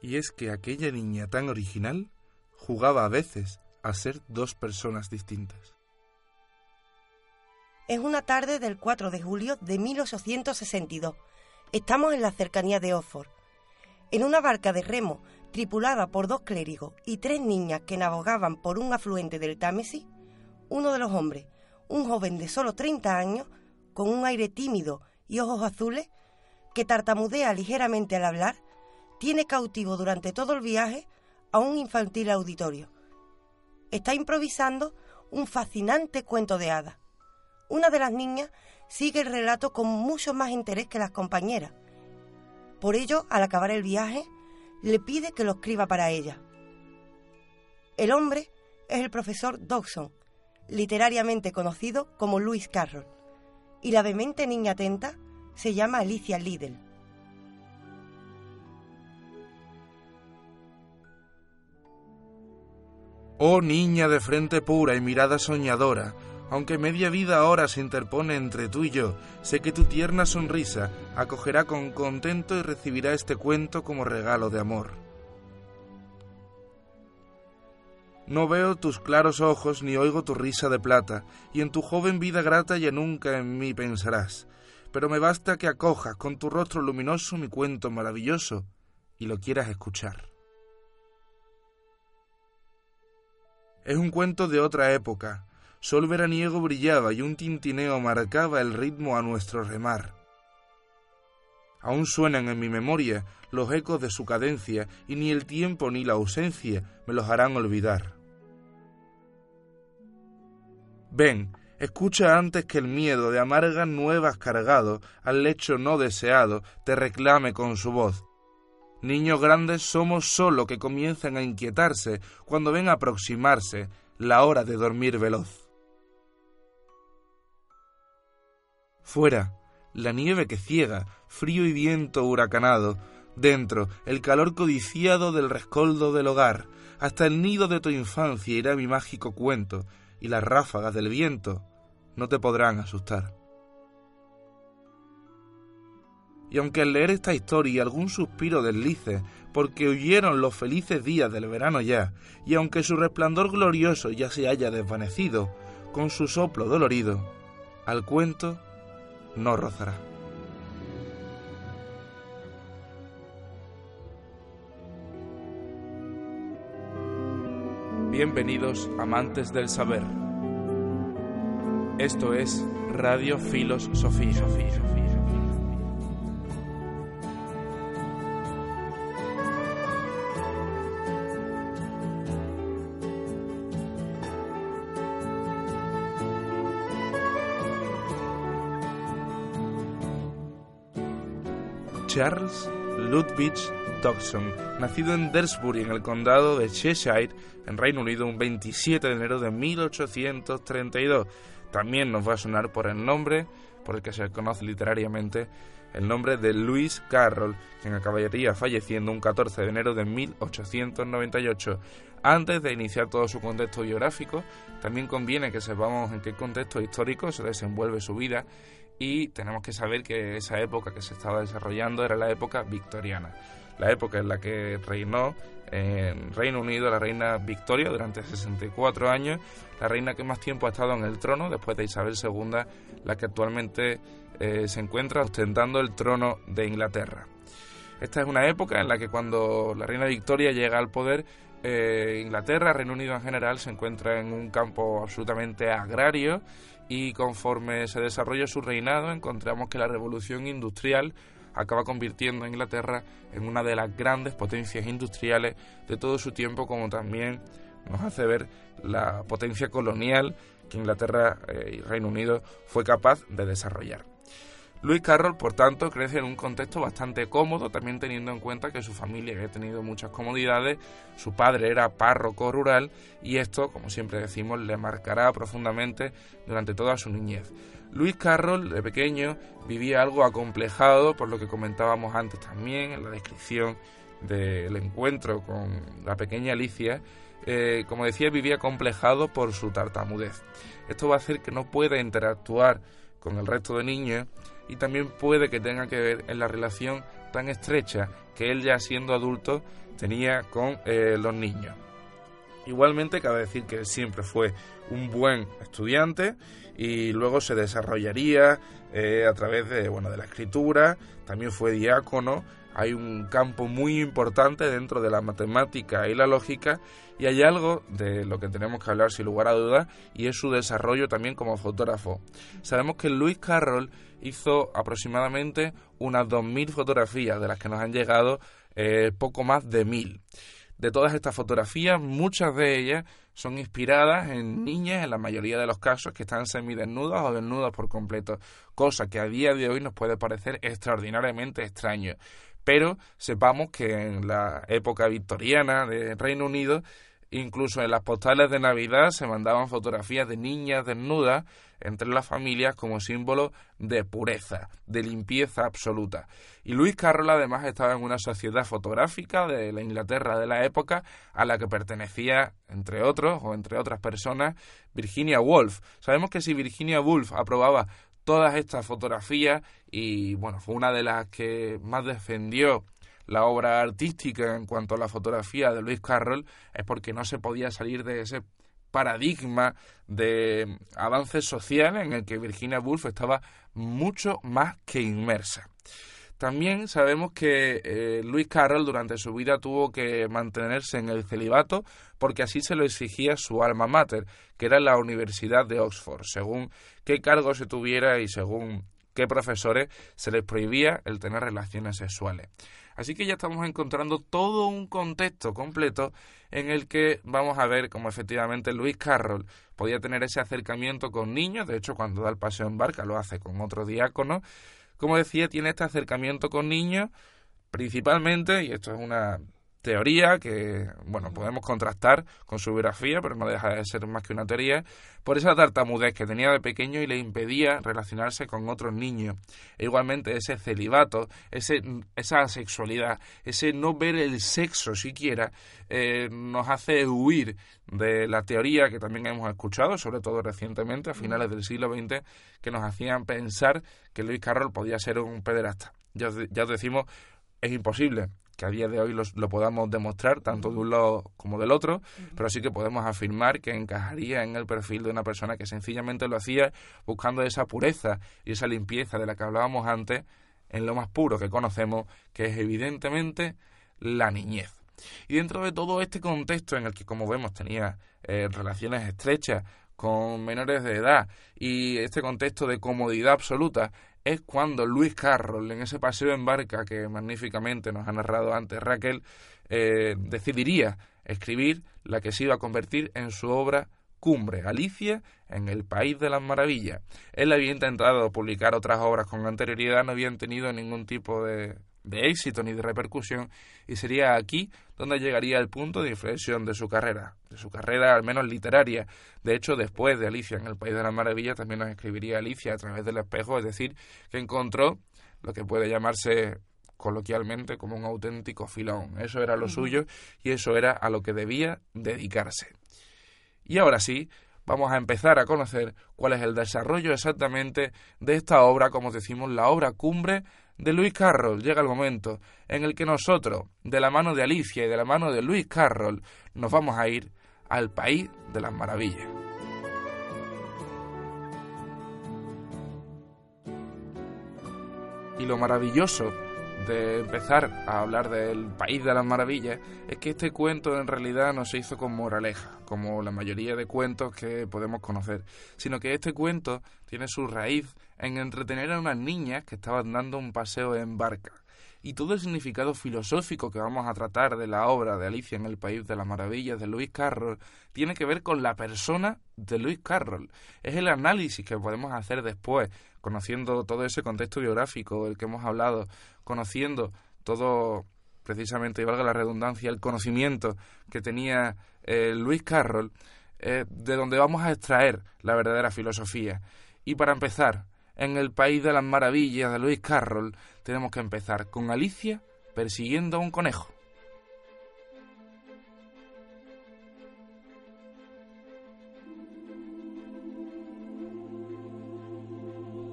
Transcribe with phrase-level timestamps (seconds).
[0.00, 2.10] Y es que aquella niña tan original
[2.56, 5.74] jugaba a veces a ser dos personas distintas.
[7.88, 11.14] Es una tarde del 4 de julio de 1862.
[11.72, 13.28] Estamos en la cercanía de Oxford.
[14.10, 15.22] En una barca de remo
[15.52, 20.04] tripulada por dos clérigos y tres niñas que navegaban por un afluente del Támesis,
[20.68, 21.46] uno de los hombres,
[21.88, 23.46] un joven de solo 30 años,
[23.94, 26.10] con un aire tímido y ojos azules,
[26.74, 28.56] que tartamudea ligeramente al hablar,
[29.18, 31.06] tiene cautivo durante todo el viaje
[31.52, 32.88] a un infantil auditorio.
[33.90, 34.94] Está improvisando
[35.30, 36.98] un fascinante cuento de hadas.
[37.68, 38.50] Una de las niñas
[38.88, 41.72] sigue el relato con mucho más interés que las compañeras.
[42.80, 44.24] Por ello, al acabar el viaje,
[44.82, 46.40] le pide que lo escriba para ella.
[47.96, 48.50] El hombre
[48.88, 50.12] es el profesor Dodson,
[50.68, 53.06] literariamente conocido como Louis Carroll,
[53.82, 55.18] y la demente niña atenta
[55.54, 56.87] se llama Alicia Liddell.
[63.40, 66.14] Oh niña de frente pura y mirada soñadora,
[66.50, 70.90] aunque media vida ahora se interpone entre tú y yo, sé que tu tierna sonrisa
[71.14, 74.90] acogerá con contento y recibirá este cuento como regalo de amor.
[78.26, 82.18] No veo tus claros ojos ni oigo tu risa de plata, y en tu joven
[82.18, 84.48] vida grata ya nunca en mí pensarás.
[84.92, 88.66] Pero me basta que acojas con tu rostro luminoso mi cuento maravilloso
[89.16, 90.37] y lo quieras escuchar.
[93.88, 95.46] Es un cuento de otra época,
[95.80, 100.14] Sol veraniego brillaba y un tintineo marcaba el ritmo a nuestro remar.
[101.80, 106.04] Aún suenan en mi memoria los ecos de su cadencia y ni el tiempo ni
[106.04, 108.12] la ausencia me los harán olvidar.
[111.10, 116.94] Ven, escucha antes que el miedo de amargas nuevas cargado al lecho no deseado te
[116.94, 118.27] reclame con su voz.
[119.00, 125.18] Niños grandes somos solo que comienzan a inquietarse cuando ven aproximarse la hora de dormir
[125.18, 125.68] veloz.
[129.02, 129.54] Fuera,
[129.94, 132.98] la nieve que ciega, frío y viento huracanado.
[133.36, 136.66] Dentro, el calor codiciado del rescoldo del hogar.
[136.98, 139.86] Hasta el nido de tu infancia irá mi mágico cuento,
[140.20, 141.62] y las ráfagas del viento
[142.16, 143.37] no te podrán asustar.
[146.50, 149.22] Y aunque al leer esta historia algún suspiro deslice,
[149.52, 152.12] porque huyeron los felices días del verano ya,
[152.46, 155.50] y aunque su resplandor glorioso ya se haya desvanecido,
[155.92, 157.20] con su soplo dolorido,
[157.86, 158.58] al cuento
[159.36, 159.94] no rozará.
[168.10, 170.02] Bienvenidos amantes del saber.
[171.98, 174.44] Esto es Radio Filos Sofía.
[192.18, 192.68] Charles
[192.98, 193.54] Ludwig
[194.02, 197.28] Dodson, nacido en Dersbury, en el condado de Cheshire,
[197.64, 201.28] en Reino Unido, un 27 de enero de 1832.
[201.70, 203.46] También nos va a sonar por el nombre,
[203.84, 205.46] por el que se conoce literariamente,
[205.94, 211.78] el nombre de Louis Carroll, quien acabaría falleciendo un 14 de enero de 1898.
[212.24, 214.42] Antes de iniciar todo su contexto biográfico,
[214.82, 218.44] también conviene que sepamos en qué contexto histórico se desenvuelve su vida
[218.98, 223.34] y tenemos que saber que esa época que se estaba desarrollando era la época victoriana,
[223.78, 225.34] la época en la que reinó
[225.70, 229.38] en Reino Unido la reina Victoria durante 64 años,
[229.80, 232.50] la reina que más tiempo ha estado en el trono después de Isabel II,
[233.04, 234.00] la que actualmente
[234.40, 237.26] eh, se encuentra ostentando el trono de Inglaterra.
[238.00, 241.24] Esta es una época en la que cuando la reina Victoria llega al poder,
[241.62, 246.40] eh, Inglaterra, Reino Unido en general, se encuentra en un campo absolutamente agrario
[246.88, 251.14] y conforme se desarrolla su reinado encontramos que la revolución industrial
[251.54, 253.02] acaba convirtiendo a Inglaterra
[253.32, 255.56] en una de las grandes potencias industriales
[255.88, 257.40] de todo su tiempo, como también
[257.90, 258.48] nos hace ver
[258.82, 260.36] la potencia colonial
[260.68, 264.17] que Inglaterra eh, y Reino Unido fue capaz de desarrollar.
[264.80, 268.80] Louis Carroll, por tanto, crece en un contexto bastante cómodo, también teniendo en cuenta que
[268.80, 270.78] su familia había tenido muchas comodidades,
[271.16, 276.12] su padre era párroco rural y esto, como siempre decimos, le marcará profundamente
[276.46, 277.52] durante toda su niñez.
[277.90, 279.36] Louis Carroll, de pequeño,
[279.66, 283.76] vivía algo acomplejado, por lo que comentábamos antes también en la descripción
[284.20, 287.02] del encuentro con la pequeña Alicia,
[287.46, 290.44] eh, como decía, vivía acomplejado por su tartamudez.
[290.88, 292.80] Esto va a hacer que no pueda interactuar
[293.18, 294.26] con el resto de niños
[294.68, 298.78] y también puede que tenga que ver en la relación tan estrecha que él ya
[298.78, 299.62] siendo adulto
[299.98, 301.74] tenía con eh, los niños.
[302.66, 304.52] Igualmente cabe decir que él siempre fue
[304.90, 306.36] un buen estudiante
[306.76, 308.60] y luego se desarrollaría
[308.92, 312.44] eh, a través de, bueno, de la escritura, también fue diácono,
[312.78, 316.80] hay un campo muy importante dentro de la matemática y la lógica
[317.18, 320.36] y hay algo de lo que tenemos que hablar sin lugar a dudas y es
[320.36, 322.20] su desarrollo también como fotógrafo.
[322.62, 323.90] Sabemos que Luis Carroll
[324.22, 328.38] hizo aproximadamente unas 2.000 fotografías de las que nos han llegado
[328.76, 330.20] eh, poco más de 1.000.
[330.78, 333.04] De todas estas fotografías, muchas de ellas
[333.34, 337.72] son inspiradas en niñas, en la mayoría de los casos, que están semidesnudas o desnudas
[337.72, 338.38] por completo,
[338.76, 342.14] cosa que a día de hoy nos puede parecer extraordinariamente extraño.
[342.68, 346.82] Pero sepamos que en la época victoriana de Reino Unido
[347.30, 351.44] Incluso en las postales de Navidad se mandaban fotografías de niñas desnudas
[351.78, 356.26] entre las familias como símbolo de pureza, de limpieza absoluta.
[356.64, 361.04] Y Luis Carroll además estaba en una sociedad fotográfica de la Inglaterra de la época
[361.34, 364.56] a la que pertenecía, entre otros, o entre otras personas,
[364.94, 365.80] Virginia Woolf.
[366.00, 367.88] Sabemos que si Virginia Woolf aprobaba
[368.28, 372.84] todas estas fotografías y bueno, fue una de las que más defendió
[373.24, 376.44] la obra artística en cuanto a la fotografía de Luis Carroll
[376.74, 378.42] es porque no se podía salir de ese
[378.90, 379.76] paradigma
[380.08, 383.40] de avance social en el que Virginia Woolf estaba
[383.72, 385.70] mucho más que inmersa.
[386.38, 391.84] También sabemos que eh, Luis Carroll durante su vida tuvo que mantenerse en el celibato
[392.16, 394.24] porque así se lo exigía su alma mater,
[394.56, 396.70] que era la Universidad de Oxford, según
[397.04, 402.48] qué cargo se tuviera y según qué profesores se les prohibía el tener relaciones sexuales.
[402.94, 406.12] Así que ya estamos encontrando todo un contexto completo
[406.50, 409.46] en el que vamos a ver cómo efectivamente Luis Carroll
[409.76, 413.16] podía tener ese acercamiento con niños, de hecho cuando da el paseo en barca lo
[413.16, 414.42] hace con otro diácono,
[414.98, 417.10] como decía, tiene este acercamiento con niños
[417.70, 419.40] principalmente, y esto es una
[419.88, 424.34] teoría que, bueno, podemos contrastar con su biografía, pero no deja de ser más que
[424.34, 424.84] una teoría,
[425.24, 429.36] por esa tartamudez que tenía de pequeño y le impedía relacionarse con otros niños.
[429.78, 431.80] E igualmente ese celibato, ese,
[432.16, 435.52] esa sexualidad, ese no ver el sexo siquiera,
[435.88, 437.56] eh, nos hace huir
[437.90, 442.22] de la teoría que también hemos escuchado, sobre todo recientemente, a finales del siglo XX,
[442.60, 443.82] que nos hacían pensar
[444.12, 445.94] que Luis Carroll podía ser un pederasta.
[446.12, 447.06] Ya, ya os decimos,
[447.62, 448.28] es imposible
[448.58, 452.02] que a día de hoy lo podamos demostrar tanto de un lado como del otro,
[452.34, 456.26] pero sí que podemos afirmar que encajaría en el perfil de una persona que sencillamente
[456.26, 456.72] lo hacía
[457.06, 460.24] buscando esa pureza y esa limpieza de la que hablábamos antes
[460.70, 463.54] en lo más puro que conocemos, que es evidentemente
[464.00, 464.74] la niñez.
[465.28, 469.62] Y dentro de todo este contexto en el que, como vemos, tenía eh, relaciones estrechas
[469.94, 473.92] con menores de edad y este contexto de comodidad absoluta,
[474.24, 478.82] es cuando Luis Carroll, en ese paseo en barca que magníficamente nos ha narrado antes
[478.82, 479.22] Raquel,
[479.68, 483.88] eh, decidiría escribir la que se iba a convertir en su obra
[484.20, 487.02] cumbre, Alicia en el País de las Maravillas.
[487.32, 492.28] Él había intentado publicar otras obras con anterioridad, no habían tenido ningún tipo de, de
[492.28, 493.50] éxito ni de repercusión
[493.86, 498.14] y sería aquí donde llegaría el punto de inflexión de su carrera, de su carrera
[498.14, 499.06] al menos literaria.
[499.42, 502.74] De hecho, después de Alicia en el País de las Maravillas también nos escribiría Alicia
[502.74, 503.94] a través del espejo, es decir,
[504.30, 504.98] que encontró
[505.42, 506.58] lo que puede llamarse
[506.96, 509.18] coloquialmente como un auténtico filón.
[509.20, 510.04] Eso era lo suyo
[510.42, 512.74] y eso era a lo que debía dedicarse.
[513.64, 514.28] Y ahora sí,
[514.66, 519.50] vamos a empezar a conocer cuál es el desarrollo exactamente de esta obra, como decimos,
[519.50, 520.42] la obra cumbre
[520.78, 521.62] de Luis Carroll.
[521.62, 525.04] Llega el momento en el que nosotros, de la mano de Alicia y de la
[525.04, 526.22] mano de Luis Carroll,
[526.54, 527.30] nos vamos a ir
[527.68, 529.28] al país de las maravillas.
[535.38, 536.32] Y lo maravilloso
[536.86, 541.52] de empezar a hablar del País de las Maravillas es que este cuento en realidad
[541.52, 545.44] no se hizo con moraleja, como la mayoría de cuentos que podemos conocer,
[545.76, 550.38] sino que este cuento tiene su raíz en entretener a unas niñas que estaban dando
[550.38, 551.52] un paseo en barca.
[552.00, 555.66] Y todo el significado filosófico que vamos a tratar de la obra de Alicia en
[555.66, 557.58] el País de las Maravillas de Lewis Carroll
[557.92, 560.50] tiene que ver con la persona de Lewis Carroll.
[560.82, 562.88] Es el análisis que podemos hacer después,
[563.20, 566.06] conociendo todo ese contexto biográfico del que hemos hablado,
[566.44, 568.06] conociendo todo,
[568.44, 570.76] precisamente, y valga la redundancia, el conocimiento
[571.10, 573.10] que tenía eh, Lewis Carroll,
[573.58, 576.60] eh, de donde vamos a extraer la verdadera filosofía.
[577.04, 577.86] Y para empezar,
[578.18, 582.42] en el País de las Maravillas de Lewis Carroll, tenemos que empezar con Alicia
[582.74, 583.88] persiguiendo a un conejo.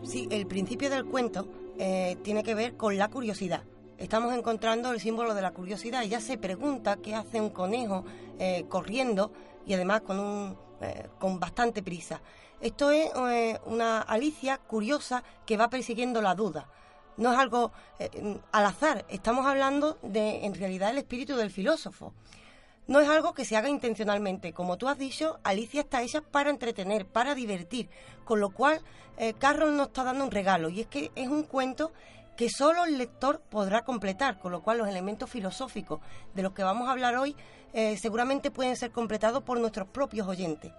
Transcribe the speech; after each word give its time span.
Sí, 0.03 0.27
el 0.29 0.45
principio 0.45 0.89
del 0.89 1.05
cuento 1.05 1.47
eh, 1.79 2.17
tiene 2.23 2.43
que 2.43 2.55
ver 2.55 2.75
con 2.75 2.97
la 2.97 3.09
curiosidad. 3.09 3.63
estamos 3.97 4.33
encontrando 4.33 4.91
el 4.91 4.99
símbolo 4.99 5.33
de 5.33 5.41
la 5.41 5.51
curiosidad. 5.51 6.03
Ella 6.03 6.19
se 6.19 6.37
pregunta 6.37 6.97
qué 6.97 7.15
hace 7.15 7.41
un 7.41 7.49
conejo 7.49 8.05
eh, 8.39 8.65
corriendo 8.69 9.31
y 9.65 9.73
además 9.73 10.01
con, 10.01 10.19
un, 10.19 10.57
eh, 10.81 11.07
con 11.19 11.39
bastante 11.39 11.83
prisa. 11.83 12.21
Esto 12.61 12.91
es 12.91 13.09
eh, 13.15 13.59
una 13.65 14.01
Alicia 14.01 14.57
curiosa 14.57 15.23
que 15.45 15.57
va 15.57 15.69
persiguiendo 15.69 16.21
la 16.21 16.35
duda. 16.35 16.67
No 17.17 17.31
es 17.31 17.39
algo 17.39 17.71
al 18.51 18.65
azar, 18.65 19.05
estamos 19.07 19.45
hablando 19.45 19.97
de, 20.01 20.45
en 20.45 20.53
realidad, 20.53 20.89
el 20.89 20.97
espíritu 20.97 21.37
del 21.37 21.49
filósofo. 21.49 22.13
No 22.87 22.99
es 22.99 23.07
algo 23.07 23.33
que 23.33 23.45
se 23.45 23.55
haga 23.55 23.69
intencionalmente. 23.69 24.51
Como 24.51 24.77
tú 24.77 24.89
has 24.89 24.97
dicho, 24.97 25.39
Alicia 25.43 25.81
está 25.81 26.01
hecha 26.01 26.19
para 26.19 26.49
entretener, 26.49 27.05
para 27.05 27.33
divertir, 27.33 27.89
con 28.25 28.41
lo 28.41 28.49
cual 28.49 28.81
Carroll 29.39 29.77
nos 29.77 29.87
está 29.87 30.03
dando 30.03 30.25
un 30.25 30.31
regalo 30.31 30.67
y 30.67 30.81
es 30.81 30.87
que 30.87 31.09
es 31.15 31.29
un 31.29 31.43
cuento 31.43 31.93
que 32.35 32.49
solo 32.49 32.85
el 32.85 32.97
lector 32.97 33.39
podrá 33.39 33.83
completar, 33.83 34.39
con 34.39 34.51
lo 34.51 34.61
cual 34.61 34.79
los 34.79 34.87
elementos 34.87 35.29
filosóficos 35.29 36.01
de 36.33 36.43
los 36.43 36.53
que 36.53 36.63
vamos 36.63 36.87
a 36.87 36.91
hablar 36.91 37.15
hoy 37.15 37.35
eh, 37.77 37.97
seguramente 37.97 38.51
pueden 38.51 38.77
ser 38.77 38.91
completados 38.91 39.43
por 39.43 39.59
nuestros 39.59 39.89
propios 39.89 40.25
oyentes. 40.29 40.71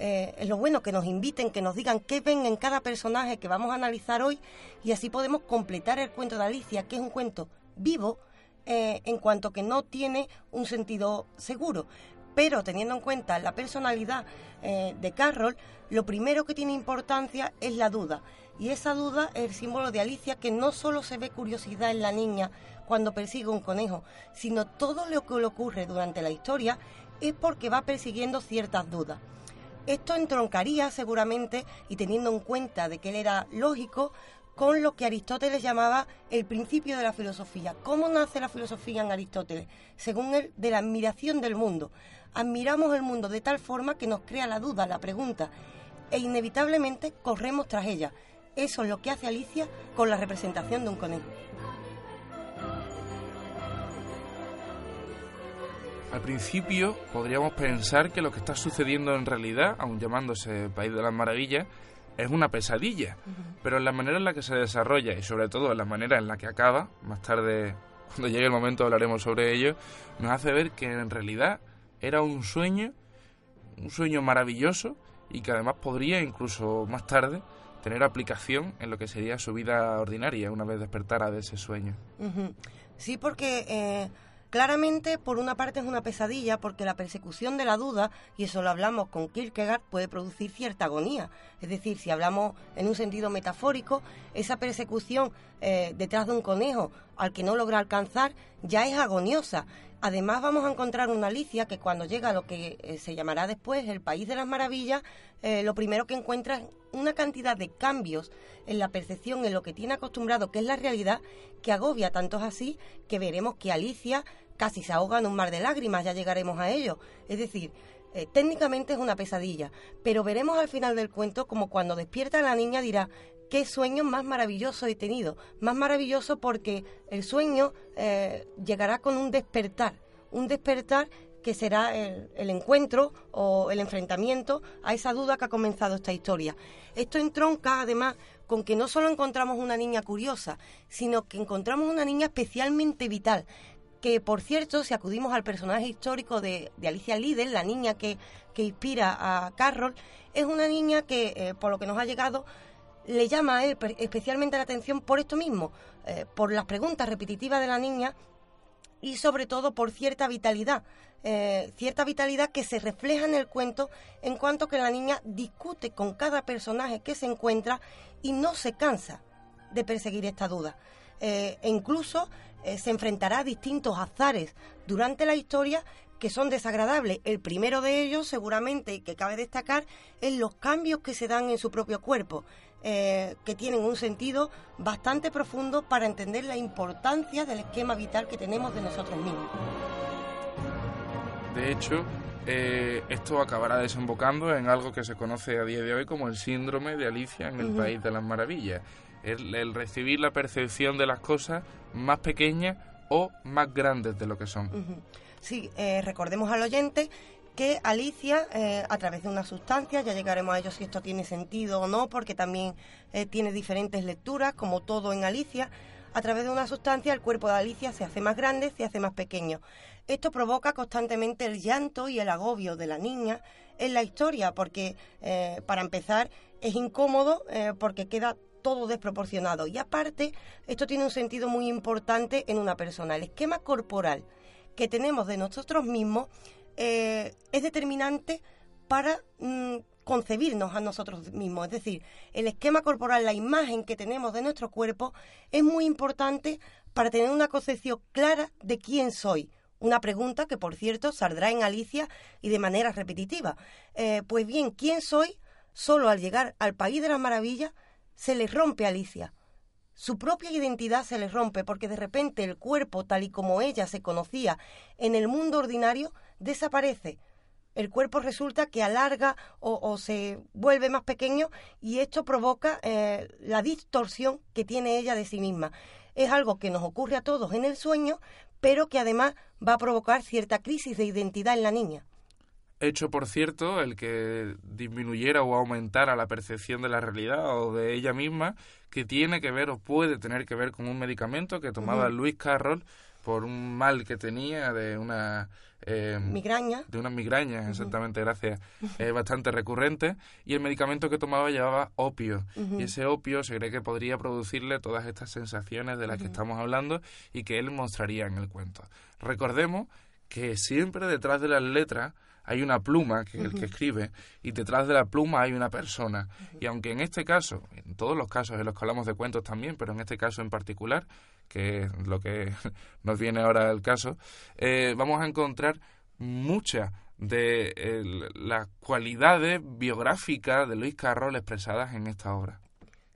Eh, 0.00 0.34
es 0.36 0.48
lo 0.48 0.56
bueno 0.56 0.82
que 0.82 0.90
nos 0.90 1.04
inviten, 1.04 1.50
que 1.50 1.62
nos 1.62 1.76
digan 1.76 2.00
qué 2.00 2.20
ven 2.20 2.44
en 2.44 2.56
cada 2.56 2.80
personaje 2.80 3.36
que 3.36 3.46
vamos 3.46 3.70
a 3.70 3.74
analizar 3.74 4.20
hoy 4.20 4.40
y 4.82 4.90
así 4.90 5.10
podemos 5.10 5.42
completar 5.42 6.00
el 6.00 6.10
cuento 6.10 6.36
de 6.36 6.42
Alicia, 6.42 6.82
que 6.88 6.96
es 6.96 7.02
un 7.02 7.10
cuento 7.10 7.48
vivo 7.76 8.18
eh, 8.66 9.00
en 9.04 9.18
cuanto 9.18 9.52
que 9.52 9.62
no 9.62 9.84
tiene 9.84 10.28
un 10.50 10.66
sentido 10.66 11.26
seguro. 11.36 11.86
Pero 12.34 12.64
teniendo 12.64 12.96
en 12.96 13.00
cuenta 13.00 13.38
la 13.38 13.54
personalidad 13.54 14.26
de 14.60 15.12
Carroll, 15.12 15.56
lo 15.90 16.04
primero 16.04 16.44
que 16.44 16.54
tiene 16.54 16.72
importancia 16.72 17.52
es 17.60 17.74
la 17.76 17.90
duda. 17.90 18.22
Y 18.58 18.70
esa 18.70 18.94
duda 18.94 19.30
es 19.34 19.44
el 19.44 19.54
símbolo 19.54 19.92
de 19.92 20.00
Alicia, 20.00 20.34
que 20.34 20.50
no 20.50 20.72
solo 20.72 21.04
se 21.04 21.18
ve 21.18 21.30
curiosidad 21.30 21.92
en 21.92 22.00
la 22.00 22.10
niña 22.10 22.50
cuando 22.86 23.12
persigue 23.12 23.48
un 23.48 23.60
conejo, 23.60 24.02
sino 24.32 24.66
todo 24.66 25.06
lo 25.08 25.24
que 25.26 25.34
le 25.34 25.46
ocurre 25.46 25.86
durante 25.86 26.22
la 26.22 26.30
historia 26.30 26.78
es 27.20 27.32
porque 27.32 27.70
va 27.70 27.82
persiguiendo 27.82 28.40
ciertas 28.40 28.90
dudas. 28.90 29.18
Esto 29.86 30.14
entroncaría 30.14 30.90
seguramente, 30.90 31.66
y 31.88 31.96
teniendo 31.96 32.30
en 32.30 32.40
cuenta 32.40 32.88
de 32.88 32.98
que 32.98 33.10
él 33.10 33.16
era 33.16 33.46
lógico, 33.52 34.12
con 34.54 34.82
lo 34.82 34.94
que 34.94 35.04
Aristóteles 35.04 35.62
llamaba 35.62 36.06
el 36.30 36.44
principio 36.44 36.96
de 36.96 37.02
la 37.02 37.12
filosofía. 37.12 37.74
¿Cómo 37.82 38.08
nace 38.08 38.40
la 38.40 38.48
filosofía 38.48 39.02
en 39.02 39.10
Aristóteles? 39.10 39.66
Según 39.96 40.34
él, 40.34 40.52
de 40.56 40.70
la 40.70 40.78
admiración 40.78 41.40
del 41.40 41.56
mundo. 41.56 41.90
Admiramos 42.34 42.94
el 42.94 43.02
mundo 43.02 43.28
de 43.28 43.40
tal 43.40 43.58
forma 43.58 43.96
que 43.96 44.06
nos 44.06 44.20
crea 44.20 44.46
la 44.46 44.60
duda, 44.60 44.86
la 44.86 45.00
pregunta, 45.00 45.50
e 46.10 46.18
inevitablemente 46.18 47.12
corremos 47.22 47.68
tras 47.68 47.86
ella. 47.86 48.12
Eso 48.56 48.84
es 48.84 48.88
lo 48.88 49.02
que 49.02 49.10
hace 49.10 49.26
Alicia 49.26 49.68
con 49.96 50.08
la 50.08 50.16
representación 50.16 50.84
de 50.84 50.90
un 50.90 50.96
conejo. 50.96 51.24
Al 56.14 56.20
principio 56.20 56.96
podríamos 57.12 57.54
pensar 57.54 58.12
que 58.12 58.22
lo 58.22 58.30
que 58.30 58.38
está 58.38 58.54
sucediendo 58.54 59.16
en 59.16 59.26
realidad, 59.26 59.74
aun 59.80 59.98
llamándose 59.98 60.70
País 60.70 60.94
de 60.94 61.02
las 61.02 61.12
Maravillas, 61.12 61.66
es 62.16 62.30
una 62.30 62.50
pesadilla, 62.50 63.16
pero 63.64 63.78
en 63.78 63.84
la 63.84 63.90
manera 63.90 64.18
en 64.18 64.22
la 64.22 64.32
que 64.32 64.40
se 64.40 64.54
desarrolla 64.54 65.14
y 65.14 65.24
sobre 65.24 65.48
todo 65.48 65.72
en 65.72 65.78
la 65.78 65.84
manera 65.84 66.16
en 66.16 66.28
la 66.28 66.36
que 66.36 66.46
acaba, 66.46 66.88
más 67.02 67.20
tarde 67.20 67.74
cuando 68.06 68.28
llegue 68.28 68.44
el 68.44 68.52
momento 68.52 68.84
hablaremos 68.84 69.22
sobre 69.22 69.52
ello, 69.52 69.74
nos 70.20 70.30
hace 70.30 70.52
ver 70.52 70.70
que 70.70 70.86
en 70.86 71.10
realidad 71.10 71.58
era 72.00 72.22
un 72.22 72.44
sueño, 72.44 72.92
un 73.76 73.90
sueño 73.90 74.22
maravilloso 74.22 74.96
y 75.30 75.40
que 75.40 75.50
además 75.50 75.74
podría 75.82 76.20
incluso 76.20 76.86
más 76.88 77.08
tarde 77.08 77.42
tener 77.82 78.04
aplicación 78.04 78.74
en 78.78 78.90
lo 78.90 78.98
que 78.98 79.08
sería 79.08 79.36
su 79.40 79.52
vida 79.52 79.98
ordinaria 79.98 80.52
una 80.52 80.62
vez 80.62 80.78
despertara 80.78 81.32
de 81.32 81.40
ese 81.40 81.56
sueño. 81.56 81.96
Sí, 82.98 83.18
porque 83.18 83.64
eh, 83.68 84.10
claramente 84.54 85.18
por 85.18 85.40
una 85.40 85.56
parte 85.56 85.80
es 85.80 85.84
una 85.84 86.04
pesadilla 86.04 86.58
porque 86.58 86.84
la 86.84 86.94
persecución 86.94 87.56
de 87.56 87.64
la 87.64 87.76
duda, 87.76 88.12
y 88.36 88.44
eso 88.44 88.62
lo 88.62 88.70
hablamos 88.70 89.08
con 89.08 89.26
Kierkegaard, 89.26 89.80
puede 89.90 90.06
producir 90.06 90.52
cierta 90.52 90.84
agonía. 90.84 91.28
Es 91.60 91.68
decir, 91.68 91.98
si 91.98 92.10
hablamos 92.10 92.54
en 92.76 92.86
un 92.86 92.94
sentido 92.94 93.30
metafórico, 93.30 94.00
esa 94.32 94.56
persecución 94.56 95.32
eh, 95.60 95.92
detrás 95.98 96.28
de 96.28 96.34
un 96.34 96.40
conejo 96.40 96.92
al 97.16 97.32
que 97.32 97.42
no 97.42 97.56
logra 97.56 97.80
alcanzar 97.80 98.32
ya 98.62 98.86
es 98.86 98.96
agoniosa. 98.96 99.66
Además 100.00 100.40
vamos 100.40 100.64
a 100.64 100.70
encontrar 100.70 101.10
una 101.10 101.28
Alicia 101.28 101.66
que 101.66 101.78
cuando 101.78 102.04
llega 102.04 102.28
a 102.28 102.32
lo 102.32 102.46
que 102.46 102.78
eh, 102.80 102.98
se 102.98 103.16
llamará 103.16 103.48
después 103.48 103.88
el 103.88 104.00
País 104.02 104.28
de 104.28 104.36
las 104.36 104.46
Maravillas, 104.46 105.02
eh, 105.42 105.64
lo 105.64 105.74
primero 105.74 106.06
que 106.06 106.14
encuentra 106.14 106.58
es 106.58 106.62
una 106.92 107.14
cantidad 107.14 107.56
de 107.56 107.70
cambios 107.70 108.30
en 108.66 108.78
la 108.78 108.88
percepción, 108.88 109.44
en 109.44 109.52
lo 109.52 109.62
que 109.62 109.72
tiene 109.72 109.94
acostumbrado, 109.94 110.52
que 110.52 110.60
es 110.60 110.64
la 110.64 110.76
realidad, 110.76 111.20
que 111.62 111.72
agobia 111.72 112.12
tantos 112.12 112.42
así 112.42 112.78
que 113.08 113.18
veremos 113.18 113.56
que 113.56 113.72
Alicia 113.72 114.24
casi 114.56 114.82
se 114.82 114.92
ahoga 114.92 115.18
en 115.18 115.26
un 115.26 115.34
mar 115.34 115.50
de 115.50 115.60
lágrimas, 115.60 116.04
ya 116.04 116.12
llegaremos 116.12 116.58
a 116.58 116.70
ello. 116.70 116.98
Es 117.28 117.38
decir, 117.38 117.72
eh, 118.14 118.26
técnicamente 118.32 118.92
es 118.92 118.98
una 118.98 119.16
pesadilla, 119.16 119.72
pero 120.02 120.22
veremos 120.22 120.58
al 120.58 120.68
final 120.68 120.94
del 120.94 121.10
cuento 121.10 121.46
como 121.46 121.68
cuando 121.68 121.96
despierta 121.96 122.40
la 122.42 122.54
niña 122.54 122.80
dirá, 122.80 123.08
qué 123.50 123.64
sueño 123.64 124.04
más 124.04 124.24
maravilloso 124.24 124.86
he 124.86 124.94
tenido. 124.94 125.36
Más 125.60 125.74
maravilloso 125.74 126.38
porque 126.38 126.84
el 127.08 127.24
sueño 127.24 127.72
eh, 127.96 128.46
llegará 128.64 128.98
con 128.98 129.16
un 129.16 129.30
despertar, 129.30 129.94
un 130.30 130.48
despertar 130.48 131.08
que 131.42 131.54
será 131.54 131.94
el, 131.94 132.30
el, 132.36 132.48
encuentro 132.48 133.12
o 133.30 133.70
el 133.70 133.78
enfrentamiento 133.78 134.62
a 134.82 134.94
esa 134.94 135.12
duda 135.12 135.36
que 135.36 135.44
ha 135.44 135.48
comenzado 135.48 135.96
esta 135.96 136.12
historia. 136.12 136.56
Esto 136.94 137.18
entronca 137.18 137.82
además 137.82 138.16
con 138.46 138.64
que 138.64 138.76
no 138.76 138.88
solo 138.88 139.10
encontramos 139.10 139.58
una 139.58 139.76
niña 139.76 140.02
curiosa, 140.02 140.58
sino 140.88 141.28
que 141.28 141.36
encontramos 141.36 141.88
una 141.88 142.04
niña 142.04 142.26
especialmente 142.26 143.08
vital, 143.08 143.46
que 144.04 144.20
por 144.20 144.42
cierto, 144.42 144.84
si 144.84 144.92
acudimos 144.92 145.32
al 145.32 145.42
personaje 145.42 145.86
histórico 145.86 146.42
de, 146.42 146.70
Alicia 146.86 147.18
Liddell, 147.18 147.54
la 147.54 147.62
niña 147.62 147.94
que, 147.94 148.18
inspira 148.54 149.16
a 149.18 149.50
Carroll, 149.52 149.94
es 150.34 150.44
una 150.44 150.68
niña 150.68 151.00
que, 151.00 151.32
eh, 151.34 151.54
por 151.54 151.70
lo 151.70 151.78
que 151.78 151.86
nos 151.86 151.96
ha 151.96 152.04
llegado, 152.04 152.44
le 153.06 153.28
llama 153.28 153.56
a 153.56 153.64
él 153.64 153.78
especialmente 153.96 154.58
la 154.58 154.64
atención 154.64 155.00
por 155.00 155.20
esto 155.20 155.36
mismo, 155.36 155.72
eh, 156.04 156.26
por 156.34 156.52
las 156.52 156.66
preguntas 156.66 157.08
repetitivas 157.08 157.62
de 157.62 157.66
la 157.66 157.78
niña 157.78 158.14
y 159.00 159.16
sobre 159.16 159.46
todo 159.46 159.72
por 159.72 159.90
cierta 159.90 160.28
vitalidad, 160.28 160.82
eh, 161.22 161.72
cierta 161.78 162.04
vitalidad 162.04 162.50
que 162.50 162.62
se 162.62 162.80
refleja 162.80 163.24
en 163.24 163.34
el 163.34 163.46
cuento 163.46 163.88
en 164.20 164.36
cuanto 164.36 164.68
que 164.68 164.76
la 164.76 164.90
niña 164.90 165.22
discute 165.24 165.92
con 165.92 166.12
cada 166.12 166.44
personaje 166.44 167.00
que 167.00 167.14
se 167.14 167.24
encuentra 167.24 167.80
y 168.20 168.32
no 168.32 168.54
se 168.54 168.74
cansa 168.74 169.22
de 169.72 169.82
perseguir 169.82 170.26
esta 170.26 170.46
duda. 170.46 170.76
e 171.20 171.56
incluso 171.62 172.28
se 172.78 172.90
enfrentará 172.90 173.40
a 173.40 173.44
distintos 173.44 173.98
azares 173.98 174.54
durante 174.86 175.26
la 175.26 175.34
historia 175.34 175.84
que 176.18 176.30
son 176.30 176.48
desagradables. 176.48 177.20
El 177.24 177.40
primero 177.40 177.80
de 177.80 178.02
ellos, 178.02 178.26
seguramente, 178.26 179.02
que 179.02 179.16
cabe 179.16 179.36
destacar, 179.36 179.84
es 180.20 180.38
los 180.38 180.54
cambios 180.54 181.00
que 181.00 181.14
se 181.14 181.28
dan 181.28 181.50
en 181.50 181.58
su 181.58 181.70
propio 181.70 182.00
cuerpo. 182.00 182.44
Eh, 182.86 183.36
que 183.46 183.54
tienen 183.54 183.82
un 183.82 183.96
sentido 183.96 184.50
bastante 184.76 185.30
profundo 185.30 185.82
para 185.88 186.04
entender 186.04 186.44
la 186.44 186.58
importancia 186.58 187.46
del 187.46 187.60
esquema 187.60 187.94
vital 187.94 188.28
que 188.28 188.36
tenemos 188.36 188.74
de 188.74 188.82
nosotros 188.82 189.16
mismos. 189.16 189.48
De 191.54 191.72
hecho, 191.72 192.04
eh, 192.46 193.02
esto 193.08 193.40
acabará 193.40 193.78
desembocando 193.78 194.54
en 194.54 194.68
algo 194.68 194.92
que 194.92 195.02
se 195.02 195.14
conoce 195.14 195.58
a 195.58 195.64
día 195.64 195.80
de 195.80 195.94
hoy 195.94 196.04
como 196.04 196.28
el 196.28 196.36
síndrome 196.36 196.94
de 196.96 197.06
Alicia 197.06 197.48
en 197.48 197.58
el 197.58 197.70
País 197.70 198.02
de 198.02 198.10
las 198.10 198.22
Maravillas. 198.22 198.82
El, 199.24 199.74
recibir 199.74 200.20
la 200.20 200.32
percepción 200.32 200.98
de 200.98 201.06
las 201.06 201.20
cosas 201.20 201.62
más 201.94 202.18
pequeñas 202.18 202.76
o 203.08 203.30
más 203.44 203.72
grandes 203.72 204.18
de 204.18 204.26
lo 204.26 204.36
que 204.36 204.46
son. 204.46 205.02
Sí, 205.44 205.70
eh, 205.76 206.00
recordemos 206.00 206.50
al 206.50 206.62
oyente 206.62 207.10
que 207.54 207.78
Alicia, 207.84 208.48
eh, 208.54 208.82
a 208.88 208.96
través 208.96 209.24
de 209.24 209.28
una 209.28 209.44
sustancia, 209.44 210.00
ya 210.00 210.14
llegaremos 210.14 210.54
a 210.54 210.58
ello 210.58 210.70
si 210.70 210.84
esto 210.84 211.02
tiene 211.02 211.22
sentido 211.24 211.82
o 211.82 211.86
no, 211.86 212.08
porque 212.08 212.34
también 212.34 212.74
eh, 213.12 213.26
tiene 213.26 213.52
diferentes 213.52 214.04
lecturas, 214.04 214.54
como 214.54 214.80
todo 214.80 215.12
en 215.12 215.22
Alicia, 215.22 215.68
a 216.14 216.22
través 216.22 216.44
de 216.44 216.50
una 216.50 216.66
sustancia 216.66 217.12
el 217.12 217.20
cuerpo 217.20 217.48
de 217.48 217.56
Alicia 217.56 217.92
se 217.92 218.04
hace 218.04 218.22
más 218.22 218.36
grande, 218.36 218.72
se 218.74 218.84
hace 218.84 219.00
más 219.00 219.12
pequeño. 219.12 219.60
Esto 220.06 220.30
provoca 220.30 220.72
constantemente 220.72 221.44
el 221.44 221.60
llanto 221.60 222.08
y 222.08 222.20
el 222.20 222.30
agobio 222.30 222.76
de 222.76 222.86
la 222.86 222.96
niña 222.96 223.42
en 223.76 223.92
la 223.92 224.02
historia, 224.02 224.54
porque 224.54 224.96
para 225.66 225.82
empezar 225.82 226.30
es 226.60 226.74
incómodo 226.74 227.42
porque 227.78 228.06
queda 228.06 228.36
todo 228.64 228.86
desproporcionado. 228.86 229.66
Y 229.66 229.76
aparte, 229.76 230.32
esto 230.66 230.86
tiene 230.86 231.04
un 231.04 231.10
sentido 231.10 231.50
muy 231.50 231.68
importante 231.68 232.44
en 232.48 232.56
una 232.56 232.76
persona. 232.76 233.14
El 233.14 233.24
esquema 233.24 233.58
corporal 233.58 234.24
que 234.74 234.88
tenemos 234.88 235.26
de 235.26 235.36
nosotros 235.36 235.84
mismos 235.84 236.28
eh, 236.78 237.34
es 237.52 237.62
determinante 237.62 238.40
para 238.88 239.20
mm, 239.38 239.76
concebirnos 240.04 240.74
a 240.74 240.80
nosotros 240.80 241.30
mismos. 241.32 241.66
Es 241.66 241.72
decir, 241.72 242.02
el 242.32 242.46
esquema 242.46 242.80
corporal, 242.80 243.26
la 243.26 243.34
imagen 243.34 243.84
que 243.84 243.96
tenemos 243.96 244.32
de 244.32 244.40
nuestro 244.40 244.70
cuerpo 244.70 245.12
es 245.52 245.62
muy 245.62 245.84
importante 245.84 246.58
para 246.94 247.10
tener 247.10 247.30
una 247.30 247.48
concepción 247.48 248.00
clara 248.12 248.50
de 248.62 248.78
quién 248.78 249.12
soy. 249.12 249.50
Una 249.78 250.00
pregunta 250.00 250.46
que, 250.46 250.56
por 250.56 250.74
cierto, 250.74 251.12
saldrá 251.12 251.50
en 251.50 251.62
Alicia 251.62 252.08
y 252.40 252.48
de 252.48 252.58
manera 252.58 252.92
repetitiva. 252.92 253.58
Eh, 253.94 254.22
pues 254.26 254.46
bien, 254.46 254.70
¿quién 254.70 255.02
soy? 255.02 255.38
Solo 255.74 256.08
al 256.08 256.18
llegar 256.18 256.54
al 256.58 256.74
país 256.74 257.02
de 257.02 257.10
las 257.10 257.20
maravillas 257.20 257.74
se 258.14 258.34
le 258.34 258.46
rompe 258.46 258.84
a 258.84 258.88
Alicia. 258.88 259.32
su 259.94 260.18
propia 260.18 260.50
identidad 260.50 261.04
se 261.04 261.18
le 261.18 261.28
rompe 261.28 261.62
porque 261.62 261.86
de 261.86 261.96
repente 261.96 262.42
el 262.42 262.56
cuerpo 262.56 263.04
tal 263.04 263.22
y 263.22 263.30
como 263.30 263.60
ella 263.60 263.86
se 263.86 264.02
conocía 264.02 264.58
en 264.98 265.14
el 265.14 265.28
mundo 265.28 265.58
ordinario 265.58 266.12
desaparece. 266.40 267.18
El 267.76 267.90
cuerpo 267.90 268.20
resulta 268.20 268.66
que 268.66 268.82
alarga 268.82 269.36
o, 269.60 269.98
se 269.98 270.40
vuelve 270.52 270.90
más 270.90 271.02
pequeño 271.02 271.50
y 271.80 271.98
esto 271.98 272.24
provoca 272.24 272.78
eh, 272.82 273.28
la 273.40 273.62
distorsión 273.62 274.40
que 274.52 274.64
tiene 274.64 274.98
ella 274.98 275.14
de 275.14 275.24
sí 275.24 275.40
misma. 275.40 275.72
Es 276.14 276.30
algo 276.30 276.58
que 276.58 276.70
nos 276.70 276.82
ocurre 276.82 277.16
a 277.16 277.22
todos 277.22 277.52
en 277.52 277.64
el 277.64 277.76
sueño, 277.76 278.20
pero 278.60 278.88
que 278.88 279.00
además 279.00 279.34
va 279.66 279.74
a 279.74 279.78
provocar 279.78 280.22
cierta 280.22 280.60
crisis 280.60 280.96
de 280.96 281.04
identidad 281.04 281.54
en 281.54 281.62
la 281.64 281.72
niña 281.72 282.04
hecho, 282.86 283.10
por 283.10 283.26
cierto, 283.26 283.80
el 283.80 283.96
que 283.96 284.54
disminuyera 284.62 285.42
o 285.42 285.54
aumentara 285.54 286.16
la 286.16 286.26
percepción 286.26 286.82
de 286.82 286.88
la 286.88 287.00
realidad 287.00 287.58
o 287.58 287.74
de 287.74 287.94
ella 287.94 288.12
misma, 288.12 288.54
que 288.90 289.04
tiene 289.04 289.40
que 289.40 289.50
ver 289.50 289.70
o 289.70 289.78
puede 289.78 290.18
tener 290.18 290.46
que 290.46 290.54
ver 290.54 290.70
con 290.70 290.86
un 290.86 290.98
medicamento 290.98 291.60
que 291.60 291.72
tomaba 291.72 292.08
Luis 292.08 292.36
Carroll 292.36 292.84
por 293.24 293.44
un 293.44 293.76
mal 293.76 294.04
que 294.04 294.16
tenía 294.16 294.72
de 294.72 294.98
una 294.98 295.48
eh, 295.86 296.18
migraña. 296.22 296.82
de 296.88 296.98
una 296.98 297.10
migraña 297.10 297.68
exactamente 297.68 298.20
gracias. 298.20 298.60
Eh, 298.98 299.10
bastante 299.10 299.50
recurrente. 299.50 300.16
Y 300.44 300.54
el 300.54 300.60
medicamento 300.60 301.10
que 301.10 301.18
tomaba 301.18 301.50
llevaba 301.50 301.90
opio. 301.96 302.44
Y 302.78 302.84
ese 302.84 303.06
opio 303.06 303.42
se 303.42 303.56
cree 303.56 303.70
que 303.70 303.80
podría 303.80 304.18
producirle 304.18 304.78
todas 304.78 305.06
estas 305.06 305.30
sensaciones 305.30 305.98
de 305.98 306.06
las 306.06 306.18
que 306.18 306.26
estamos 306.26 306.58
hablando 306.60 307.00
y 307.32 307.44
que 307.44 307.58
él 307.58 307.70
mostraría 307.70 308.26
en 308.26 308.36
el 308.38 308.48
cuento. 308.48 308.84
Recordemos 309.20 309.88
que 310.28 310.56
siempre 310.56 311.06
detrás 311.06 311.40
de 311.40 311.48
las 311.48 311.62
letras 311.62 312.12
hay 312.44 312.62
una 312.62 312.80
pluma, 312.80 313.24
que 313.24 313.38
es 313.38 313.44
el 313.44 313.54
que 313.54 313.66
escribe, 313.66 314.10
y 314.42 314.52
detrás 314.52 314.86
de 314.86 314.94
la 314.94 315.06
pluma 315.06 315.42
hay 315.42 315.52
una 315.52 315.70
persona. 315.70 316.28
Y 316.60 316.66
aunque 316.66 316.92
en 316.92 317.00
este 317.00 317.24
caso, 317.24 317.62
en 317.72 317.94
todos 317.94 318.16
los 318.16 318.28
casos 318.28 318.58
en 318.58 318.66
los 318.66 318.74
que 318.74 318.84
hablamos 318.84 319.06
de 319.06 319.14
cuentos 319.14 319.42
también, 319.42 319.76
pero 319.76 319.92
en 319.92 320.00
este 320.00 320.16
caso 320.16 320.42
en 320.42 320.50
particular, 320.50 321.06
que 321.48 321.84
es 321.84 322.06
lo 322.06 322.20
que 322.20 322.52
nos 323.02 323.18
viene 323.18 323.40
ahora 323.40 323.70
el 323.70 323.82
caso, 323.82 324.18
eh, 324.56 324.94
vamos 324.96 325.20
a 325.20 325.26
encontrar 325.26 325.80
muchas 326.18 326.92
de 327.16 328.30
las 328.34 328.68
cualidades 328.80 329.60
biográficas 329.62 330.68
de 330.68 330.76
Luis 330.76 330.94
Carroll 330.94 331.36
expresadas 331.36 331.94
en 331.94 332.06
esta 332.06 332.34
obra. 332.34 332.60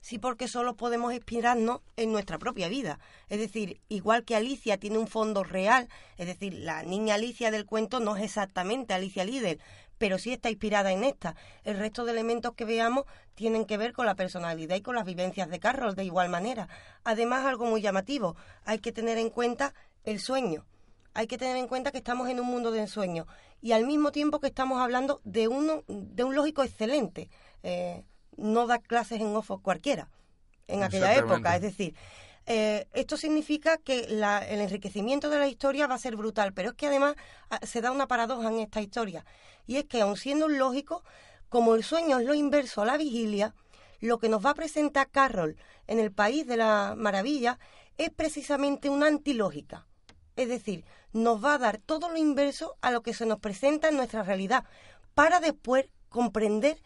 Sí, 0.09 0.17
porque 0.17 0.47
solo 0.47 0.75
podemos 0.75 1.13
inspirarnos 1.13 1.81
en 1.95 2.11
nuestra 2.11 2.39
propia 2.39 2.67
vida. 2.67 2.99
Es 3.27 3.37
decir, 3.37 3.79
igual 3.89 4.25
que 4.25 4.35
Alicia 4.35 4.79
tiene 4.79 4.97
un 4.97 5.05
fondo 5.05 5.43
real, 5.43 5.87
es 6.17 6.25
decir, 6.25 6.51
la 6.55 6.81
niña 6.81 7.13
Alicia 7.13 7.51
del 7.51 7.67
cuento 7.67 7.99
no 7.99 8.17
es 8.17 8.23
exactamente 8.23 8.95
Alicia 8.95 9.23
Líder, 9.23 9.59
pero 9.99 10.17
sí 10.17 10.33
está 10.33 10.49
inspirada 10.49 10.91
en 10.91 11.03
esta. 11.03 11.35
El 11.63 11.77
resto 11.77 12.05
de 12.05 12.13
elementos 12.13 12.55
que 12.55 12.65
veamos 12.65 13.05
tienen 13.35 13.65
que 13.65 13.77
ver 13.77 13.93
con 13.93 14.07
la 14.07 14.15
personalidad 14.15 14.77
y 14.77 14.81
con 14.81 14.95
las 14.95 15.05
vivencias 15.05 15.47
de 15.47 15.59
Carroll 15.59 15.93
de 15.93 16.05
igual 16.05 16.29
manera. 16.29 16.69
Además, 17.03 17.45
algo 17.45 17.65
muy 17.65 17.79
llamativo, 17.79 18.35
hay 18.65 18.79
que 18.79 18.91
tener 18.91 19.19
en 19.19 19.29
cuenta 19.29 19.75
el 20.05 20.19
sueño. 20.19 20.65
Hay 21.13 21.27
que 21.27 21.37
tener 21.37 21.55
en 21.55 21.67
cuenta 21.67 21.91
que 21.91 21.99
estamos 21.99 22.29
en 22.29 22.39
un 22.39 22.47
mundo 22.47 22.71
de 22.71 22.79
ensueño 22.79 23.27
y 23.61 23.73
al 23.73 23.85
mismo 23.85 24.11
tiempo 24.11 24.39
que 24.39 24.47
estamos 24.47 24.81
hablando 24.81 25.21
de, 25.23 25.47
uno, 25.47 25.83
de 25.87 26.23
un 26.23 26.33
lógico 26.33 26.63
excelente. 26.63 27.29
Eh, 27.61 28.05
no 28.39 28.67
da 28.67 28.79
clases 28.79 29.21
en 29.21 29.35
Oxford 29.35 29.61
cualquiera 29.61 30.09
en 30.67 30.83
aquella 30.83 31.15
época. 31.15 31.55
Es 31.55 31.61
decir, 31.61 31.95
eh, 32.45 32.87
esto 32.93 33.17
significa 33.17 33.77
que 33.77 34.05
el 34.05 34.23
enriquecimiento 34.59 35.29
de 35.29 35.39
la 35.39 35.47
historia 35.47 35.87
va 35.87 35.95
a 35.95 35.99
ser 35.99 36.15
brutal, 36.15 36.53
pero 36.53 36.69
es 36.69 36.75
que 36.75 36.87
además 36.87 37.15
ah, 37.49 37.59
se 37.63 37.81
da 37.81 37.91
una 37.91 38.07
paradoja 38.07 38.49
en 38.49 38.59
esta 38.59 38.81
historia, 38.81 39.25
y 39.67 39.77
es 39.77 39.85
que 39.85 40.01
aun 40.01 40.17
siendo 40.17 40.47
lógico, 40.47 41.03
como 41.49 41.75
el 41.75 41.83
sueño 41.83 42.19
es 42.19 42.25
lo 42.25 42.33
inverso 42.33 42.81
a 42.81 42.85
la 42.85 42.97
vigilia, 42.97 43.53
lo 43.99 44.17
que 44.17 44.29
nos 44.29 44.43
va 44.43 44.51
a 44.51 44.55
presentar 44.55 45.09
Carroll 45.09 45.57
en 45.87 45.99
el 45.99 46.11
País 46.11 46.47
de 46.47 46.57
la 46.57 46.95
Maravilla 46.97 47.59
es 47.97 48.09
precisamente 48.11 48.89
una 48.89 49.07
antilógica. 49.07 49.85
Es 50.35 50.47
decir, 50.47 50.85
nos 51.11 51.43
va 51.43 51.55
a 51.55 51.57
dar 51.57 51.79
todo 51.79 52.09
lo 52.09 52.17
inverso 52.17 52.77
a 52.81 52.91
lo 52.91 53.01
que 53.01 53.13
se 53.13 53.25
nos 53.25 53.39
presenta 53.39 53.89
en 53.89 53.97
nuestra 53.97 54.23
realidad, 54.23 54.63
para 55.13 55.39
después 55.39 55.85
comprender 56.07 56.81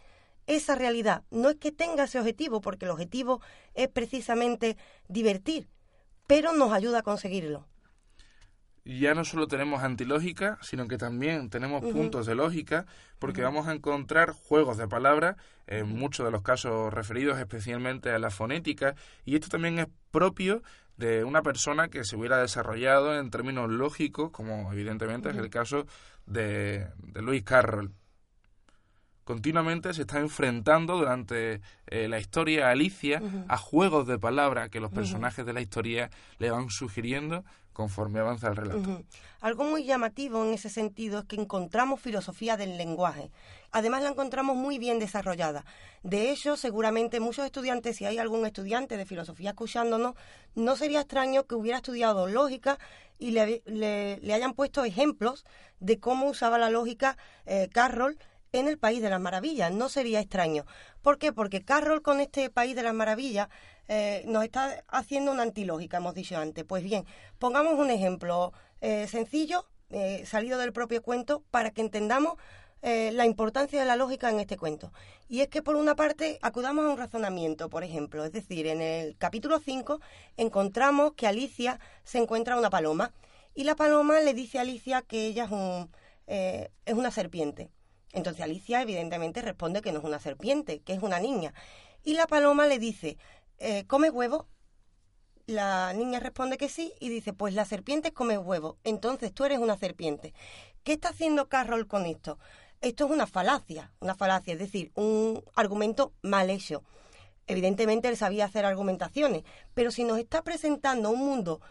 esa 0.48 0.76
realidad. 0.76 1.24
No 1.32 1.50
es 1.50 1.56
que 1.56 1.72
tenga 1.72 2.06
ese 2.06 2.20
objetivo, 2.20 2.62
porque 2.62 2.86
el 2.86 2.92
objetivo 2.92 3.42
es 3.74 3.88
precisamente 3.88 4.78
divertir, 5.08 5.70
pero 6.28 6.54
nos 6.54 6.72
ayuda 6.72 7.00
a 7.00 7.04
conseguirlo. 7.04 7.68
Ya 8.86 9.14
no 9.14 9.24
solo 9.24 9.48
tenemos 9.48 9.82
antilógica, 9.82 10.60
sino 10.62 10.90
que 10.90 10.98
también 10.98 11.50
tenemos 11.50 11.82
puntos 11.82 12.26
de 12.26 12.36
lógica, 12.36 12.86
porque 13.18 13.42
vamos 13.42 13.68
a 13.68 13.74
encontrar 13.74 14.32
juegos 14.32 14.78
de 14.78 14.90
palabras, 14.90 15.38
en 15.68 15.88
muchos 15.88 16.26
de 16.26 16.32
los 16.32 16.42
casos 16.42 16.94
referidos 16.94 17.40
especialmente 17.40 18.10
a 18.10 18.20
la 18.20 18.30
fonética, 18.30 18.96
y 19.24 19.36
esto 19.36 19.48
también 19.48 19.80
es 19.80 19.88
propio 20.12 20.64
de 20.98 21.24
una 21.24 21.42
persona 21.42 21.88
que 21.88 22.04
se 22.04 22.18
hubiera 22.18 22.38
desarrollado 22.40 23.18
en 23.18 23.32
términos 23.32 23.70
lógicos, 23.70 24.32
como 24.32 24.74
evidentemente 24.74 25.30
es 25.30 25.38
el 25.38 25.50
caso 25.50 25.86
de, 26.26 26.90
de 26.98 27.22
Lewis 27.22 27.44
Carroll 27.44 27.94
continuamente 29.24 29.94
se 29.94 30.02
está 30.02 30.20
enfrentando 30.20 30.98
durante 30.98 31.62
eh, 31.88 32.08
la 32.08 32.20
historia 32.20 32.70
Alicia 32.70 33.22
a 33.48 33.58
juegos 33.58 34.08
de 34.08 34.20
palabras 34.20 34.70
que 34.70 34.80
los 34.80 34.92
personajes 34.92 35.46
de 35.46 35.54
la 35.54 35.62
historia 35.62 36.10
le 36.40 36.52
van 36.52 36.70
sugiriendo 36.70 37.44
conforme 37.74 38.20
avanza 38.20 38.48
el 38.48 38.56
relato. 38.56 39.04
Algo 39.42 39.64
muy 39.64 39.84
llamativo 39.84 40.46
en 40.46 40.54
ese 40.54 40.70
sentido 40.70 41.20
es 41.20 41.26
que 41.26 41.36
encontramos 41.36 42.00
filosofía 42.00 42.56
del 42.56 42.78
lenguaje. 42.78 43.32
Además 43.72 44.04
la 44.04 44.10
encontramos 44.10 44.56
muy 44.56 44.78
bien 44.78 45.00
desarrollada. 45.00 45.66
De 46.04 46.32
hecho, 46.32 46.56
seguramente 46.56 47.20
muchos 47.20 47.46
estudiantes, 47.46 47.98
si 47.98 48.06
hay 48.06 48.20
algún 48.20 48.46
estudiante 48.46 48.96
de 48.96 49.06
filosofía 49.06 49.50
escuchándonos, 49.50 50.14
no 50.56 50.76
sería 50.76 51.02
extraño 51.02 51.46
que 51.46 51.56
hubiera 51.56 51.78
estudiado 51.78 52.28
lógica 52.28 52.78
y 53.18 53.32
le, 53.32 53.64
le, 53.66 54.34
hayan 54.34 54.54
puesto 54.54 54.86
ejemplos 54.86 55.46
de 55.80 56.00
cómo 56.00 56.28
usaba 56.28 56.58
la 56.58 56.70
lógica 56.70 57.18
eh, 57.46 57.70
Carroll 57.74 58.18
en 58.54 58.68
el 58.68 58.78
País 58.78 59.02
de 59.02 59.10
las 59.10 59.20
Maravillas. 59.20 59.74
No 59.74 59.90
sería 59.90 60.22
extraño. 60.22 60.66
¿Por 61.02 61.18
qué? 61.18 61.34
Porque 61.34 61.66
Carroll 61.66 62.02
con 62.02 62.22
este 62.22 62.50
País 62.50 62.76
de 62.76 62.84
las 62.84 62.94
Maravillas 62.94 63.50
eh, 63.88 64.24
nos 64.28 64.44
está 64.44 64.84
haciendo 64.88 65.32
una 65.32 65.44
antilógica, 65.44 65.98
hemos 65.98 66.14
dicho 66.14 66.38
antes. 66.38 66.64
Pues 66.64 66.84
bien, 66.84 67.06
pongamos 67.40 67.78
un 67.78 67.90
ejemplo 67.90 68.54
eh, 68.80 69.08
sencillo, 69.08 69.66
eh, 69.90 70.24
salido 70.26 70.60
del 70.60 70.72
propio 70.72 71.02
cuento, 71.02 71.44
para 71.52 71.72
que 71.72 71.82
entendamos 71.82 72.36
la 72.86 73.26
importancia 73.26 73.80
de 73.80 73.86
la 73.86 73.96
lógica 73.96 74.30
en 74.30 74.42
este 74.42 74.58
cuento. 74.58 74.92
Y 75.30 75.40
es 75.40 75.48
que, 75.48 75.62
por 75.62 75.78
una 75.78 75.96
parte, 75.96 76.38
acudamos 76.42 76.84
a 76.84 76.90
un 76.90 76.98
razonamiento, 76.98 77.70
por 77.70 77.86
ejemplo. 77.86 78.26
Es 78.26 78.34
decir, 78.34 78.68
en 78.68 78.82
el 78.82 79.16
capítulo 79.18 79.60
5 79.60 80.02
encontramos 80.36 81.14
que 81.14 81.26
Alicia 81.26 81.80
se 82.04 82.18
encuentra 82.18 82.58
una 82.58 82.70
paloma. 82.70 83.14
Y 83.56 83.64
la 83.64 83.78
paloma 83.78 84.20
le 84.20 84.34
dice 84.34 84.58
a 84.58 84.64
Alicia 84.64 85.02
que 85.02 85.28
ella 85.28 85.46
es, 85.46 85.52
un, 85.52 85.90
es 86.28 86.94
una 86.94 87.10
serpiente. 87.10 87.72
Entonces 88.14 88.44
Alicia 88.44 88.82
evidentemente 88.82 89.42
responde 89.42 89.82
que 89.82 89.92
no 89.92 90.00
es 90.00 90.06
una 90.06 90.20
serpiente, 90.20 90.80
que 90.82 90.94
es 90.94 91.02
una 91.02 91.20
niña. 91.20 91.54
Y 92.04 92.14
la 92.14 92.28
paloma 92.28 92.68
le 92.68 92.80
dice, 92.80 93.18
eh, 93.58 93.86
¿come 93.88 94.10
huevo? 94.10 94.48
La 95.46 95.92
niña 95.94 96.20
responde 96.20 96.58
que 96.58 96.70
sí 96.70 96.94
y 97.00 97.10
dice, 97.10 97.34
pues 97.34 97.54
la 97.54 97.66
serpiente 97.66 98.14
come 98.14 98.38
huevo, 98.38 98.78
entonces 98.84 99.34
tú 99.34 99.44
eres 99.44 99.60
una 99.60 99.78
serpiente. 99.78 100.34
¿Qué 100.84 100.94
está 100.94 101.10
haciendo 101.10 101.50
Carroll 101.50 101.88
con 101.88 102.06
esto? 102.06 102.40
Esto 102.82 103.06
es 103.06 103.12
una 103.12 103.28
falacia, 103.28 103.92
una 104.00 104.16
falacia, 104.16 104.54
es 104.54 104.60
decir, 104.60 104.92
un 104.96 105.44
argumento 105.56 106.14
mal 106.22 106.50
hecho. 106.50 106.84
Evidentemente 107.48 108.08
él 108.08 108.16
sabía 108.16 108.46
hacer 108.46 108.66
argumentaciones, 108.66 109.44
pero 109.74 109.92
si 109.92 110.04
nos 110.04 110.20
está 110.20 110.44
presentando 110.44 111.10
un 111.10 111.20
mundo 111.20 111.62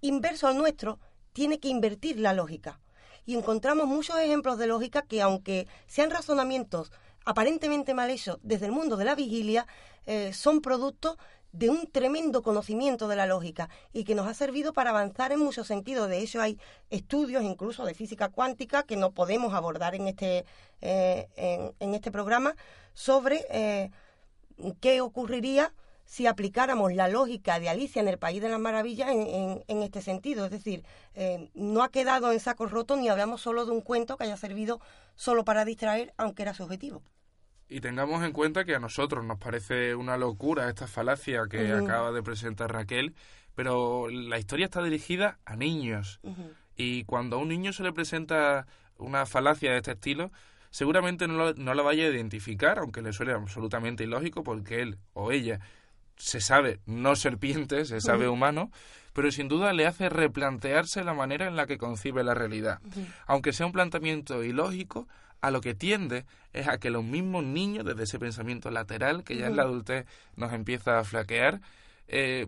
inverso 0.00 0.48
al 0.48 0.58
nuestro, 0.58 0.98
tiene 1.32 1.60
que 1.60 1.68
invertir 1.68 2.18
la 2.18 2.34
lógica 2.34 2.80
y 3.26 3.36
encontramos 3.36 3.86
muchos 3.86 4.18
ejemplos 4.18 4.58
de 4.58 4.66
lógica 4.66 5.02
que, 5.02 5.22
aunque 5.22 5.66
sean 5.86 6.10
razonamientos 6.10 6.92
aparentemente 7.24 7.94
mal 7.94 8.10
hechos 8.10 8.38
desde 8.42 8.66
el 8.66 8.72
mundo 8.72 8.96
de 8.96 9.04
la 9.04 9.14
vigilia, 9.14 9.66
eh, 10.06 10.32
son 10.32 10.60
productos 10.60 11.16
de 11.52 11.68
un 11.68 11.86
tremendo 11.86 12.42
conocimiento 12.42 13.08
de 13.08 13.16
la 13.16 13.26
lógica 13.26 13.68
y 13.92 14.04
que 14.04 14.14
nos 14.14 14.26
ha 14.26 14.34
servido 14.34 14.72
para 14.72 14.90
avanzar 14.90 15.32
en 15.32 15.40
muchos 15.40 15.66
sentidos. 15.66 16.08
De 16.08 16.18
hecho, 16.18 16.40
hay 16.40 16.58
estudios 16.90 17.42
incluso 17.42 17.84
de 17.84 17.94
física 17.94 18.30
cuántica 18.30 18.84
que 18.84 18.96
no 18.96 19.12
podemos 19.12 19.52
abordar 19.52 19.94
en 19.94 20.08
este, 20.08 20.46
eh, 20.80 21.28
en, 21.78 21.94
este 21.94 22.10
programa 22.10 22.56
sobre 22.94 23.44
eh, 23.50 23.90
qué 24.80 25.02
ocurriría 25.02 25.74
si 26.12 26.26
aplicáramos 26.26 26.92
la 26.92 27.08
lógica 27.08 27.58
de 27.58 27.70
Alicia 27.70 28.02
en 28.02 28.06
el 28.06 28.18
País 28.18 28.42
de 28.42 28.50
las 28.50 28.60
Maravillas 28.60 29.08
en, 29.08 29.82
este 29.82 30.02
sentido. 30.02 30.44
Es 30.44 30.50
decir, 30.50 30.84
eh, 31.14 31.48
no 31.54 31.82
ha 31.82 31.88
quedado 31.90 32.32
en 32.32 32.38
saco 32.38 32.66
roto 32.66 32.96
ni 32.96 33.08
hablamos 33.08 33.40
solo 33.40 33.64
de 33.64 33.72
un 33.72 33.80
cuento 33.80 34.18
que 34.18 34.24
haya 34.24 34.36
servido 34.36 34.78
solo 35.14 35.42
para 35.42 35.64
distraer, 35.64 36.12
aunque 36.18 36.42
era 36.42 36.52
su 36.52 36.64
objetivo. 36.64 37.02
Y 37.66 37.80
tengamos 37.80 38.22
en 38.24 38.32
cuenta 38.32 38.66
que 38.66 38.74
a 38.74 38.78
nosotros 38.78 39.24
nos 39.24 39.38
parece 39.38 39.94
una 39.94 40.18
locura 40.18 40.68
esta 40.68 40.86
falacia 40.86 41.44
que 41.48 41.72
acaba 41.72 42.12
de 42.12 42.22
presentar 42.22 42.70
Raquel, 42.70 43.14
pero 43.54 44.10
la 44.10 44.38
historia 44.38 44.66
está 44.66 44.82
dirigida 44.82 45.38
a 45.46 45.56
niños. 45.56 46.20
Y 46.76 47.04
cuando 47.04 47.36
a 47.36 47.38
un 47.38 47.48
niño 47.48 47.72
se 47.72 47.84
le 47.84 47.92
presenta 47.94 48.66
una 48.98 49.24
falacia 49.24 49.70
de 49.70 49.78
este 49.78 49.92
estilo, 49.92 50.30
seguramente 50.68 51.26
no, 51.26 51.54
no 51.54 51.72
la 51.72 51.82
vaya 51.82 52.04
a 52.04 52.10
identificar, 52.10 52.80
aunque 52.80 53.00
le 53.00 53.14
suene 53.14 53.32
absolutamente 53.32 54.04
ilógico, 54.04 54.42
porque 54.42 54.82
él 54.82 54.98
o 55.14 55.32
ella 55.32 55.58
se 56.16 56.40
sabe 56.40 56.80
no 56.86 57.16
serpiente, 57.16 57.84
se 57.84 58.00
sabe 58.00 58.28
humano, 58.28 58.70
pero 59.12 59.30
sin 59.30 59.48
duda 59.48 59.72
le 59.72 59.86
hace 59.86 60.08
replantearse 60.08 61.04
la 61.04 61.14
manera 61.14 61.46
en 61.46 61.56
la 61.56 61.66
que 61.66 61.78
concibe 61.78 62.24
la 62.24 62.34
realidad. 62.34 62.80
Aunque 63.26 63.52
sea 63.52 63.66
un 63.66 63.72
planteamiento 63.72 64.42
ilógico, 64.42 65.08
a 65.40 65.50
lo 65.50 65.60
que 65.60 65.74
tiende 65.74 66.24
es 66.52 66.68
a 66.68 66.78
que 66.78 66.90
los 66.90 67.04
mismos 67.04 67.44
niños, 67.44 67.84
desde 67.84 68.04
ese 68.04 68.18
pensamiento 68.18 68.70
lateral 68.70 69.24
que 69.24 69.36
ya 69.36 69.48
en 69.48 69.56
la 69.56 69.64
adultez 69.64 70.06
nos 70.36 70.52
empieza 70.52 70.98
a 70.98 71.04
flaquear, 71.04 71.60
eh, 72.08 72.46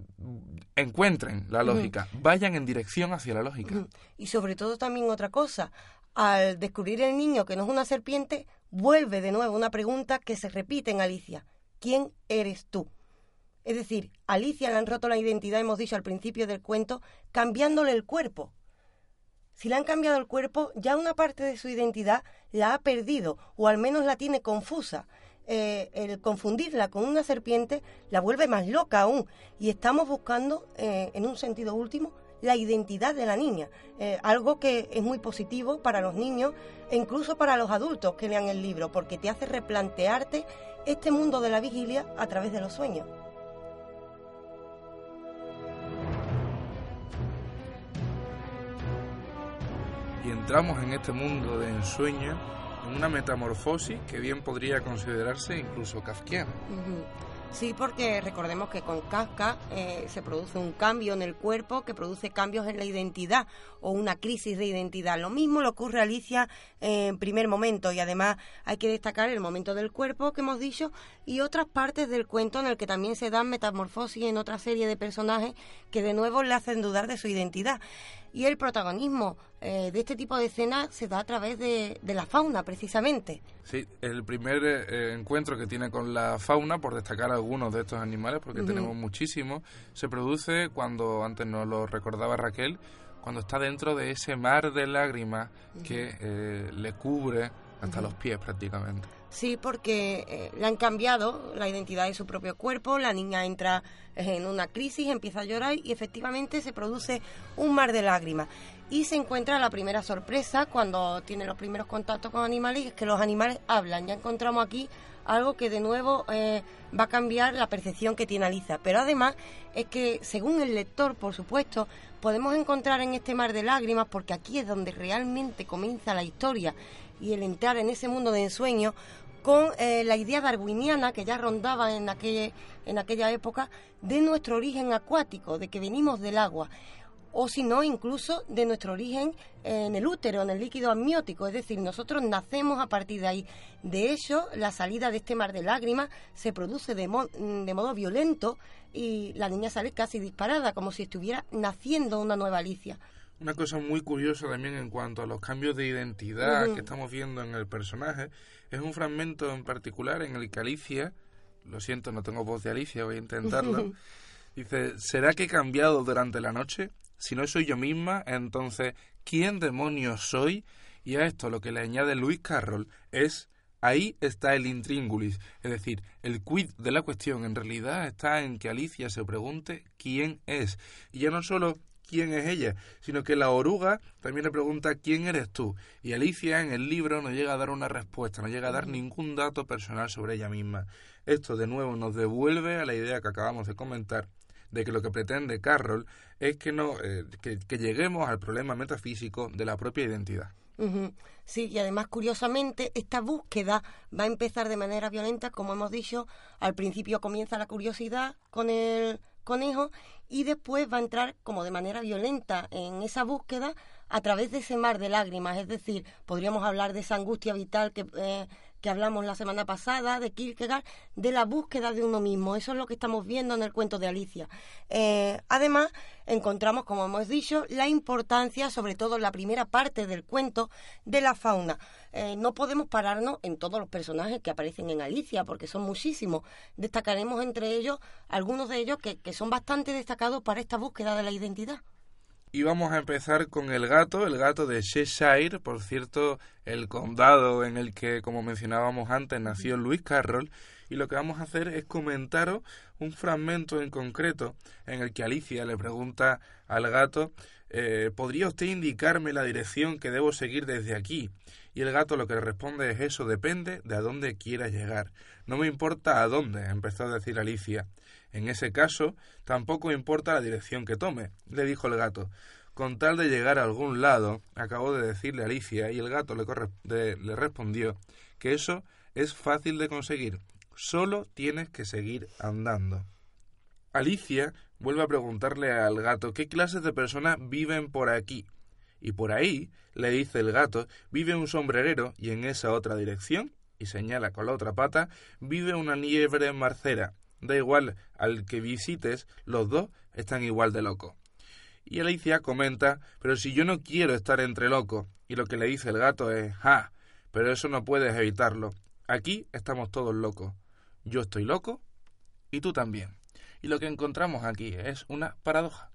encuentren 0.76 1.46
la 1.50 1.62
lógica, 1.62 2.08
vayan 2.20 2.54
en 2.54 2.64
dirección 2.64 3.12
hacia 3.12 3.34
la 3.34 3.42
lógica. 3.42 3.86
Y 4.16 4.28
sobre 4.28 4.56
todo 4.56 4.78
también 4.78 5.10
otra 5.10 5.30
cosa, 5.30 5.72
al 6.14 6.58
descubrir 6.58 7.00
el 7.00 7.16
niño 7.16 7.44
que 7.44 7.56
no 7.56 7.64
es 7.64 7.68
una 7.68 7.84
serpiente, 7.84 8.46
vuelve 8.70 9.20
de 9.20 9.32
nuevo 9.32 9.56
una 9.56 9.70
pregunta 9.70 10.18
que 10.18 10.36
se 10.36 10.48
repite 10.48 10.90
en 10.90 11.00
Alicia. 11.00 11.44
¿Quién 11.80 12.12
eres 12.28 12.66
tú? 12.66 12.88
Es 13.64 13.76
decir, 13.76 14.10
a 14.26 14.34
Alicia 14.34 14.68
le 14.70 14.76
han 14.76 14.86
roto 14.86 15.08
la 15.08 15.16
identidad, 15.16 15.60
hemos 15.60 15.78
dicho 15.78 15.96
al 15.96 16.02
principio 16.02 16.46
del 16.46 16.60
cuento, 16.60 17.00
cambiándole 17.32 17.92
el 17.92 18.04
cuerpo. 18.04 18.52
Si 19.54 19.68
le 19.68 19.76
han 19.76 19.84
cambiado 19.84 20.18
el 20.18 20.26
cuerpo, 20.26 20.70
ya 20.74 20.96
una 20.96 21.14
parte 21.14 21.44
de 21.44 21.56
su 21.56 21.68
identidad 21.68 22.24
la 22.52 22.74
ha 22.74 22.78
perdido, 22.80 23.38
o 23.56 23.68
al 23.68 23.78
menos 23.78 24.04
la 24.04 24.16
tiene 24.16 24.42
confusa. 24.42 25.06
Eh, 25.46 25.90
el 25.92 26.20
confundirla 26.20 26.88
con 26.88 27.04
una 27.04 27.22
serpiente 27.22 27.82
la 28.10 28.20
vuelve 28.20 28.48
más 28.48 28.66
loca 28.66 29.00
aún. 29.00 29.26
Y 29.58 29.70
estamos 29.70 30.08
buscando, 30.08 30.66
eh, 30.76 31.10
en 31.14 31.26
un 31.26 31.36
sentido 31.36 31.74
último, 31.74 32.12
la 32.42 32.56
identidad 32.56 33.14
de 33.14 33.26
la 33.26 33.36
niña. 33.36 33.70
Eh, 33.98 34.18
algo 34.22 34.58
que 34.58 34.88
es 34.92 35.02
muy 35.02 35.18
positivo 35.18 35.82
para 35.82 36.02
los 36.02 36.14
niños 36.14 36.52
e 36.90 36.96
incluso 36.96 37.38
para 37.38 37.56
los 37.56 37.70
adultos 37.70 38.16
que 38.16 38.28
lean 38.28 38.48
el 38.48 38.60
libro, 38.60 38.92
porque 38.92 39.16
te 39.16 39.30
hace 39.30 39.46
replantearte 39.46 40.44
este 40.84 41.10
mundo 41.10 41.40
de 41.40 41.48
la 41.50 41.60
vigilia 41.60 42.04
a 42.18 42.26
través 42.26 42.52
de 42.52 42.60
los 42.60 42.72
sueños. 42.72 43.06
Y 50.24 50.30
entramos 50.30 50.82
en 50.82 50.92
este 50.92 51.12
mundo 51.12 51.58
de 51.58 51.68
ensueño 51.68 52.38
en 52.88 52.96
una 52.96 53.08
metamorfosis 53.08 53.98
que 54.06 54.18
bien 54.18 54.42
podría 54.42 54.80
considerarse 54.80 55.58
incluso 55.58 56.02
kafkiana. 56.02 56.50
Sí, 57.54 57.72
porque 57.72 58.20
recordemos 58.20 58.68
que 58.68 58.82
con 58.82 59.00
Kafka 59.02 59.56
eh, 59.70 60.06
se 60.08 60.22
produce 60.22 60.58
un 60.58 60.72
cambio 60.72 61.14
en 61.14 61.22
el 61.22 61.36
cuerpo 61.36 61.84
que 61.84 61.94
produce 61.94 62.30
cambios 62.30 62.66
en 62.66 62.78
la 62.78 62.84
identidad 62.84 63.46
o 63.80 63.92
una 63.92 64.16
crisis 64.16 64.58
de 64.58 64.66
identidad. 64.66 65.20
Lo 65.20 65.30
mismo 65.30 65.62
le 65.62 65.68
ocurre 65.68 66.00
a 66.00 66.02
Alicia 66.02 66.48
en 66.80 67.16
primer 67.16 67.46
momento 67.46 67.92
y 67.92 68.00
además 68.00 68.38
hay 68.64 68.76
que 68.76 68.88
destacar 68.88 69.30
el 69.30 69.38
momento 69.38 69.76
del 69.76 69.92
cuerpo 69.92 70.32
que 70.32 70.40
hemos 70.40 70.58
dicho 70.58 70.90
y 71.26 71.42
otras 71.42 71.66
partes 71.66 72.08
del 72.08 72.26
cuento 72.26 72.58
en 72.58 72.66
el 72.66 72.76
que 72.76 72.88
también 72.88 73.14
se 73.14 73.30
dan 73.30 73.48
metamorfosis 73.48 74.24
en 74.24 74.36
otra 74.36 74.58
serie 74.58 74.88
de 74.88 74.96
personajes 74.96 75.54
que 75.92 76.02
de 76.02 76.12
nuevo 76.12 76.42
le 76.42 76.54
hacen 76.54 76.82
dudar 76.82 77.06
de 77.06 77.18
su 77.18 77.28
identidad. 77.28 77.80
Y 78.34 78.46
el 78.46 78.58
protagonismo 78.58 79.36
eh, 79.60 79.92
de 79.92 80.00
este 80.00 80.16
tipo 80.16 80.36
de 80.36 80.46
escenas 80.46 80.88
se 80.92 81.06
da 81.06 81.20
a 81.20 81.24
través 81.24 81.56
de, 81.56 82.00
la 82.02 82.26
fauna, 82.26 82.64
precisamente. 82.64 83.40
Sí, 83.62 83.86
el 84.00 84.24
primer 84.24 84.62
eh, 84.64 85.14
encuentro 85.14 85.56
que 85.56 85.68
tiene 85.68 85.88
con 85.88 86.12
la 86.12 86.40
fauna, 86.40 86.78
por 86.78 86.94
destacar 86.94 87.30
algunos 87.30 87.72
de 87.72 87.82
estos 87.82 88.00
animales, 88.00 88.40
porque 88.44 88.62
tenemos 88.62 88.96
muchísimos, 88.96 89.62
se 89.92 90.08
produce 90.08 90.68
cuando, 90.68 91.24
antes 91.24 91.46
nos 91.46 91.66
lo 91.66 91.86
recordaba 91.86 92.36
Raquel, 92.36 92.80
cuando 93.22 93.40
está 93.40 93.60
dentro 93.60 93.94
de 93.94 94.10
ese 94.10 94.34
mar 94.34 94.72
de 94.72 94.88
lágrimas 94.88 95.48
que 95.84 96.16
eh, 96.20 96.70
le 96.74 96.92
cubre 96.92 97.52
hasta 97.80 98.02
los 98.02 98.14
pies 98.14 98.38
prácticamente. 98.38 99.06
Sí, 99.34 99.56
porque 99.60 100.24
eh, 100.28 100.52
le 100.56 100.64
han 100.64 100.76
cambiado 100.76 101.52
la 101.56 101.68
identidad 101.68 102.06
de 102.06 102.14
su 102.14 102.24
propio 102.24 102.54
cuerpo, 102.54 103.00
la 103.00 103.12
niña 103.12 103.44
entra 103.44 103.82
en 104.14 104.46
una 104.46 104.68
crisis, 104.68 105.08
empieza 105.08 105.40
a 105.40 105.44
llorar 105.44 105.74
y 105.82 105.90
efectivamente 105.90 106.62
se 106.62 106.72
produce 106.72 107.20
un 107.56 107.74
mar 107.74 107.92
de 107.92 108.02
lágrimas. 108.02 108.46
Y 108.90 109.06
se 109.06 109.16
encuentra 109.16 109.58
la 109.58 109.70
primera 109.70 110.04
sorpresa 110.04 110.66
cuando 110.66 111.20
tiene 111.22 111.46
los 111.46 111.56
primeros 111.56 111.88
contactos 111.88 112.30
con 112.30 112.44
animales, 112.44 112.86
es 112.86 112.92
que 112.92 113.06
los 113.06 113.20
animales 113.20 113.58
hablan. 113.66 114.06
Ya 114.06 114.14
encontramos 114.14 114.64
aquí 114.64 114.88
algo 115.24 115.54
que 115.54 115.68
de 115.68 115.80
nuevo 115.80 116.24
eh, 116.32 116.62
va 116.96 117.04
a 117.04 117.08
cambiar 117.08 117.54
la 117.54 117.68
percepción 117.68 118.14
que 118.14 118.28
tiene 118.28 118.46
Alicia. 118.46 118.78
Pero 118.84 119.00
además 119.00 119.34
es 119.74 119.86
que, 119.86 120.20
según 120.22 120.62
el 120.62 120.76
lector, 120.76 121.16
por 121.16 121.34
supuesto, 121.34 121.88
podemos 122.20 122.54
encontrar 122.54 123.00
en 123.00 123.14
este 123.14 123.34
mar 123.34 123.52
de 123.52 123.64
lágrimas, 123.64 124.06
porque 124.08 124.32
aquí 124.32 124.60
es 124.60 124.68
donde 124.68 124.92
realmente 124.92 125.64
comienza 125.64 126.14
la 126.14 126.22
historia 126.22 126.72
y 127.20 127.32
el 127.32 127.42
entrar 127.42 127.76
en 127.76 127.90
ese 127.90 128.08
mundo 128.08 128.32
de 128.32 128.44
ensueño, 128.44 128.94
con 129.44 129.72
eh, 129.78 130.04
la 130.04 130.16
idea 130.16 130.40
darwiniana 130.40 131.12
que 131.12 131.26
ya 131.26 131.36
rondaba 131.36 131.94
en, 131.94 132.08
en 132.86 132.98
aquella 132.98 133.30
época 133.30 133.68
de 134.00 134.22
nuestro 134.22 134.56
origen 134.56 134.94
acuático, 134.94 135.58
de 135.58 135.68
que 135.68 135.80
venimos 135.80 136.18
del 136.20 136.38
agua 136.38 136.70
o 137.34 137.46
si 137.48 137.62
no, 137.62 137.82
incluso 137.82 138.42
de 138.48 138.64
nuestro 138.64 138.94
origen 138.94 139.34
en 139.64 139.96
el 139.96 140.06
útero, 140.06 140.40
en 140.40 140.48
el 140.50 140.60
líquido 140.60 140.90
amniótico, 140.90 141.46
es 141.46 141.52
decir, 141.52 141.78
nosotros 141.78 142.22
nacemos 142.22 142.80
a 142.80 142.86
partir 142.86 143.20
de 143.20 143.26
ahí. 143.26 143.46
De 143.82 144.12
hecho, 144.12 144.46
la 144.54 144.70
salida 144.72 145.10
de 145.10 145.18
este 145.18 145.34
mar 145.34 145.52
de 145.52 145.62
lágrimas 145.62 146.08
se 146.32 146.54
produce 146.54 146.94
de, 146.94 147.02
de 147.02 147.74
modo 147.74 147.92
violento 147.92 148.56
y 148.94 149.32
la 149.34 149.50
niña 149.50 149.68
sale 149.68 149.92
casi 149.92 150.20
disparada, 150.20 150.72
como 150.72 150.90
si 150.90 151.02
estuviera 151.02 151.44
naciendo 151.50 152.18
una 152.18 152.36
nueva 152.36 152.58
Alicia. 152.58 152.98
Una 153.40 153.54
cosa 153.54 153.78
muy 153.78 154.00
curiosa 154.00 154.48
también 154.48 154.74
en 154.74 154.88
cuanto 154.88 155.20
a 155.20 155.26
los 155.26 155.40
cambios 155.40 155.74
de 155.74 155.86
identidad 155.86 156.72
que 156.72 156.80
estamos 156.80 157.10
viendo 157.10 157.42
en 157.42 157.54
el 157.54 157.66
personaje 157.66 158.30
es 158.70 158.80
un 158.80 158.92
fragmento 158.92 159.52
en 159.52 159.64
particular 159.64 160.22
en 160.22 160.36
el 160.36 160.50
que 160.50 160.60
Alicia, 160.60 161.12
lo 161.64 161.80
siento, 161.80 162.12
no 162.12 162.22
tengo 162.22 162.44
voz 162.44 162.62
de 162.62 162.70
Alicia, 162.70 163.04
voy 163.04 163.16
a 163.16 163.18
intentarlo, 163.18 163.92
dice, 164.56 164.98
¿será 164.98 165.32
que 165.32 165.44
he 165.44 165.48
cambiado 165.48 166.04
durante 166.04 166.40
la 166.40 166.52
noche? 166.52 166.90
Si 167.16 167.34
no 167.34 167.46
soy 167.46 167.66
yo 167.66 167.76
misma, 167.76 168.22
entonces, 168.26 168.94
¿quién 169.24 169.60
demonios 169.60 170.22
soy? 170.28 170.64
Y 171.04 171.16
a 171.16 171.26
esto 171.26 171.50
lo 171.50 171.60
que 171.60 171.72
le 171.72 171.80
añade 171.80 172.14
Luis 172.14 172.40
Carroll 172.40 172.88
es 173.12 173.48
Ahí 173.84 174.16
está 174.22 174.54
el 174.54 174.64
intríngulis, 174.64 175.38
es 175.62 175.70
decir, 175.70 176.02
el 176.22 176.42
quid 176.42 176.70
de 176.78 176.90
la 176.90 177.02
cuestión 177.02 177.44
en 177.44 177.54
realidad 177.54 178.06
está 178.06 178.42
en 178.42 178.58
que 178.58 178.70
Alicia 178.70 179.10
se 179.10 179.26
pregunte 179.26 179.84
quién 179.98 180.40
es. 180.46 180.78
Y 181.12 181.18
ya 181.18 181.30
no 181.30 181.42
solo 181.42 181.78
quién 182.06 182.32
es 182.32 182.46
ella, 182.46 182.76
sino 183.00 183.24
que 183.24 183.36
la 183.36 183.50
oruga 183.50 184.00
también 184.20 184.44
le 184.44 184.50
pregunta 184.50 184.94
quién 184.94 185.26
eres 185.26 185.50
tú. 185.50 185.74
Y 186.02 186.12
Alicia 186.12 186.60
en 186.60 186.72
el 186.72 186.88
libro 186.88 187.22
no 187.22 187.30
llega 187.30 187.54
a 187.54 187.56
dar 187.56 187.70
una 187.70 187.88
respuesta, 187.88 188.42
no 188.42 188.48
llega 188.48 188.68
a 188.68 188.72
dar 188.72 188.86
ningún 188.86 189.36
dato 189.36 189.66
personal 189.66 190.10
sobre 190.10 190.34
ella 190.34 190.48
misma. 190.48 190.86
Esto 191.26 191.56
de 191.56 191.66
nuevo 191.66 191.96
nos 191.96 192.14
devuelve 192.14 192.76
a 192.76 192.86
la 192.86 192.94
idea 192.94 193.20
que 193.20 193.28
acabamos 193.28 193.66
de 193.66 193.74
comentar 193.74 194.28
de 194.70 194.84
que 194.84 194.92
lo 194.92 195.00
que 195.02 195.10
pretende 195.10 195.60
Carroll 195.60 196.06
es 196.40 196.56
que 196.56 196.72
no 196.72 196.94
eh, 197.02 197.24
que, 197.40 197.78
lleguemos 197.78 198.28
al 198.28 198.38
problema 198.38 198.74
metafísico 198.74 199.48
de 199.54 199.64
la 199.64 199.76
propia 199.76 200.04
identidad. 200.04 200.50
Sí, 201.44 201.66
y 201.66 201.78
además, 201.78 202.08
curiosamente, 202.08 202.90
esta 202.94 203.20
búsqueda 203.20 203.84
va 204.18 204.24
a 204.24 204.26
empezar 204.26 204.68
de 204.68 204.76
manera 204.76 205.08
violenta, 205.08 205.50
como 205.50 205.72
hemos 205.72 205.92
dicho. 205.92 206.26
Al 206.58 206.74
principio 206.74 207.20
comienza 207.20 207.58
la 207.58 207.66
curiosidad 207.66 208.34
con 208.50 208.70
el 208.70 209.20
conejo 209.44 209.90
y 210.28 210.44
después 210.44 210.92
va 210.92 210.98
a 210.98 211.00
entrar 211.00 211.34
como 211.42 211.64
de 211.64 211.70
manera 211.70 212.00
violenta 212.00 212.68
en 212.70 213.02
esa 213.02 213.24
búsqueda 213.24 213.74
a 214.08 214.20
través 214.20 214.50
de 214.50 214.58
ese 214.58 214.76
mar 214.76 214.98
de 214.98 215.08
lágrimas. 215.08 215.58
Es 215.58 215.68
decir, 215.68 216.04
podríamos 216.26 216.64
hablar 216.64 216.92
de 216.92 217.00
esa 217.00 217.16
angustia 217.16 217.52
vital 217.52 217.92
que, 217.92 218.06
eh, 218.16 218.48
que 218.84 218.90
hablamos 218.90 219.24
la 219.24 219.34
semana 219.34 219.64
pasada, 219.64 220.20
de 220.20 220.30
Kierkegaard, 220.30 220.84
de 221.16 221.32
la 221.32 221.46
búsqueda 221.46 221.92
de 221.92 222.04
uno 222.04 222.20
mismo. 222.20 222.54
Eso 222.54 222.72
es 222.72 222.76
lo 222.76 222.84
que 222.84 222.92
estamos 222.92 223.24
viendo 223.24 223.54
en 223.54 223.62
el 223.62 223.72
cuento 223.72 223.98
de 223.98 224.08
Alicia. 224.08 224.46
Eh, 224.90 225.40
además, 225.48 225.90
encontramos, 226.26 226.84
como 226.84 227.06
hemos 227.06 227.26
dicho, 227.26 227.64
la 227.70 227.88
importancia, 227.88 228.68
sobre 228.68 228.94
todo 228.94 229.16
en 229.16 229.22
la 229.22 229.32
primera 229.32 229.64
parte 229.64 230.06
del 230.06 230.22
cuento, 230.22 230.68
de 231.06 231.22
la 231.22 231.34
fauna. 231.34 231.78
Eh, 232.12 232.36
no 232.36 232.52
podemos 232.52 232.86
pararnos 232.86 233.38
en 233.40 233.56
todos 233.56 233.80
los 233.80 233.88
personajes 233.88 234.42
que 234.42 234.50
aparecen 234.50 234.90
en 234.90 235.00
Alicia, 235.00 235.44
porque 235.44 235.66
son 235.66 235.80
muchísimos. 235.80 236.42
Destacaremos 236.76 237.42
entre 237.42 237.70
ellos 237.70 238.00
algunos 238.28 238.68
de 238.68 238.76
ellos 238.76 238.98
que, 238.98 239.16
que 239.18 239.32
son 239.32 239.48
bastante 239.48 239.94
destacados 239.94 240.42
para 240.42 240.60
esta 240.60 240.76
búsqueda 240.76 241.16
de 241.16 241.22
la 241.22 241.30
identidad. 241.30 241.80
Y 242.54 242.62
vamos 242.62 242.92
a 242.92 242.98
empezar 242.98 243.48
con 243.48 243.72
el 243.72 243.88
gato, 243.88 244.28
el 244.28 244.38
gato 244.38 244.68
de 244.68 244.80
Cheshire, 244.80 245.58
por 245.58 245.82
cierto, 245.82 246.38
el 246.64 246.86
condado 246.86 247.64
en 247.64 247.76
el 247.76 247.92
que, 247.92 248.22
como 248.22 248.44
mencionábamos 248.44 249.10
antes, 249.10 249.40
nació 249.40 249.76
Luis 249.76 250.02
Carroll. 250.02 250.52
Y 250.88 250.94
lo 250.94 251.08
que 251.08 251.16
vamos 251.16 251.40
a 251.40 251.42
hacer 251.42 251.66
es 251.66 251.84
comentaros 251.84 252.62
un 253.00 253.10
fragmento 253.10 253.82
en 253.82 253.90
concreto 253.90 254.54
en 254.86 255.02
el 255.02 255.12
que 255.12 255.24
Alicia 255.24 255.64
le 255.64 255.76
pregunta 255.76 256.38
al 256.68 256.88
gato, 256.88 257.32
eh, 257.70 258.12
¿podría 258.14 258.46
usted 258.46 258.66
indicarme 258.66 259.32
la 259.32 259.42
dirección 259.42 259.98
que 259.98 260.12
debo 260.12 260.32
seguir 260.32 260.64
desde 260.64 260.94
aquí? 260.94 261.30
Y 261.74 261.80
el 261.80 261.90
gato 261.90 262.16
lo 262.16 262.28
que 262.28 262.34
le 262.34 262.40
responde 262.40 262.88
es 262.88 263.00
eso 263.00 263.26
depende 263.26 263.80
de 263.82 263.96
a 263.96 264.00
dónde 264.00 264.36
quiera 264.36 264.68
llegar. 264.68 265.10
No 265.46 265.56
me 265.56 265.66
importa 265.66 266.22
a 266.22 266.28
dónde, 266.28 266.66
empezó 266.66 267.02
a 267.02 267.14
decir 267.14 267.36
Alicia. 267.40 267.88
En 268.34 268.48
ese 268.48 268.72
caso, 268.72 269.14
tampoco 269.44 269.92
importa 269.92 270.34
la 270.34 270.40
dirección 270.40 270.84
que 270.84 270.96
tome, 270.96 271.30
le 271.48 271.64
dijo 271.64 271.86
el 271.86 271.96
gato. 271.96 272.30
Con 272.74 272.98
tal 272.98 273.16
de 273.16 273.28
llegar 273.28 273.60
a 273.60 273.62
algún 273.62 274.00
lado, 274.00 274.42
acabó 274.56 274.92
de 274.92 275.06
decirle 275.06 275.44
Alicia, 275.44 275.92
y 275.92 276.00
el 276.00 276.10
gato 276.10 276.34
le, 276.34 277.16
le 277.16 277.36
respondió 277.36 277.96
que 278.40 278.52
eso 278.52 278.82
es 279.14 279.34
fácil 279.34 279.78
de 279.78 279.88
conseguir, 279.88 280.40
solo 280.74 281.28
tienes 281.34 281.68
que 281.68 281.84
seguir 281.84 282.26
andando. 282.40 283.06
Alicia 283.92 284.52
vuelve 284.80 285.04
a 285.04 285.06
preguntarle 285.06 285.70
al 285.70 286.02
gato 286.02 286.34
qué 286.34 286.48
clases 286.48 286.82
de 286.82 286.92
personas 286.92 287.36
viven 287.38 287.92
por 287.92 288.10
aquí. 288.10 288.46
Y 289.00 289.12
por 289.12 289.30
ahí, 289.30 289.70
le 289.92 290.10
dice 290.10 290.40
el 290.40 290.50
gato, 290.50 290.88
vive 291.12 291.36
un 291.36 291.46
sombrerero 291.46 292.14
y 292.18 292.30
en 292.30 292.42
esa 292.42 292.72
otra 292.72 292.96
dirección, 292.96 293.54
y 293.78 293.86
señala 293.86 294.32
con 294.32 294.46
la 294.46 294.52
otra 294.54 294.72
pata, 294.72 295.08
vive 295.38 295.74
una 295.74 295.94
liebre 295.94 296.52
marcera. 296.52 297.14
Da 297.44 297.54
igual 297.54 297.96
al 298.16 298.46
que 298.46 298.60
visites, 298.60 299.26
los 299.44 299.68
dos 299.68 299.90
están 300.14 300.42
igual 300.42 300.72
de 300.72 300.80
locos. 300.80 301.12
Y 301.84 302.00
Alicia 302.00 302.40
comenta, 302.40 303.00
pero 303.20 303.36
si 303.36 303.52
yo 303.52 303.66
no 303.66 303.82
quiero 303.82 304.14
estar 304.14 304.40
entre 304.40 304.70
locos, 304.70 305.06
y 305.28 305.36
lo 305.36 305.44
que 305.44 305.58
le 305.58 305.66
dice 305.66 305.90
el 305.90 305.98
gato 305.98 306.32
es, 306.32 306.54
ah, 306.62 306.90
pero 307.32 307.52
eso 307.52 307.68
no 307.68 307.84
puedes 307.84 308.16
evitarlo. 308.16 308.72
Aquí 309.06 309.46
estamos 309.52 309.90
todos 309.90 310.14
locos. 310.14 310.54
Yo 311.04 311.20
estoy 311.20 311.44
loco 311.44 311.82
y 312.50 312.62
tú 312.62 312.72
también. 312.72 313.14
Y 313.60 313.68
lo 313.68 313.78
que 313.78 313.88
encontramos 313.88 314.44
aquí 314.44 314.74
es 314.74 315.04
una 315.08 315.36
paradoja. 315.42 315.92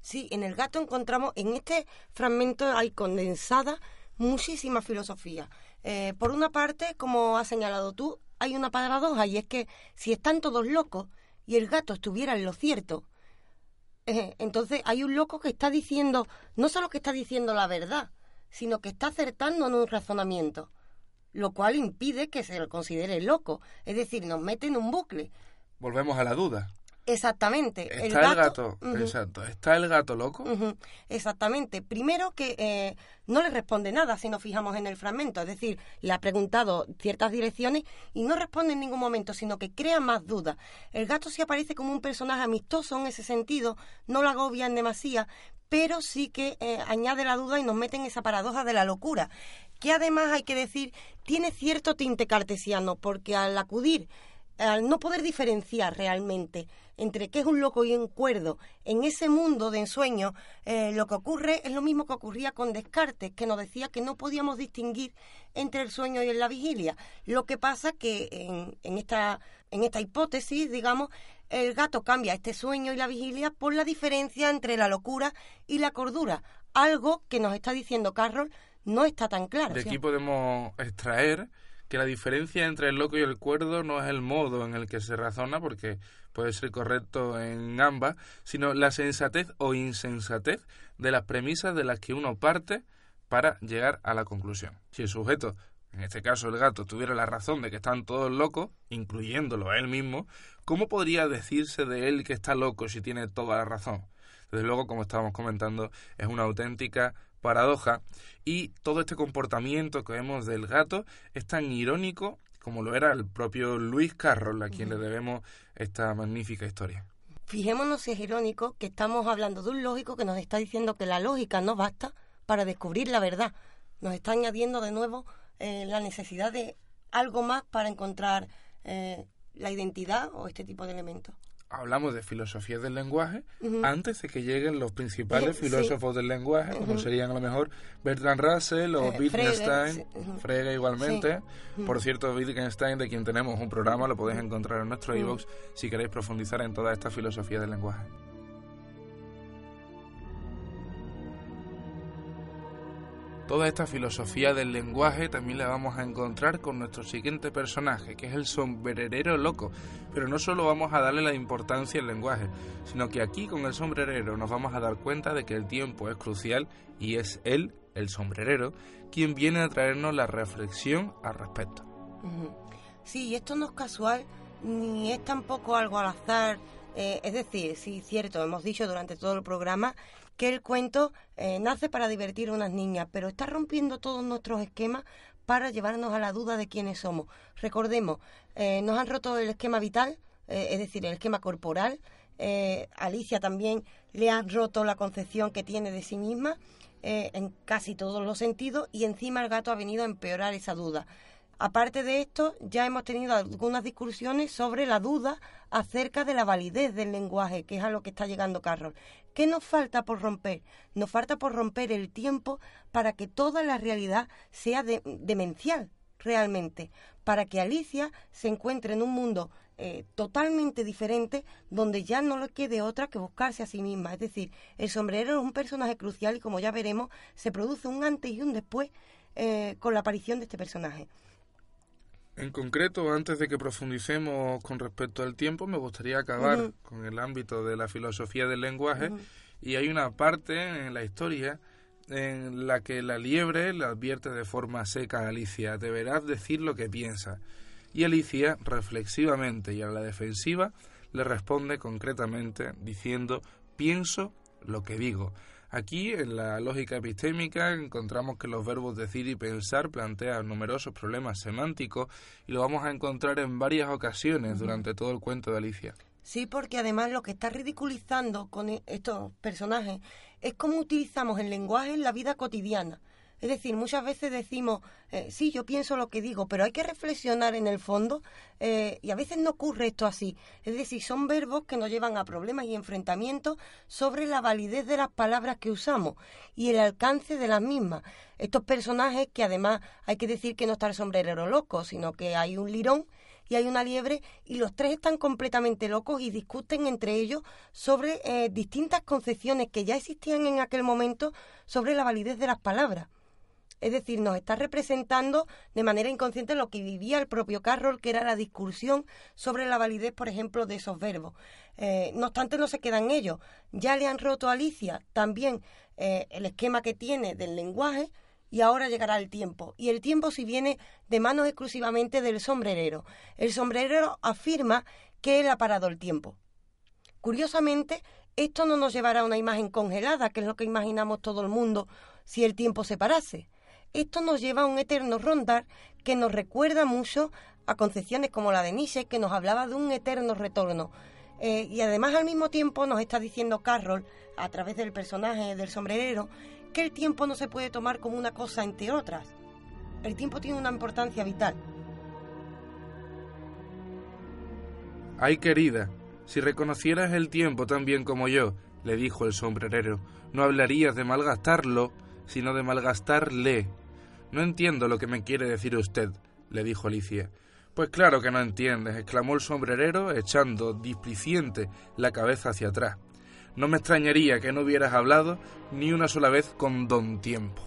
Sí, 0.00 0.26
en 0.32 0.42
el 0.42 0.56
gato 0.56 0.80
encontramos, 0.80 1.34
en 1.36 1.54
este 1.54 1.86
fragmento 2.14 2.76
hay 2.76 2.90
condensada 2.90 3.78
muchísima 4.16 4.82
filosofía. 4.82 5.48
Eh, 5.84 6.14
por 6.18 6.32
una 6.32 6.50
parte, 6.50 6.96
como 6.96 7.38
has 7.38 7.46
señalado 7.46 7.92
tú, 7.92 8.18
hay 8.38 8.56
una 8.56 8.70
paradoja 8.70 9.26
y 9.26 9.36
es 9.36 9.44
que 9.44 9.68
si 9.94 10.12
están 10.12 10.40
todos 10.40 10.66
locos 10.66 11.08
y 11.46 11.56
el 11.56 11.68
gato 11.68 11.94
estuviera 11.94 12.36
en 12.36 12.44
lo 12.44 12.52
cierto, 12.52 13.04
eh, 14.06 14.34
entonces 14.38 14.82
hay 14.84 15.04
un 15.04 15.14
loco 15.14 15.38
que 15.40 15.48
está 15.48 15.70
diciendo, 15.70 16.26
no 16.56 16.68
solo 16.68 16.88
que 16.88 16.98
está 16.98 17.12
diciendo 17.12 17.54
la 17.54 17.66
verdad, 17.66 18.10
sino 18.50 18.80
que 18.80 18.88
está 18.88 19.08
acertando 19.08 19.66
en 19.66 19.74
un 19.74 19.86
razonamiento, 19.86 20.70
lo 21.32 21.52
cual 21.52 21.76
impide 21.76 22.30
que 22.30 22.42
se 22.42 22.58
lo 22.58 22.68
considere 22.68 23.20
loco, 23.20 23.60
es 23.84 23.96
decir, 23.96 24.24
nos 24.24 24.40
mete 24.40 24.66
en 24.66 24.76
un 24.76 24.90
bucle. 24.90 25.30
Volvemos 25.78 26.18
a 26.18 26.24
la 26.24 26.34
duda. 26.34 26.72
Exactamente. 27.08 28.06
Está 28.06 28.30
el 28.30 28.36
gato, 28.36 28.78
exacto. 28.82 29.42
¿Está 29.44 29.76
el 29.76 29.88
gato 29.88 30.14
loco? 30.14 30.44
Exactamente. 31.08 31.80
Primero 31.80 32.32
que 32.32 32.54
eh, 32.58 32.96
no 33.26 33.42
le 33.42 33.48
responde 33.50 33.92
nada 33.92 34.18
si 34.18 34.28
nos 34.28 34.42
fijamos 34.42 34.76
en 34.76 34.86
el 34.86 34.96
fragmento. 34.96 35.40
Es 35.40 35.46
decir, 35.46 35.78
le 36.00 36.12
ha 36.12 36.20
preguntado 36.20 36.86
ciertas 37.00 37.32
direcciones 37.32 37.84
y 38.12 38.24
no 38.24 38.36
responde 38.36 38.74
en 38.74 38.80
ningún 38.80 39.00
momento, 39.00 39.32
sino 39.32 39.58
que 39.58 39.72
crea 39.72 40.00
más 40.00 40.26
dudas. 40.26 40.56
El 40.92 41.06
gato 41.06 41.30
sí 41.30 41.40
aparece 41.40 41.74
como 41.74 41.92
un 41.92 42.00
personaje 42.00 42.42
amistoso 42.42 42.98
en 42.98 43.06
ese 43.06 43.22
sentido, 43.22 43.76
no 44.06 44.22
lo 44.22 44.28
agobia 44.28 44.66
en 44.66 44.74
demasía, 44.74 45.28
pero 45.68 46.02
sí 46.02 46.28
que 46.28 46.56
eh, 46.60 46.78
añade 46.86 47.24
la 47.24 47.36
duda 47.36 47.58
y 47.58 47.62
nos 47.62 47.74
mete 47.74 47.96
en 47.96 48.04
esa 48.04 48.22
paradoja 48.22 48.64
de 48.64 48.72
la 48.72 48.84
locura, 48.84 49.30
que 49.80 49.92
además 49.92 50.32
hay 50.32 50.42
que 50.42 50.54
decir 50.54 50.92
tiene 51.24 51.50
cierto 51.50 51.94
tinte 51.94 52.26
cartesiano, 52.26 52.96
porque 52.96 53.36
al 53.36 53.56
acudir, 53.56 54.08
al 54.58 54.88
no 54.88 54.98
poder 54.98 55.22
diferenciar 55.22 55.96
realmente 55.96 56.68
entre 56.98 57.30
qué 57.30 57.40
es 57.40 57.46
un 57.46 57.60
loco 57.60 57.84
y 57.84 57.94
un 57.96 58.08
cuerdo, 58.08 58.58
en 58.84 59.04
ese 59.04 59.28
mundo 59.28 59.70
de 59.70 59.78
ensueño, 59.78 60.34
eh, 60.66 60.92
lo 60.92 61.06
que 61.06 61.14
ocurre 61.14 61.62
es 61.64 61.72
lo 61.72 61.80
mismo 61.80 62.04
que 62.04 62.12
ocurría 62.12 62.52
con 62.52 62.72
Descartes, 62.72 63.32
que 63.32 63.46
nos 63.46 63.56
decía 63.56 63.88
que 63.88 64.02
no 64.02 64.16
podíamos 64.16 64.58
distinguir 64.58 65.14
entre 65.54 65.80
el 65.80 65.90
sueño 65.90 66.22
y 66.22 66.32
la 66.34 66.48
vigilia. 66.48 66.96
Lo 67.24 67.46
que 67.46 67.56
pasa 67.56 67.92
que 67.92 68.28
en, 68.30 68.76
en, 68.82 68.98
esta, 68.98 69.40
en 69.70 69.84
esta 69.84 70.00
hipótesis, 70.00 70.70
digamos, 70.70 71.08
el 71.48 71.72
gato 71.72 72.02
cambia 72.02 72.34
este 72.34 72.52
sueño 72.52 72.92
y 72.92 72.96
la 72.96 73.06
vigilia 73.06 73.50
por 73.50 73.74
la 73.74 73.84
diferencia 73.84 74.50
entre 74.50 74.76
la 74.76 74.88
locura 74.88 75.32
y 75.66 75.78
la 75.78 75.92
cordura, 75.92 76.42
algo 76.74 77.22
que 77.28 77.40
nos 77.40 77.54
está 77.54 77.72
diciendo 77.72 78.12
Carroll 78.12 78.52
no 78.84 79.04
está 79.04 79.28
tan 79.28 79.46
claro. 79.48 79.74
De 79.74 79.80
aquí 79.80 79.98
podemos 79.98 80.72
extraer 80.78 81.48
que 81.88 81.98
la 81.98 82.04
diferencia 82.04 82.66
entre 82.66 82.88
el 82.88 82.96
loco 82.96 83.16
y 83.16 83.22
el 83.22 83.38
cuerdo 83.38 83.82
no 83.82 84.02
es 84.02 84.08
el 84.08 84.20
modo 84.20 84.64
en 84.64 84.74
el 84.74 84.86
que 84.86 85.00
se 85.00 85.16
razona, 85.16 85.60
porque 85.60 85.98
puede 86.32 86.52
ser 86.52 86.70
correcto 86.70 87.40
en 87.40 87.80
ambas, 87.80 88.16
sino 88.44 88.74
la 88.74 88.90
sensatez 88.90 89.48
o 89.58 89.74
insensatez 89.74 90.60
de 90.98 91.10
las 91.10 91.24
premisas 91.24 91.74
de 91.74 91.84
las 91.84 91.98
que 91.98 92.14
uno 92.14 92.36
parte 92.36 92.82
para 93.28 93.58
llegar 93.60 94.00
a 94.02 94.14
la 94.14 94.24
conclusión. 94.24 94.78
Si 94.90 95.02
el 95.02 95.08
sujeto, 95.08 95.56
en 95.92 96.02
este 96.02 96.22
caso 96.22 96.48
el 96.48 96.58
gato, 96.58 96.84
tuviera 96.84 97.14
la 97.14 97.26
razón 97.26 97.62
de 97.62 97.70
que 97.70 97.76
están 97.76 98.04
todos 98.04 98.30
locos, 98.30 98.70
incluyéndolo 98.90 99.70
a 99.70 99.78
él 99.78 99.88
mismo, 99.88 100.26
¿cómo 100.64 100.88
podría 100.88 101.28
decirse 101.28 101.84
de 101.86 102.08
él 102.08 102.24
que 102.24 102.34
está 102.34 102.54
loco 102.54 102.88
si 102.88 103.00
tiene 103.00 103.28
toda 103.28 103.56
la 103.56 103.64
razón? 103.64 104.04
Desde 104.50 104.66
luego, 104.66 104.86
como 104.86 105.02
estábamos 105.02 105.32
comentando, 105.32 105.90
es 106.16 106.26
una 106.26 106.44
auténtica 106.44 107.14
paradoja 107.48 108.02
y 108.44 108.68
todo 108.82 109.00
este 109.00 109.16
comportamiento 109.16 110.04
que 110.04 110.12
vemos 110.12 110.44
del 110.44 110.66
gato 110.66 111.06
es 111.32 111.46
tan 111.46 111.72
irónico 111.72 112.38
como 112.58 112.82
lo 112.82 112.94
era 112.94 113.10
el 113.10 113.24
propio 113.24 113.78
Luis 113.78 114.14
Carroll, 114.14 114.62
a 114.62 114.68
quien 114.68 114.90
le 114.90 114.98
debemos 114.98 115.40
esta 115.74 116.14
magnífica 116.14 116.66
historia. 116.66 117.06
Fijémonos 117.46 118.02
si 118.02 118.10
es 118.10 118.20
irónico 118.20 118.76
que 118.78 118.84
estamos 118.84 119.26
hablando 119.26 119.62
de 119.62 119.70
un 119.70 119.82
lógico 119.82 120.14
que 120.14 120.26
nos 120.26 120.36
está 120.36 120.58
diciendo 120.58 120.98
que 120.98 121.06
la 121.06 121.20
lógica 121.20 121.62
no 121.62 121.74
basta 121.74 122.12
para 122.44 122.66
descubrir 122.66 123.08
la 123.08 123.18
verdad. 123.18 123.54
Nos 124.02 124.12
está 124.12 124.32
añadiendo 124.32 124.82
de 124.82 124.90
nuevo 124.90 125.24
eh, 125.58 125.86
la 125.86 126.00
necesidad 126.00 126.52
de 126.52 126.76
algo 127.10 127.42
más 127.42 127.62
para 127.70 127.88
encontrar 127.88 128.48
eh, 128.84 129.24
la 129.54 129.70
identidad 129.70 130.28
o 130.34 130.48
este 130.48 130.64
tipo 130.64 130.84
de 130.84 130.92
elementos 130.92 131.34
hablamos 131.70 132.14
de 132.14 132.22
filosofía 132.22 132.78
del 132.78 132.94
lenguaje 132.94 133.42
antes 133.82 134.22
de 134.22 134.28
que 134.28 134.42
lleguen 134.42 134.78
los 134.78 134.92
principales 134.92 135.58
filósofos 135.58 136.14
del 136.16 136.28
lenguaje, 136.28 136.76
como 136.76 136.98
serían 136.98 137.30
a 137.30 137.34
lo 137.34 137.40
mejor 137.40 137.70
Bertrand 138.04 138.40
Russell 138.40 138.94
o 138.94 139.12
eh, 139.12 139.16
Wittgenstein, 139.18 140.06
Frege 140.40 140.74
igualmente. 140.74 141.40
Por 141.86 142.00
cierto, 142.00 142.34
Wittgenstein, 142.34 142.98
de 142.98 143.08
quien 143.08 143.24
tenemos 143.24 143.58
un 143.60 143.68
programa, 143.68 144.08
lo 144.08 144.16
podéis 144.16 144.40
encontrar 144.40 144.82
en 144.82 144.88
nuestro 144.88 145.14
e 145.14 145.24
si 145.74 145.90
queréis 145.90 146.08
profundizar 146.08 146.60
en 146.62 146.74
toda 146.74 146.92
esta 146.92 147.10
filosofía 147.10 147.60
del 147.60 147.70
lenguaje. 147.70 148.06
Toda 153.48 153.66
esta 153.66 153.86
filosofía 153.86 154.52
del 154.52 154.72
lenguaje 154.72 155.30
también 155.30 155.56
la 155.56 155.68
vamos 155.68 155.96
a 155.96 156.02
encontrar 156.02 156.60
con 156.60 156.78
nuestro 156.78 157.02
siguiente 157.02 157.50
personaje, 157.50 158.14
que 158.14 158.26
es 158.26 158.34
el 158.34 158.44
sombrerero 158.44 159.38
loco. 159.38 159.72
Pero 160.12 160.28
no 160.28 160.38
solo 160.38 160.66
vamos 160.66 160.92
a 160.92 161.00
darle 161.00 161.22
la 161.22 161.32
importancia 161.32 161.98
al 161.98 162.08
lenguaje, 162.08 162.46
sino 162.84 163.08
que 163.08 163.22
aquí 163.22 163.46
con 163.46 163.64
el 163.64 163.72
sombrerero 163.72 164.36
nos 164.36 164.50
vamos 164.50 164.74
a 164.74 164.80
dar 164.80 164.96
cuenta 164.96 165.32
de 165.32 165.46
que 165.46 165.54
el 165.54 165.66
tiempo 165.66 166.10
es 166.10 166.16
crucial 166.16 166.68
y 166.98 167.16
es 167.16 167.40
él, 167.44 167.74
el 167.94 168.10
sombrerero, 168.10 168.74
quien 169.10 169.34
viene 169.34 169.60
a 169.60 169.70
traernos 169.70 170.14
la 170.14 170.26
reflexión 170.26 171.14
al 171.24 171.32
respecto. 171.32 171.86
Sí, 173.02 173.34
esto 173.34 173.56
no 173.56 173.64
es 173.64 173.72
casual 173.72 174.26
ni 174.62 175.10
es 175.10 175.24
tampoco 175.24 175.74
algo 175.74 175.98
al 175.98 176.08
azar. 176.08 176.58
Eh, 176.96 177.20
es 177.22 177.32
decir, 177.32 177.76
sí, 177.76 178.02
cierto, 178.04 178.44
hemos 178.44 178.62
dicho 178.62 178.86
durante 178.86 179.16
todo 179.16 179.32
el 179.32 179.42
programa 179.42 179.94
que 180.38 180.48
el 180.48 180.62
cuento 180.62 181.12
eh, 181.36 181.58
nace 181.58 181.90
para 181.90 182.08
divertir 182.08 182.48
a 182.48 182.52
unas 182.52 182.70
niñas, 182.70 183.08
pero 183.12 183.28
está 183.28 183.44
rompiendo 183.44 183.98
todos 183.98 184.22
nuestros 184.22 184.62
esquemas 184.62 185.04
para 185.44 185.70
llevarnos 185.70 186.14
a 186.14 186.20
la 186.20 186.32
duda 186.32 186.56
de 186.56 186.68
quiénes 186.68 187.00
somos. 187.00 187.26
Recordemos, 187.56 188.20
eh, 188.54 188.80
nos 188.82 188.96
han 188.98 189.08
roto 189.08 189.36
el 189.36 189.50
esquema 189.50 189.80
vital, 189.80 190.16
eh, 190.46 190.68
es 190.70 190.78
decir, 190.78 191.04
el 191.04 191.12
esquema 191.12 191.40
corporal. 191.40 192.00
Alicia 192.96 193.40
también 193.40 193.82
le 194.12 194.30
ha 194.30 194.42
roto 194.42 194.84
la 194.84 194.94
concepción 194.94 195.50
que 195.50 195.64
tiene 195.64 195.90
de 195.90 196.04
sí 196.04 196.16
misma 196.16 196.56
en 197.02 197.52
casi 197.64 197.96
todos 197.96 198.24
los 198.24 198.38
sentidos 198.38 198.88
y 198.92 199.06
encima 199.06 199.42
el 199.42 199.48
gato 199.48 199.72
ha 199.72 199.74
venido 199.74 200.04
a 200.04 200.06
empeorar 200.06 200.54
esa 200.54 200.74
duda. 200.74 201.08
Aparte 201.58 202.04
de 202.04 202.20
esto, 202.20 202.54
ya 202.60 202.86
hemos 202.86 203.02
tenido 203.02 203.34
algunas 203.34 203.82
discusiones 203.82 204.52
sobre 204.52 204.86
la 204.86 205.00
duda 205.00 205.40
acerca 205.70 206.24
de 206.24 206.34
la 206.34 206.44
validez 206.44 206.94
del 206.94 207.12
lenguaje, 207.12 207.64
que 207.64 207.76
es 207.76 207.84
a 207.84 207.90
lo 207.90 208.02
que 208.02 208.10
está 208.10 208.26
llegando 208.26 208.62
Carroll. 208.62 208.94
¿Qué 209.34 209.46
nos 209.46 209.64
falta 209.64 210.04
por 210.04 210.20
romper? 210.20 210.62
Nos 210.94 211.10
falta 211.10 211.36
por 211.36 211.52
romper 211.52 211.92
el 211.92 212.10
tiempo 212.10 212.60
para 212.90 213.12
que 213.12 213.28
toda 213.28 213.62
la 213.62 213.78
realidad 213.78 214.28
sea 214.50 214.82
demencial, 214.82 215.90
realmente, 216.18 216.90
para 217.24 217.44
que 217.44 217.60
Alicia 217.60 218.10
se 218.32 218.48
encuentre 218.48 218.94
en 218.94 219.02
un 219.02 219.10
mundo 219.10 219.50
eh, 219.80 220.04
totalmente 220.16 220.82
diferente 220.82 221.44
donde 221.70 222.02
ya 222.02 222.20
no 222.20 222.36
le 222.36 222.48
quede 222.48 222.82
otra 222.82 223.06
que 223.06 223.18
buscarse 223.18 223.62
a 223.62 223.66
sí 223.66 223.80
misma. 223.80 224.14
Es 224.14 224.18
decir, 224.18 224.50
el 224.76 224.90
sombrero 224.90 225.38
es 225.38 225.38
un 225.38 225.52
personaje 225.52 225.96
crucial 225.96 226.36
y 226.36 226.40
como 226.40 226.58
ya 226.58 226.72
veremos, 226.72 227.10
se 227.36 227.52
produce 227.52 227.86
un 227.86 228.02
antes 228.02 228.32
y 228.32 228.42
un 228.42 228.52
después 228.52 228.90
eh, 229.36 229.76
con 229.78 229.94
la 229.94 230.00
aparición 230.00 230.40
de 230.40 230.46
este 230.46 230.58
personaje. 230.58 231.06
En 232.38 232.52
concreto, 232.52 233.12
antes 233.12 233.40
de 233.40 233.48
que 233.48 233.58
profundicemos 233.58 234.62
con 234.62 234.78
respecto 234.78 235.24
al 235.24 235.34
tiempo, 235.34 235.66
me 235.66 235.76
gustaría 235.76 236.20
acabar 236.20 236.72
con 236.82 237.04
el 237.04 237.18
ámbito 237.18 237.64
de 237.64 237.76
la 237.76 237.88
filosofía 237.88 238.46
del 238.46 238.60
lenguaje 238.60 239.10
y 239.60 239.74
hay 239.74 239.88
una 239.88 240.12
parte 240.12 240.86
en 240.86 240.94
la 240.94 241.02
historia 241.02 241.58
en 242.08 242.68
la 242.68 242.80
que 242.80 243.02
la 243.02 243.18
liebre 243.18 243.72
le 243.72 243.84
advierte 243.84 244.30
de 244.30 244.44
forma 244.44 244.86
seca 244.86 245.20
a 245.20 245.28
Alicia, 245.28 245.78
deberás 245.78 246.24
decir 246.24 246.60
lo 246.60 246.76
que 246.76 246.88
piensa. 246.88 247.40
Y 247.92 248.04
Alicia, 248.04 248.56
reflexivamente 248.64 249.74
y 249.74 249.82
a 249.82 249.88
la 249.88 250.00
defensiva, 250.00 250.72
le 251.12 251.24
responde 251.24 251.78
concretamente 251.78 252.72
diciendo 252.80 253.42
pienso 253.76 254.32
lo 254.64 254.82
que 254.82 254.96
digo. 254.96 255.32
Aquí, 255.70 256.12
en 256.12 256.34
la 256.34 256.60
lógica 256.60 256.96
epistémica, 256.96 257.74
encontramos 257.74 258.38
que 258.38 258.48
los 258.48 258.64
verbos 258.64 258.96
decir 258.96 259.28
y 259.28 259.36
pensar 259.36 259.90
plantean 259.90 260.48
numerosos 260.48 260.94
problemas 260.94 261.40
semánticos 261.40 262.08
y 262.46 262.52
lo 262.52 262.60
vamos 262.60 262.84
a 262.84 262.90
encontrar 262.90 263.38
en 263.38 263.58
varias 263.58 263.90
ocasiones 263.90 264.58
durante 264.58 264.94
todo 264.94 265.10
el 265.10 265.20
cuento 265.20 265.50
de 265.50 265.58
Alicia. 265.58 265.94
Sí, 266.22 266.46
porque 266.46 266.78
además 266.78 267.10
lo 267.10 267.20
que 267.20 267.32
está 267.32 267.50
ridiculizando 267.50 268.48
con 268.48 268.70
estos 268.86 269.32
personajes 269.42 270.00
es 270.40 270.54
cómo 270.54 270.78
utilizamos 270.78 271.38
el 271.38 271.50
lenguaje 271.50 271.92
en 271.92 272.02
la 272.02 272.12
vida 272.12 272.34
cotidiana. 272.34 272.98
Es 273.40 273.48
decir, 273.48 273.76
muchas 273.76 274.04
veces 274.04 274.32
decimos, 274.32 274.80
eh, 275.12 275.28
sí, 275.30 275.52
yo 275.52 275.64
pienso 275.64 275.96
lo 275.96 276.08
que 276.08 276.20
digo, 276.20 276.48
pero 276.48 276.64
hay 276.64 276.72
que 276.72 276.82
reflexionar 276.82 277.54
en 277.54 277.68
el 277.68 277.78
fondo 277.78 278.22
eh, 278.58 278.98
y 279.00 279.12
a 279.12 279.14
veces 279.14 279.38
no 279.38 279.50
ocurre 279.50 279.86
esto 279.86 280.06
así. 280.06 280.36
Es 280.64 280.76
decir, 280.76 281.00
son 281.02 281.28
verbos 281.28 281.64
que 281.64 281.76
nos 281.76 281.88
llevan 281.88 282.16
a 282.16 282.24
problemas 282.24 282.66
y 282.66 282.74
enfrentamientos 282.74 283.56
sobre 283.86 284.26
la 284.26 284.40
validez 284.40 284.86
de 284.86 284.96
las 284.96 285.08
palabras 285.08 285.58
que 285.58 285.70
usamos 285.70 286.16
y 286.56 286.70
el 286.70 286.80
alcance 286.80 287.36
de 287.36 287.46
las 287.46 287.62
mismas. 287.62 288.02
Estos 288.38 288.64
personajes 288.64 289.28
que 289.32 289.44
además 289.44 289.82
hay 290.04 290.16
que 290.16 290.26
decir 290.26 290.56
que 290.56 290.66
no 290.66 290.72
está 290.72 290.88
el 290.88 290.94
sombrerero 290.94 291.46
loco, 291.46 291.84
sino 291.84 292.12
que 292.14 292.34
hay 292.34 292.56
un 292.56 292.72
lirón 292.72 293.06
y 293.48 293.54
hay 293.54 293.66
una 293.66 293.84
liebre 293.84 294.20
y 294.44 294.56
los 294.56 294.74
tres 294.74 294.92
están 294.92 295.16
completamente 295.16 295.88
locos 295.88 296.20
y 296.20 296.30
discuten 296.30 296.86
entre 296.88 297.14
ellos 297.14 297.42
sobre 297.72 298.20
eh, 298.24 298.48
distintas 298.50 299.02
concepciones 299.02 299.68
que 299.70 299.84
ya 299.84 299.96
existían 299.96 300.46
en 300.46 300.58
aquel 300.58 300.82
momento 300.82 301.32
sobre 301.66 301.94
la 301.94 302.04
validez 302.04 302.38
de 302.38 302.46
las 302.48 302.58
palabras. 302.58 303.08
Es 303.80 303.92
decir, 303.92 304.20
nos 304.20 304.36
está 304.36 304.56
representando 304.56 305.46
de 305.74 305.84
manera 305.84 306.08
inconsciente 306.08 306.54
lo 306.54 306.68
que 306.68 306.82
vivía 306.82 307.18
el 307.18 307.28
propio 307.28 307.62
Carroll, 307.62 308.00
que 308.00 308.10
era 308.10 308.24
la 308.24 308.36
discusión 308.36 309.06
sobre 309.34 309.66
la 309.66 309.78
validez, 309.78 310.12
por 310.12 310.28
ejemplo, 310.28 310.66
de 310.66 310.76
esos 310.76 310.98
verbos. 310.98 311.34
Eh, 311.76 312.10
no 312.14 312.26
obstante, 312.26 312.58
no 312.58 312.66
se 312.66 312.80
quedan 312.80 313.10
ellos. 313.10 313.38
Ya 313.72 313.96
le 313.96 314.06
han 314.06 314.18
roto 314.18 314.48
a 314.48 314.52
Alicia 314.52 315.04
también 315.12 315.62
eh, 315.96 316.26
el 316.30 316.46
esquema 316.46 316.82
que 316.82 316.94
tiene 316.94 317.34
del 317.34 317.56
lenguaje 317.56 318.10
y 318.50 318.62
ahora 318.62 318.88
llegará 318.88 319.18
el 319.18 319.30
tiempo. 319.30 319.74
Y 319.76 319.90
el 319.90 320.00
tiempo 320.00 320.30
si 320.30 320.44
viene 320.44 320.78
de 321.08 321.20
manos 321.20 321.46
exclusivamente 321.46 322.20
del 322.20 322.40
sombrerero. 322.40 323.04
El 323.36 323.52
sombrerero 323.52 324.18
afirma 324.22 324.84
que 325.20 325.40
él 325.40 325.48
ha 325.48 325.58
parado 325.58 325.86
el 325.86 325.98
tiempo. 325.98 326.36
Curiosamente, 327.20 328.02
esto 328.36 328.66
no 328.66 328.76
nos 328.76 328.92
llevará 328.92 329.20
a 329.20 329.24
una 329.24 329.36
imagen 329.36 329.68
congelada, 329.68 330.30
que 330.30 330.40
es 330.40 330.46
lo 330.46 330.56
que 330.56 330.64
imaginamos 330.64 331.20
todo 331.20 331.42
el 331.42 331.48
mundo 331.48 331.88
si 332.24 332.44
el 332.44 332.54
tiempo 332.54 332.84
se 332.84 332.96
parase. 332.96 333.48
Esto 333.92 334.20
nos 334.20 334.40
lleva 334.40 334.62
a 334.62 334.66
un 334.66 334.78
eterno 334.78 335.18
rondar 335.18 335.66
que 336.04 336.16
nos 336.16 336.32
recuerda 336.32 336.84
mucho 336.84 337.32
a 337.66 337.74
concepciones 337.74 338.30
como 338.30 338.52
la 338.52 338.62
de 338.62 338.72
Nietzsche, 338.72 339.06
que 339.06 339.18
nos 339.18 339.32
hablaba 339.32 339.66
de 339.66 339.74
un 339.74 339.92
eterno 339.92 340.34
retorno. 340.34 340.90
Eh, 341.40 341.68
y 341.70 341.80
además 341.80 342.14
al 342.14 342.24
mismo 342.24 342.50
tiempo 342.50 342.86
nos 342.86 343.00
está 343.00 343.20
diciendo 343.20 343.60
Carroll, 343.60 344.04
a 344.36 344.48
través 344.48 344.76
del 344.76 344.92
personaje 344.92 345.56
del 345.56 345.68
sombrerero, 345.68 346.28
que 346.72 346.82
el 346.82 346.92
tiempo 346.92 347.26
no 347.26 347.34
se 347.34 347.48
puede 347.48 347.70
tomar 347.70 347.98
como 347.98 348.16
una 348.16 348.32
cosa 348.32 348.62
entre 348.62 348.90
otras. 348.90 349.26
El 350.02 350.14
tiempo 350.14 350.40
tiene 350.40 350.58
una 350.58 350.70
importancia 350.70 351.24
vital. 351.24 351.54
Ay, 355.18 355.38
querida, 355.38 355.90
si 356.26 356.40
reconocieras 356.40 357.12
el 357.12 357.28
tiempo 357.28 357.66
tan 357.66 357.84
bien 357.84 358.04
como 358.04 358.28
yo, 358.28 358.54
le 358.84 358.96
dijo 358.96 359.26
el 359.26 359.32
sombrerero, 359.32 360.00
no 360.32 360.44
hablarías 360.44 360.94
de 360.94 361.04
malgastarlo, 361.04 361.92
sino 362.28 362.54
de 362.54 362.62
malgastarle. 362.62 363.66
No 364.30 364.42
entiendo 364.42 364.86
lo 364.86 364.98
que 364.98 365.08
me 365.08 365.24
quiere 365.24 365.48
decir 365.48 365.76
usted, 365.76 366.10
le 366.50 366.62
dijo 366.62 366.86
Alicia. 366.86 367.30
Pues 367.74 367.90
claro 367.90 368.20
que 368.20 368.30
no 368.30 368.40
entiendes, 368.40 368.96
exclamó 368.96 369.34
el 369.34 369.40
sombrerero, 369.40 370.12
echando 370.12 370.72
displiciente 370.72 371.68
la 371.96 372.12
cabeza 372.12 372.50
hacia 372.50 372.68
atrás. 372.68 372.96
No 373.56 373.66
me 373.66 373.78
extrañaría 373.78 374.40
que 374.40 374.52
no 374.52 374.60
hubieras 374.60 374.92
hablado 374.92 375.38
ni 375.72 375.92
una 375.92 376.06
sola 376.06 376.28
vez 376.28 376.54
con 376.56 376.86
don 376.86 377.20
Tiempo. 377.20 377.62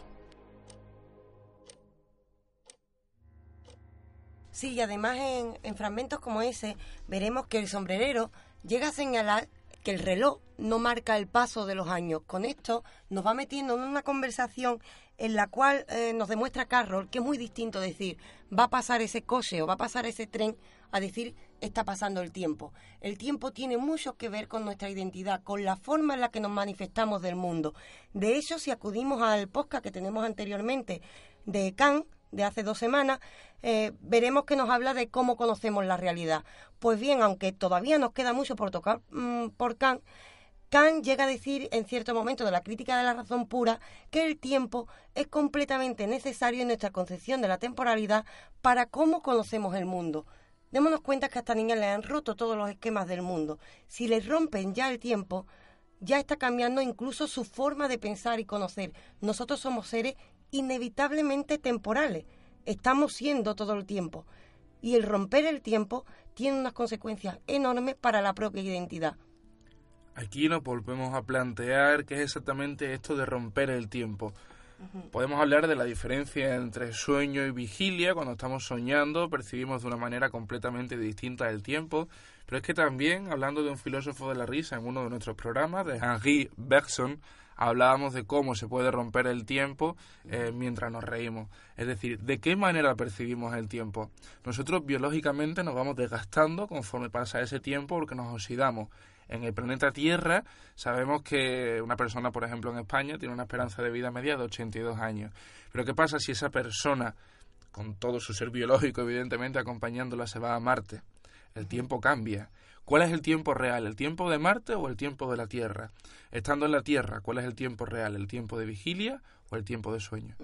Sí, 4.51 4.73
y 4.73 4.81
además 4.81 5.17
en, 5.17 5.57
en 5.63 5.75
fragmentos 5.75 6.19
como 6.19 6.41
ese 6.41 6.77
veremos 7.07 7.47
que 7.47 7.57
el 7.57 7.67
sombrerero 7.67 8.31
llega 8.63 8.89
a 8.89 8.91
señalar 8.91 9.47
que 9.81 9.91
el 9.91 9.99
reloj 9.99 10.39
no 10.57 10.79
marca 10.79 11.17
el 11.17 11.27
paso 11.27 11.65
de 11.65 11.75
los 11.75 11.87
años. 11.87 12.21
Con 12.25 12.45
esto 12.45 12.83
nos 13.09 13.25
va 13.25 13.33
metiendo 13.33 13.75
en 13.75 13.81
una 13.81 14.03
conversación 14.03 14.79
en 15.17 15.35
la 15.35 15.47
cual 15.47 15.85
eh, 15.89 16.13
nos 16.13 16.29
demuestra 16.29 16.67
Carroll 16.67 17.09
que 17.09 17.19
es 17.19 17.23
muy 17.23 17.37
distinto 17.37 17.79
decir 17.79 18.17
va 18.57 18.63
a 18.63 18.69
pasar 18.69 19.01
ese 19.01 19.23
coche 19.23 19.61
o 19.61 19.67
va 19.67 19.73
a 19.73 19.77
pasar 19.77 20.05
ese 20.05 20.25
tren 20.25 20.57
a 20.91 20.99
decir 20.99 21.35
está 21.61 21.83
pasando 21.83 22.21
el 22.21 22.31
tiempo. 22.31 22.73
El 22.99 23.17
tiempo 23.17 23.51
tiene 23.51 23.77
mucho 23.77 24.17
que 24.17 24.29
ver 24.29 24.47
con 24.47 24.65
nuestra 24.65 24.89
identidad, 24.89 25.43
con 25.43 25.63
la 25.63 25.75
forma 25.75 26.15
en 26.15 26.21
la 26.21 26.31
que 26.31 26.39
nos 26.39 26.51
manifestamos 26.51 27.21
del 27.21 27.35
mundo. 27.35 27.73
De 28.13 28.35
hecho, 28.35 28.59
si 28.59 28.71
acudimos 28.71 29.21
al 29.21 29.47
podcast 29.47 29.83
que 29.83 29.91
tenemos 29.91 30.25
anteriormente 30.25 31.01
de 31.45 31.73
Kant, 31.75 32.05
de 32.31 32.43
hace 32.43 32.63
dos 32.63 32.77
semanas, 32.77 33.19
eh, 33.61 33.91
veremos 34.01 34.45
que 34.45 34.55
nos 34.55 34.69
habla 34.69 34.93
de 34.93 35.09
cómo 35.09 35.35
conocemos 35.37 35.85
la 35.85 35.97
realidad. 35.97 36.43
Pues 36.79 36.99
bien, 36.99 37.21
aunque 37.21 37.51
todavía 37.51 37.97
nos 37.97 38.11
queda 38.13 38.33
mucho 38.33 38.55
por 38.55 38.71
tocar 38.71 39.01
mm, 39.11 39.49
por 39.49 39.77
Kant, 39.77 40.01
Kant 40.69 41.03
llega 41.03 41.25
a 41.25 41.27
decir 41.27 41.67
en 41.73 41.85
cierto 41.85 42.13
momento 42.13 42.45
de 42.45 42.51
la 42.51 42.63
crítica 42.63 42.97
de 42.97 43.03
la 43.03 43.13
razón 43.13 43.45
pura 43.45 43.81
que 44.09 44.25
el 44.25 44.39
tiempo 44.39 44.87
es 45.15 45.27
completamente 45.27 46.07
necesario 46.07 46.61
en 46.61 46.67
nuestra 46.67 46.91
concepción 46.91 47.41
de 47.41 47.49
la 47.49 47.57
temporalidad 47.57 48.25
para 48.61 48.85
cómo 48.85 49.21
conocemos 49.21 49.75
el 49.75 49.85
mundo. 49.85 50.25
Démonos 50.71 51.01
cuenta 51.01 51.27
que 51.27 51.39
a 51.39 51.41
esta 51.41 51.55
niña 51.55 51.75
le 51.75 51.87
han 51.87 52.03
roto 52.03 52.37
todos 52.37 52.55
los 52.55 52.69
esquemas 52.69 53.05
del 53.09 53.21
mundo. 53.21 53.59
Si 53.87 54.07
le 54.07 54.21
rompen 54.21 54.73
ya 54.73 54.89
el 54.89 54.99
tiempo, 54.99 55.45
ya 55.99 56.19
está 56.19 56.37
cambiando 56.37 56.81
incluso 56.81 57.27
su 57.27 57.43
forma 57.43 57.89
de 57.89 57.99
pensar 57.99 58.39
y 58.39 58.45
conocer. 58.45 58.93
Nosotros 59.19 59.59
somos 59.59 59.87
seres 59.87 60.15
inevitablemente 60.51 61.57
temporales. 61.57 62.25
Estamos 62.65 63.13
siendo 63.13 63.55
todo 63.55 63.73
el 63.73 63.85
tiempo. 63.85 64.25
Y 64.81 64.95
el 64.95 65.03
romper 65.03 65.45
el 65.45 65.61
tiempo 65.61 66.05
tiene 66.33 66.59
unas 66.59 66.73
consecuencias 66.73 67.39
enormes 67.47 67.95
para 67.95 68.21
la 68.21 68.33
propia 68.33 68.61
identidad. 68.61 69.15
Aquí 70.15 70.49
nos 70.49 70.63
volvemos 70.63 71.13
a 71.15 71.23
plantear 71.23 72.05
qué 72.05 72.15
es 72.15 72.21
exactamente 72.21 72.93
esto 72.93 73.15
de 73.15 73.25
romper 73.25 73.69
el 73.69 73.89
tiempo. 73.89 74.33
Podemos 75.11 75.39
hablar 75.39 75.67
de 75.67 75.75
la 75.75 75.83
diferencia 75.83 76.55
entre 76.55 76.91
sueño 76.91 77.45
y 77.45 77.51
vigilia. 77.51 78.13
Cuando 78.13 78.33
estamos 78.33 78.65
soñando 78.65 79.29
percibimos 79.29 79.83
de 79.83 79.87
una 79.87 79.97
manera 79.97 80.29
completamente 80.29 80.97
distinta 80.97 81.49
el 81.49 81.61
tiempo. 81.61 82.09
Pero 82.45 82.57
es 82.57 82.63
que 82.63 82.73
también, 82.73 83.31
hablando 83.31 83.63
de 83.63 83.69
un 83.69 83.77
filósofo 83.77 84.29
de 84.29 84.35
la 84.35 84.45
risa 84.45 84.77
en 84.77 84.85
uno 84.85 85.03
de 85.03 85.09
nuestros 85.09 85.35
programas, 85.35 85.85
de 85.85 85.97
Henri 85.97 86.49
Bergson, 86.57 87.21
hablábamos 87.61 88.13
de 88.13 88.25
cómo 88.25 88.55
se 88.55 88.67
puede 88.67 88.89
romper 88.89 89.27
el 89.27 89.45
tiempo 89.45 89.95
eh, 90.25 90.51
mientras 90.51 90.91
nos 90.91 91.03
reímos. 91.03 91.47
Es 91.77 91.85
decir, 91.85 92.19
de 92.19 92.39
qué 92.39 92.55
manera 92.55 92.95
percibimos 92.95 93.55
el 93.55 93.67
tiempo. 93.67 94.09
Nosotros 94.43 94.83
biológicamente 94.83 95.63
nos 95.63 95.75
vamos 95.75 95.95
desgastando 95.95 96.67
conforme 96.67 97.11
pasa 97.11 97.39
ese 97.39 97.59
tiempo 97.59 97.99
porque 97.99 98.15
nos 98.15 98.33
oxidamos. 98.33 98.89
En 99.29 99.43
el 99.43 99.53
planeta 99.53 99.91
Tierra 99.91 100.43
sabemos 100.73 101.21
que 101.21 101.79
una 101.83 101.95
persona, 101.95 102.31
por 102.31 102.43
ejemplo, 102.43 102.71
en 102.71 102.79
España 102.79 103.19
tiene 103.19 103.33
una 103.33 103.43
esperanza 103.43 103.83
de 103.83 103.91
vida 103.91 104.09
media 104.09 104.37
de 104.37 104.43
82 104.45 104.99
años. 104.99 105.31
Pero 105.71 105.85
¿qué 105.85 105.93
pasa 105.93 106.17
si 106.17 106.31
esa 106.31 106.49
persona, 106.49 107.13
con 107.71 107.93
todo 107.93 108.19
su 108.19 108.33
ser 108.33 108.49
biológico, 108.49 109.01
evidentemente, 109.01 109.59
acompañándola, 109.59 110.25
se 110.25 110.39
va 110.39 110.55
a 110.55 110.59
Marte? 110.59 111.03
El 111.53 111.67
tiempo 111.67 111.99
cambia. 111.99 112.49
¿Cuál 112.91 113.03
es 113.03 113.11
el 113.13 113.21
tiempo 113.21 113.53
real? 113.53 113.87
¿El 113.87 113.95
tiempo 113.95 114.29
de 114.29 114.37
Marte 114.37 114.75
o 114.75 114.89
el 114.89 114.97
tiempo 114.97 115.31
de 115.31 115.37
la 115.37 115.47
Tierra? 115.47 115.93
Estando 116.29 116.65
en 116.65 116.73
la 116.73 116.81
Tierra, 116.81 117.21
¿cuál 117.21 117.37
es 117.37 117.45
el 117.45 117.55
tiempo 117.55 117.85
real? 117.85 118.17
¿El 118.17 118.27
tiempo 118.27 118.59
de 118.59 118.65
vigilia 118.65 119.23
o 119.49 119.55
el 119.55 119.63
tiempo 119.63 119.93
de 119.93 120.01
sueño? 120.01 120.35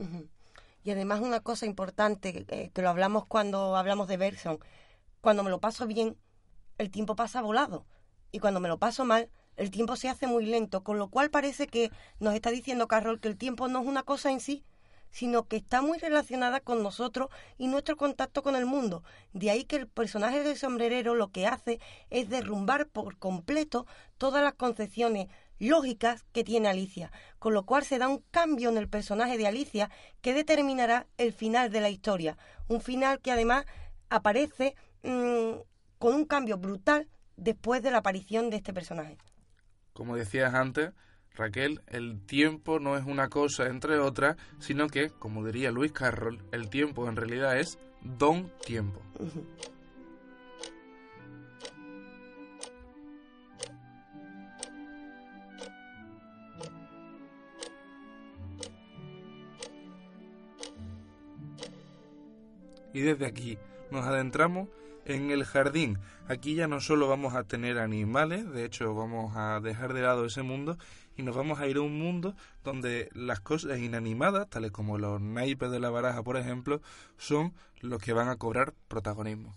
Y 0.81 0.91
además 0.91 1.19
una 1.19 1.41
cosa 1.41 1.65
importante, 1.65 2.45
eh, 2.47 2.71
que 2.73 2.81
lo 2.81 2.87
hablamos 2.87 3.25
cuando 3.25 3.75
hablamos 3.75 4.07
de 4.07 4.15
Bergson, 4.15 4.59
cuando 5.19 5.43
me 5.43 5.49
lo 5.49 5.59
paso 5.59 5.87
bien, 5.87 6.15
el 6.77 6.89
tiempo 6.89 7.17
pasa 7.17 7.41
volado. 7.41 7.85
Y 8.31 8.39
cuando 8.39 8.61
me 8.61 8.69
lo 8.69 8.77
paso 8.77 9.03
mal, 9.03 9.29
el 9.57 9.69
tiempo 9.69 9.97
se 9.97 10.07
hace 10.07 10.25
muy 10.25 10.45
lento, 10.45 10.85
con 10.85 10.97
lo 10.97 11.09
cual 11.09 11.29
parece 11.29 11.67
que 11.67 11.91
nos 12.21 12.33
está 12.33 12.49
diciendo 12.49 12.87
Carroll 12.87 13.19
que 13.19 13.27
el 13.27 13.35
tiempo 13.35 13.67
no 13.67 13.81
es 13.81 13.87
una 13.87 14.03
cosa 14.03 14.31
en 14.31 14.39
sí, 14.39 14.63
sino 15.11 15.47
que 15.47 15.57
está 15.57 15.81
muy 15.81 15.97
relacionada 15.97 16.59
con 16.59 16.83
nosotros 16.83 17.29
y 17.57 17.67
nuestro 17.67 17.97
contacto 17.97 18.43
con 18.43 18.55
el 18.55 18.65
mundo. 18.65 19.03
De 19.33 19.51
ahí 19.51 19.63
que 19.63 19.77
el 19.77 19.87
personaje 19.87 20.43
del 20.43 20.57
sombrerero 20.57 21.15
lo 21.15 21.31
que 21.31 21.47
hace 21.47 21.79
es 22.09 22.29
derrumbar 22.29 22.87
por 22.87 23.17
completo 23.17 23.85
todas 24.17 24.43
las 24.43 24.53
concepciones 24.53 25.27
lógicas 25.59 26.25
que 26.33 26.43
tiene 26.43 26.69
Alicia, 26.69 27.11
con 27.39 27.53
lo 27.53 27.65
cual 27.65 27.83
se 27.83 27.97
da 27.97 28.07
un 28.07 28.23
cambio 28.31 28.69
en 28.69 28.77
el 28.77 28.89
personaje 28.89 29.37
de 29.37 29.47
Alicia 29.47 29.89
que 30.21 30.33
determinará 30.33 31.07
el 31.17 31.33
final 31.33 31.71
de 31.71 31.81
la 31.81 31.89
historia, 31.89 32.37
un 32.67 32.81
final 32.81 33.19
que 33.19 33.31
además 33.31 33.65
aparece 34.09 34.75
mm, 35.03 35.53
con 35.99 36.13
un 36.13 36.25
cambio 36.25 36.57
brutal 36.57 37.07
después 37.35 37.81
de 37.81 37.91
la 37.91 37.99
aparición 37.99 38.49
de 38.49 38.57
este 38.57 38.73
personaje. 38.73 39.17
Como 39.93 40.15
decías 40.15 40.53
antes, 40.53 40.91
Raquel, 41.37 41.81
el 41.87 42.19
tiempo 42.25 42.79
no 42.79 42.97
es 42.97 43.05
una 43.05 43.29
cosa 43.29 43.67
entre 43.67 43.99
otras, 43.99 44.37
sino 44.59 44.87
que, 44.87 45.09
como 45.11 45.45
diría 45.45 45.71
Luis 45.71 45.91
Carroll, 45.91 46.41
el 46.51 46.69
tiempo 46.69 47.07
en 47.07 47.15
realidad 47.15 47.59
es 47.59 47.77
don 48.01 48.51
tiempo. 48.65 49.01
Y 62.93 63.01
desde 63.01 63.27
aquí 63.27 63.59
nos 63.91 64.05
adentramos 64.05 64.69
En 65.05 65.31
el 65.31 65.45
jardín, 65.45 65.99
aquí 66.27 66.55
ya 66.55 66.67
no 66.67 66.81
solo 66.81 67.07
vamos 67.07 67.33
a 67.33 67.43
tener 67.43 67.77
animales, 67.77 68.51
de 68.51 68.65
hecho 68.65 68.93
vamos 68.93 69.37
a 69.37 69.61
dejar 69.61 69.93
de 69.93 70.01
lado 70.01 70.25
ese 70.25 70.41
mundo 70.41 70.77
y 71.17 71.23
nos 71.23 71.35
vamos 71.35 71.59
a 71.59 71.67
ir 71.67 71.77
a 71.77 71.81
un 71.81 71.97
mundo 71.97 72.35
donde 72.63 73.09
las 73.13 73.39
cosas 73.39 73.79
inanimadas, 73.79 74.49
tales 74.49 74.71
como 74.71 74.97
los 74.97 75.19
naipes 75.19 75.71
de 75.71 75.79
la 75.79 75.89
baraja, 75.89 76.23
por 76.23 76.37
ejemplo, 76.37 76.81
son 77.17 77.53
los 77.81 78.01
que 78.01 78.13
van 78.13 78.29
a 78.29 78.37
cobrar 78.37 78.73
protagonismo. 78.87 79.55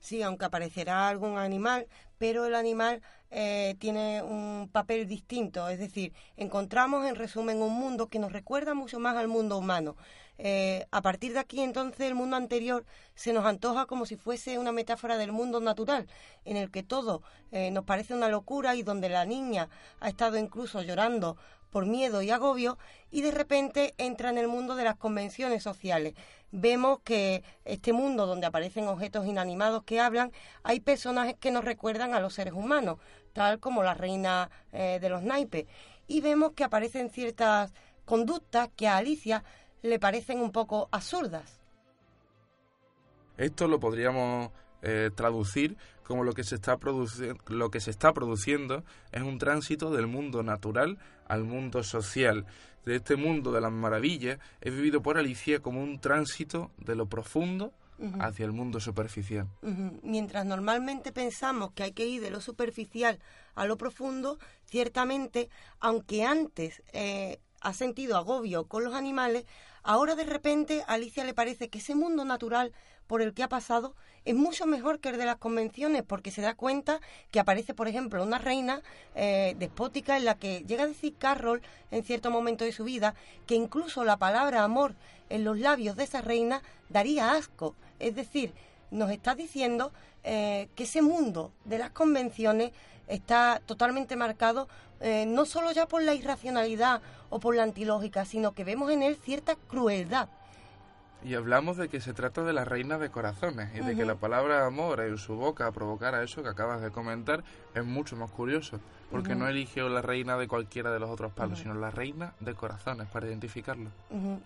Sí, 0.00 0.22
aunque 0.22 0.44
aparecerá 0.44 1.08
algún 1.08 1.38
animal, 1.38 1.86
pero 2.18 2.46
el 2.46 2.54
animal 2.54 3.02
eh, 3.30 3.76
tiene 3.78 4.22
un 4.22 4.68
papel 4.70 5.06
distinto. 5.06 5.68
Es 5.68 5.78
decir, 5.78 6.12
encontramos 6.36 7.06
en 7.06 7.14
resumen 7.14 7.62
un 7.62 7.74
mundo 7.74 8.08
que 8.08 8.18
nos 8.18 8.32
recuerda 8.32 8.74
mucho 8.74 8.98
más 9.00 9.16
al 9.16 9.28
mundo 9.28 9.58
humano. 9.58 9.96
Eh, 10.38 10.86
a 10.92 11.02
partir 11.02 11.32
de 11.32 11.40
aquí, 11.40 11.60
entonces, 11.60 12.00
el 12.00 12.14
mundo 12.14 12.36
anterior 12.36 12.84
se 13.14 13.32
nos 13.32 13.44
antoja 13.44 13.86
como 13.86 14.06
si 14.06 14.16
fuese 14.16 14.58
una 14.58 14.72
metáfora 14.72 15.18
del 15.18 15.32
mundo 15.32 15.60
natural, 15.60 16.06
en 16.44 16.56
el 16.56 16.70
que 16.70 16.84
todo 16.84 17.22
eh, 17.50 17.70
nos 17.72 17.84
parece 17.84 18.14
una 18.14 18.28
locura 18.28 18.76
y 18.76 18.82
donde 18.82 19.08
la 19.08 19.24
niña 19.24 19.68
ha 20.00 20.08
estado 20.08 20.38
incluso 20.38 20.80
llorando 20.82 21.36
por 21.70 21.86
miedo 21.86 22.22
y 22.22 22.30
agobio 22.30 22.78
y 23.10 23.20
de 23.22 23.30
repente 23.30 23.94
entra 23.98 24.30
en 24.30 24.38
el 24.38 24.48
mundo 24.48 24.74
de 24.74 24.84
las 24.84 24.96
convenciones 24.96 25.62
sociales. 25.62 26.14
Vemos 26.50 27.00
que 27.04 27.42
este 27.64 27.92
mundo 27.92 28.26
donde 28.26 28.46
aparecen 28.46 28.88
objetos 28.88 29.26
inanimados 29.26 29.82
que 29.84 30.00
hablan, 30.00 30.32
hay 30.62 30.80
personajes 30.80 31.36
que 31.38 31.50
nos 31.50 31.64
recuerdan 31.64 32.14
a 32.14 32.20
los 32.20 32.34
seres 32.34 32.54
humanos, 32.54 32.98
tal 33.34 33.60
como 33.60 33.82
la 33.82 33.94
reina 33.94 34.50
eh, 34.72 34.98
de 35.00 35.10
los 35.10 35.22
naipes. 35.22 35.66
Y 36.06 36.22
vemos 36.22 36.52
que 36.52 36.64
aparecen 36.64 37.10
ciertas 37.10 37.74
conductas 38.06 38.70
que 38.74 38.88
a 38.88 38.96
Alicia 38.96 39.44
le 39.82 39.98
parecen 39.98 40.40
un 40.40 40.52
poco 40.52 40.88
absurdas. 40.90 41.60
Esto 43.36 43.68
lo 43.68 43.78
podríamos 43.78 44.50
eh, 44.82 45.10
traducir 45.14 45.76
como 46.02 46.24
lo 46.24 46.32
que 46.32 46.42
se 46.42 46.54
está 46.54 46.78
lo 47.48 47.70
que 47.70 47.80
se 47.80 47.90
está 47.90 48.12
produciendo 48.14 48.82
es 49.12 49.22
un 49.22 49.38
tránsito 49.38 49.90
del 49.90 50.06
mundo 50.06 50.42
natural 50.42 50.98
al 51.26 51.44
mundo 51.44 51.82
social. 51.82 52.46
De 52.84 52.96
este 52.96 53.16
mundo 53.16 53.52
de 53.52 53.60
las 53.60 53.72
maravillas 53.72 54.38
he 54.62 54.70
vivido 54.70 55.02
por 55.02 55.18
Alicia 55.18 55.60
como 55.60 55.82
un 55.82 56.00
tránsito 56.00 56.70
de 56.78 56.96
lo 56.96 57.06
profundo 57.06 57.74
hacia 58.20 58.46
el 58.46 58.52
mundo 58.52 58.80
superficial. 58.80 59.48
Mientras 60.02 60.46
normalmente 60.46 61.12
pensamos 61.12 61.72
que 61.72 61.82
hay 61.82 61.92
que 61.92 62.06
ir 62.06 62.22
de 62.22 62.30
lo 62.30 62.40
superficial 62.40 63.18
a 63.54 63.66
lo 63.66 63.76
profundo, 63.76 64.38
ciertamente, 64.66 65.50
aunque 65.80 66.24
antes 66.24 66.82
eh, 66.92 67.40
ha 67.60 67.72
sentido 67.72 68.16
agobio 68.16 68.66
con 68.66 68.84
los 68.84 68.94
animales, 68.94 69.44
ahora 69.82 70.14
de 70.14 70.24
repente 70.24 70.82
a 70.86 70.94
Alicia 70.94 71.24
le 71.24 71.34
parece 71.34 71.68
que 71.68 71.78
ese 71.78 71.94
mundo 71.94 72.24
natural 72.24 72.72
por 73.06 73.22
el 73.22 73.34
que 73.34 73.42
ha 73.42 73.48
pasado 73.48 73.94
es 74.24 74.34
mucho 74.34 74.66
mejor 74.66 75.00
que 75.00 75.08
el 75.08 75.16
de 75.16 75.24
las 75.24 75.36
convenciones 75.36 76.02
porque 76.02 76.30
se 76.30 76.42
da 76.42 76.54
cuenta 76.54 77.00
que 77.30 77.40
aparece, 77.40 77.72
por 77.72 77.88
ejemplo, 77.88 78.22
una 78.22 78.38
reina 78.38 78.82
eh, 79.14 79.56
despótica 79.58 80.16
en 80.16 80.26
la 80.26 80.36
que 80.36 80.64
llega 80.66 80.84
a 80.84 80.88
decir 80.88 81.14
Carroll 81.18 81.62
en 81.90 82.04
cierto 82.04 82.30
momento 82.30 82.64
de 82.64 82.72
su 82.72 82.84
vida 82.84 83.14
que 83.46 83.54
incluso 83.54 84.04
la 84.04 84.18
palabra 84.18 84.62
amor 84.62 84.94
en 85.30 85.44
los 85.44 85.58
labios 85.58 85.96
de 85.96 86.04
esa 86.04 86.20
reina 86.20 86.62
daría 86.90 87.32
asco. 87.32 87.74
Es 87.98 88.14
decir, 88.14 88.52
nos 88.90 89.10
está 89.10 89.34
diciendo 89.34 89.92
eh, 90.24 90.68
que 90.74 90.84
ese 90.84 91.00
mundo 91.00 91.52
de 91.64 91.78
las 91.78 91.90
convenciones 91.90 92.72
está 93.08 93.60
totalmente 93.66 94.16
marcado 94.16 94.68
eh, 95.00 95.26
no 95.26 95.44
solo 95.44 95.70
ya 95.72 95.86
por 95.86 96.02
la 96.02 96.14
irracionalidad 96.14 97.00
o 97.30 97.38
por 97.38 97.54
la 97.54 97.62
antilógica, 97.62 98.24
sino 98.24 98.52
que 98.52 98.64
vemos 98.64 98.90
en 98.90 99.02
él 99.02 99.16
cierta 99.16 99.54
crueldad. 99.54 100.28
Y 101.24 101.34
hablamos 101.34 101.76
de 101.76 101.88
que 101.88 102.00
se 102.00 102.14
trata 102.14 102.44
de 102.44 102.52
la 102.52 102.64
reina 102.64 102.96
de 102.96 103.10
corazones 103.10 103.70
y 103.74 103.80
de 103.80 103.96
que 103.96 104.04
la 104.04 104.14
palabra 104.14 104.64
amor 104.64 105.00
en 105.00 105.18
su 105.18 105.34
boca 105.34 105.70
provocara 105.72 106.22
eso 106.22 106.42
que 106.42 106.48
acabas 106.48 106.80
de 106.80 106.90
comentar 106.90 107.42
es 107.74 107.84
mucho 107.84 108.14
más 108.14 108.30
curioso, 108.30 108.78
porque 109.10 109.34
no 109.34 109.48
eligió 109.48 109.88
la 109.88 110.00
reina 110.00 110.36
de 110.38 110.46
cualquiera 110.46 110.92
de 110.92 111.00
los 111.00 111.10
otros 111.10 111.32
palos, 111.32 111.58
sino 111.58 111.74
la 111.74 111.90
reina 111.90 112.34
de 112.38 112.54
corazones 112.54 113.08
para 113.08 113.26
identificarlo. 113.26 113.90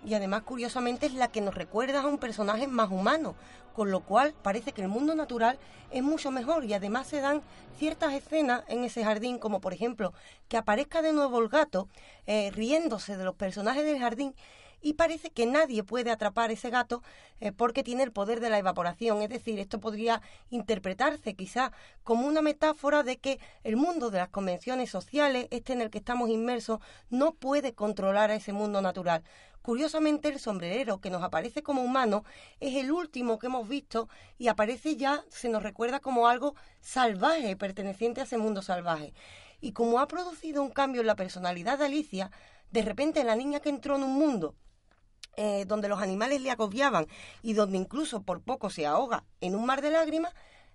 Y 0.04 0.14
además, 0.14 0.42
curiosamente, 0.42 1.06
es 1.06 1.14
la 1.14 1.28
que 1.28 1.42
nos 1.42 1.54
recuerda 1.54 2.02
a 2.02 2.06
un 2.06 2.18
personaje 2.18 2.66
más 2.66 2.90
humano, 2.90 3.34
con 3.74 3.90
lo 3.90 4.00
cual 4.00 4.34
parece 4.42 4.72
que 4.72 4.82
el 4.82 4.88
mundo 4.88 5.14
natural 5.14 5.58
es 5.90 6.02
mucho 6.02 6.30
mejor 6.30 6.64
y 6.64 6.72
además 6.72 7.06
se 7.06 7.20
dan 7.20 7.42
ciertas 7.78 8.12
escenas 8.14 8.62
en 8.68 8.84
ese 8.84 9.04
jardín, 9.04 9.38
como 9.38 9.60
por 9.60 9.74
ejemplo 9.74 10.12
que 10.48 10.56
aparezca 10.56 11.02
de 11.02 11.12
nuevo 11.12 11.38
el 11.38 11.48
gato 11.48 11.88
eh, 12.26 12.50
riéndose 12.54 13.16
de 13.16 13.24
los 13.24 13.34
personajes 13.34 13.84
del 13.84 13.98
jardín 13.98 14.34
y 14.82 14.94
parece 14.94 15.30
que 15.30 15.46
nadie 15.46 15.84
puede 15.84 16.10
atrapar 16.10 16.50
ese 16.50 16.68
gato 16.68 17.02
eh, 17.40 17.52
porque 17.52 17.84
tiene 17.84 18.02
el 18.02 18.12
poder 18.12 18.40
de 18.40 18.50
la 18.50 18.58
evaporación. 18.58 19.22
Es 19.22 19.28
decir, 19.30 19.58
esto 19.58 19.80
podría 19.80 20.20
interpretarse 20.50 21.34
quizá 21.34 21.72
como 22.02 22.26
una 22.26 22.42
metáfora 22.42 23.02
de 23.02 23.18
que 23.18 23.38
el 23.62 23.76
mundo 23.76 24.10
de 24.10 24.18
las 24.18 24.28
convenciones 24.28 24.90
sociales, 24.90 25.46
este 25.50 25.72
en 25.72 25.80
el 25.80 25.90
que 25.90 25.98
estamos 25.98 26.28
inmersos, 26.28 26.80
no 27.08 27.32
puede 27.34 27.74
controlar 27.74 28.30
a 28.30 28.34
ese 28.34 28.52
mundo 28.52 28.82
natural. 28.82 29.22
Curiosamente, 29.62 30.28
el 30.28 30.40
sombrerero 30.40 31.00
que 31.00 31.10
nos 31.10 31.22
aparece 31.22 31.62
como 31.62 31.82
humano 31.82 32.24
es 32.58 32.74
el 32.74 32.90
último 32.90 33.38
que 33.38 33.46
hemos 33.46 33.68
visto 33.68 34.08
y 34.36 34.48
aparece 34.48 34.96
ya, 34.96 35.24
se 35.28 35.48
nos 35.48 35.62
recuerda 35.62 36.00
como 36.00 36.26
algo 36.26 36.56
salvaje, 36.80 37.54
perteneciente 37.54 38.20
a 38.20 38.24
ese 38.24 38.38
mundo 38.38 38.60
salvaje. 38.60 39.14
Y 39.60 39.70
como 39.70 40.00
ha 40.00 40.08
producido 40.08 40.62
un 40.62 40.70
cambio 40.70 41.02
en 41.02 41.06
la 41.06 41.14
personalidad 41.14 41.78
de 41.78 41.84
Alicia, 41.84 42.32
de 42.72 42.82
repente 42.82 43.22
la 43.22 43.36
niña 43.36 43.60
que 43.60 43.68
entró 43.68 43.94
en 43.94 44.02
un 44.02 44.14
mundo 44.14 44.56
eh, 45.36 45.64
donde 45.66 45.88
los 45.88 46.02
animales 46.02 46.40
le 46.42 46.50
agobiaban 46.50 47.06
y 47.42 47.54
donde 47.54 47.78
incluso 47.78 48.22
por 48.22 48.42
poco 48.42 48.70
se 48.70 48.86
ahoga 48.86 49.24
en 49.40 49.54
un 49.54 49.64
mar 49.64 49.80
de 49.82 49.90
lágrimas, 49.90 50.34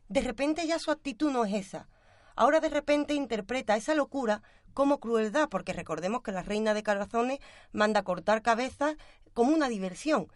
de 0.09 0.21
repente 0.21 0.65
ya 0.65 0.79
su 0.79 0.91
actitud 0.91 1.31
no 1.31 1.45
es 1.45 1.53
esa. 1.53 1.89
Ahora 2.35 2.59
de 2.59 2.69
repente 2.69 3.13
interpreta 3.13 3.75
esa 3.75 3.95
locura 3.95 4.41
como 4.73 4.99
crueldad, 4.99 5.49
porque 5.49 5.73
recordemos 5.73 6.21
que 6.21 6.31
la 6.31 6.43
reina 6.43 6.73
de 6.73 6.83
corazones 6.83 7.39
manda 7.71 8.03
cortar 8.03 8.43
cabezas 8.43 8.95
como 9.33 9.53
una 9.53 9.69
diversión. 9.69 10.27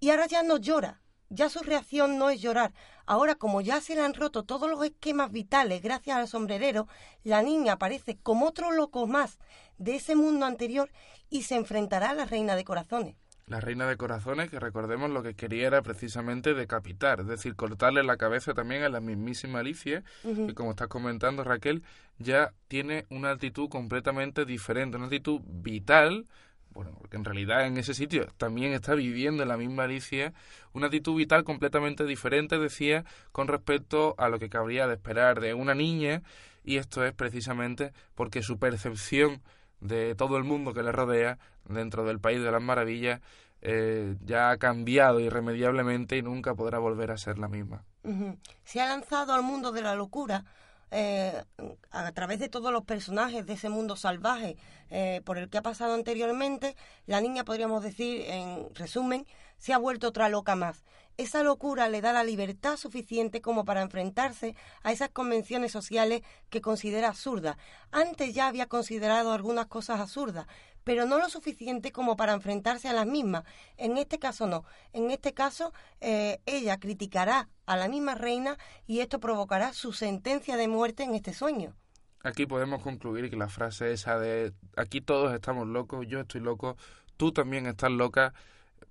Y 0.00 0.10
ahora 0.10 0.26
ya 0.26 0.42
no 0.42 0.58
llora, 0.58 1.00
ya 1.30 1.48
su 1.48 1.60
reacción 1.60 2.18
no 2.18 2.30
es 2.30 2.40
llorar. 2.40 2.72
Ahora, 3.06 3.34
como 3.34 3.60
ya 3.60 3.80
se 3.80 3.94
le 3.94 4.02
han 4.02 4.14
roto 4.14 4.44
todos 4.44 4.70
los 4.70 4.84
esquemas 4.84 5.30
vitales 5.30 5.82
gracias 5.82 6.16
al 6.16 6.28
sombrerero, 6.28 6.88
la 7.22 7.42
niña 7.42 7.74
aparece 7.74 8.16
como 8.18 8.46
otro 8.46 8.70
loco 8.70 9.06
más 9.06 9.38
de 9.78 9.96
ese 9.96 10.14
mundo 10.14 10.46
anterior 10.46 10.90
y 11.30 11.42
se 11.42 11.56
enfrentará 11.56 12.10
a 12.10 12.14
la 12.14 12.26
reina 12.26 12.56
de 12.56 12.64
corazones. 12.64 13.16
La 13.46 13.60
reina 13.60 13.86
de 13.86 13.98
corazones, 13.98 14.48
que 14.48 14.58
recordemos 14.58 15.10
lo 15.10 15.22
que 15.22 15.34
quería 15.34 15.66
era 15.66 15.82
precisamente 15.82 16.54
decapitar, 16.54 17.20
es 17.20 17.26
decir, 17.26 17.54
cortarle 17.56 18.02
la 18.02 18.16
cabeza 18.16 18.54
también 18.54 18.82
a 18.84 18.88
la 18.88 19.00
mismísima 19.00 19.58
Alicia, 19.58 20.02
que 20.22 20.54
como 20.54 20.70
estás 20.70 20.88
comentando 20.88 21.44
Raquel, 21.44 21.82
ya 22.18 22.54
tiene 22.68 23.04
una 23.10 23.32
actitud 23.32 23.68
completamente 23.68 24.46
diferente, 24.46 24.96
una 24.96 25.06
actitud 25.06 25.42
vital, 25.44 26.26
bueno, 26.70 26.92
porque 26.98 27.18
en 27.18 27.24
realidad 27.24 27.66
en 27.66 27.76
ese 27.76 27.92
sitio 27.92 28.26
también 28.38 28.72
está 28.72 28.94
viviendo 28.94 29.44
la 29.44 29.58
misma 29.58 29.84
Alicia, 29.84 30.32
una 30.72 30.86
actitud 30.86 31.14
vital 31.14 31.44
completamente 31.44 32.04
diferente, 32.04 32.58
decía, 32.58 33.04
con 33.30 33.46
respecto 33.46 34.14
a 34.16 34.30
lo 34.30 34.38
que 34.38 34.48
cabría 34.48 34.86
de 34.86 34.94
esperar 34.94 35.40
de 35.40 35.52
una 35.52 35.74
niña, 35.74 36.22
y 36.64 36.78
esto 36.78 37.04
es 37.04 37.12
precisamente 37.12 37.92
porque 38.14 38.42
su 38.42 38.58
percepción 38.58 39.42
de 39.84 40.14
todo 40.14 40.38
el 40.38 40.44
mundo 40.44 40.72
que 40.72 40.82
le 40.82 40.90
rodea 40.90 41.38
dentro 41.68 42.04
del 42.04 42.18
país 42.18 42.42
de 42.42 42.50
las 42.50 42.62
maravillas 42.62 43.20
eh, 43.60 44.16
ya 44.24 44.50
ha 44.50 44.56
cambiado 44.56 45.20
irremediablemente 45.20 46.16
y 46.16 46.22
nunca 46.22 46.54
podrá 46.54 46.78
volver 46.78 47.10
a 47.10 47.18
ser 47.18 47.38
la 47.38 47.48
misma. 47.48 47.84
Se 48.64 48.80
ha 48.80 48.88
lanzado 48.88 49.32
al 49.32 49.42
mundo 49.42 49.72
de 49.72 49.82
la 49.82 49.94
locura 49.94 50.44
eh, 50.90 51.42
a 51.90 52.12
través 52.12 52.38
de 52.38 52.48
todos 52.48 52.72
los 52.72 52.84
personajes 52.84 53.46
de 53.46 53.54
ese 53.54 53.68
mundo 53.68 53.96
salvaje 53.96 54.56
eh, 54.90 55.22
por 55.24 55.38
el 55.38 55.48
que 55.48 55.58
ha 55.58 55.62
pasado 55.62 55.94
anteriormente, 55.94 56.76
la 57.06 57.20
niña, 57.20 57.44
podríamos 57.44 57.82
decir, 57.82 58.22
en 58.26 58.74
resumen, 58.74 59.26
se 59.58 59.72
ha 59.72 59.78
vuelto 59.78 60.08
otra 60.08 60.28
loca 60.28 60.56
más. 60.56 60.84
Esa 61.16 61.44
locura 61.44 61.88
le 61.88 62.00
da 62.00 62.12
la 62.12 62.24
libertad 62.24 62.76
suficiente 62.76 63.40
como 63.40 63.64
para 63.64 63.82
enfrentarse 63.82 64.56
a 64.82 64.90
esas 64.90 65.10
convenciones 65.10 65.70
sociales 65.70 66.22
que 66.50 66.60
considera 66.60 67.08
absurdas. 67.08 67.56
Antes 67.92 68.34
ya 68.34 68.48
había 68.48 68.66
considerado 68.66 69.32
algunas 69.32 69.66
cosas 69.66 70.00
absurdas, 70.00 70.46
pero 70.82 71.06
no 71.06 71.18
lo 71.18 71.28
suficiente 71.28 71.92
como 71.92 72.16
para 72.16 72.32
enfrentarse 72.32 72.88
a 72.88 72.92
las 72.92 73.06
mismas. 73.06 73.44
En 73.76 73.96
este 73.96 74.18
caso 74.18 74.46
no. 74.46 74.64
En 74.92 75.10
este 75.10 75.34
caso 75.34 75.72
eh, 76.00 76.40
ella 76.46 76.80
criticará 76.80 77.48
a 77.66 77.76
la 77.76 77.88
misma 77.88 78.14
reina 78.16 78.58
y 78.86 79.00
esto 79.00 79.20
provocará 79.20 79.72
su 79.72 79.92
sentencia 79.92 80.56
de 80.56 80.66
muerte 80.66 81.04
en 81.04 81.14
este 81.14 81.32
sueño. 81.32 81.74
Aquí 82.24 82.46
podemos 82.46 82.82
concluir 82.82 83.30
que 83.30 83.36
la 83.36 83.48
frase 83.48 83.92
esa 83.92 84.18
de 84.18 84.52
aquí 84.76 85.00
todos 85.00 85.34
estamos 85.34 85.66
locos, 85.66 86.06
yo 86.08 86.20
estoy 86.20 86.40
loco, 86.40 86.76
tú 87.18 87.32
también 87.32 87.66
estás 87.66 87.90
loca, 87.90 88.32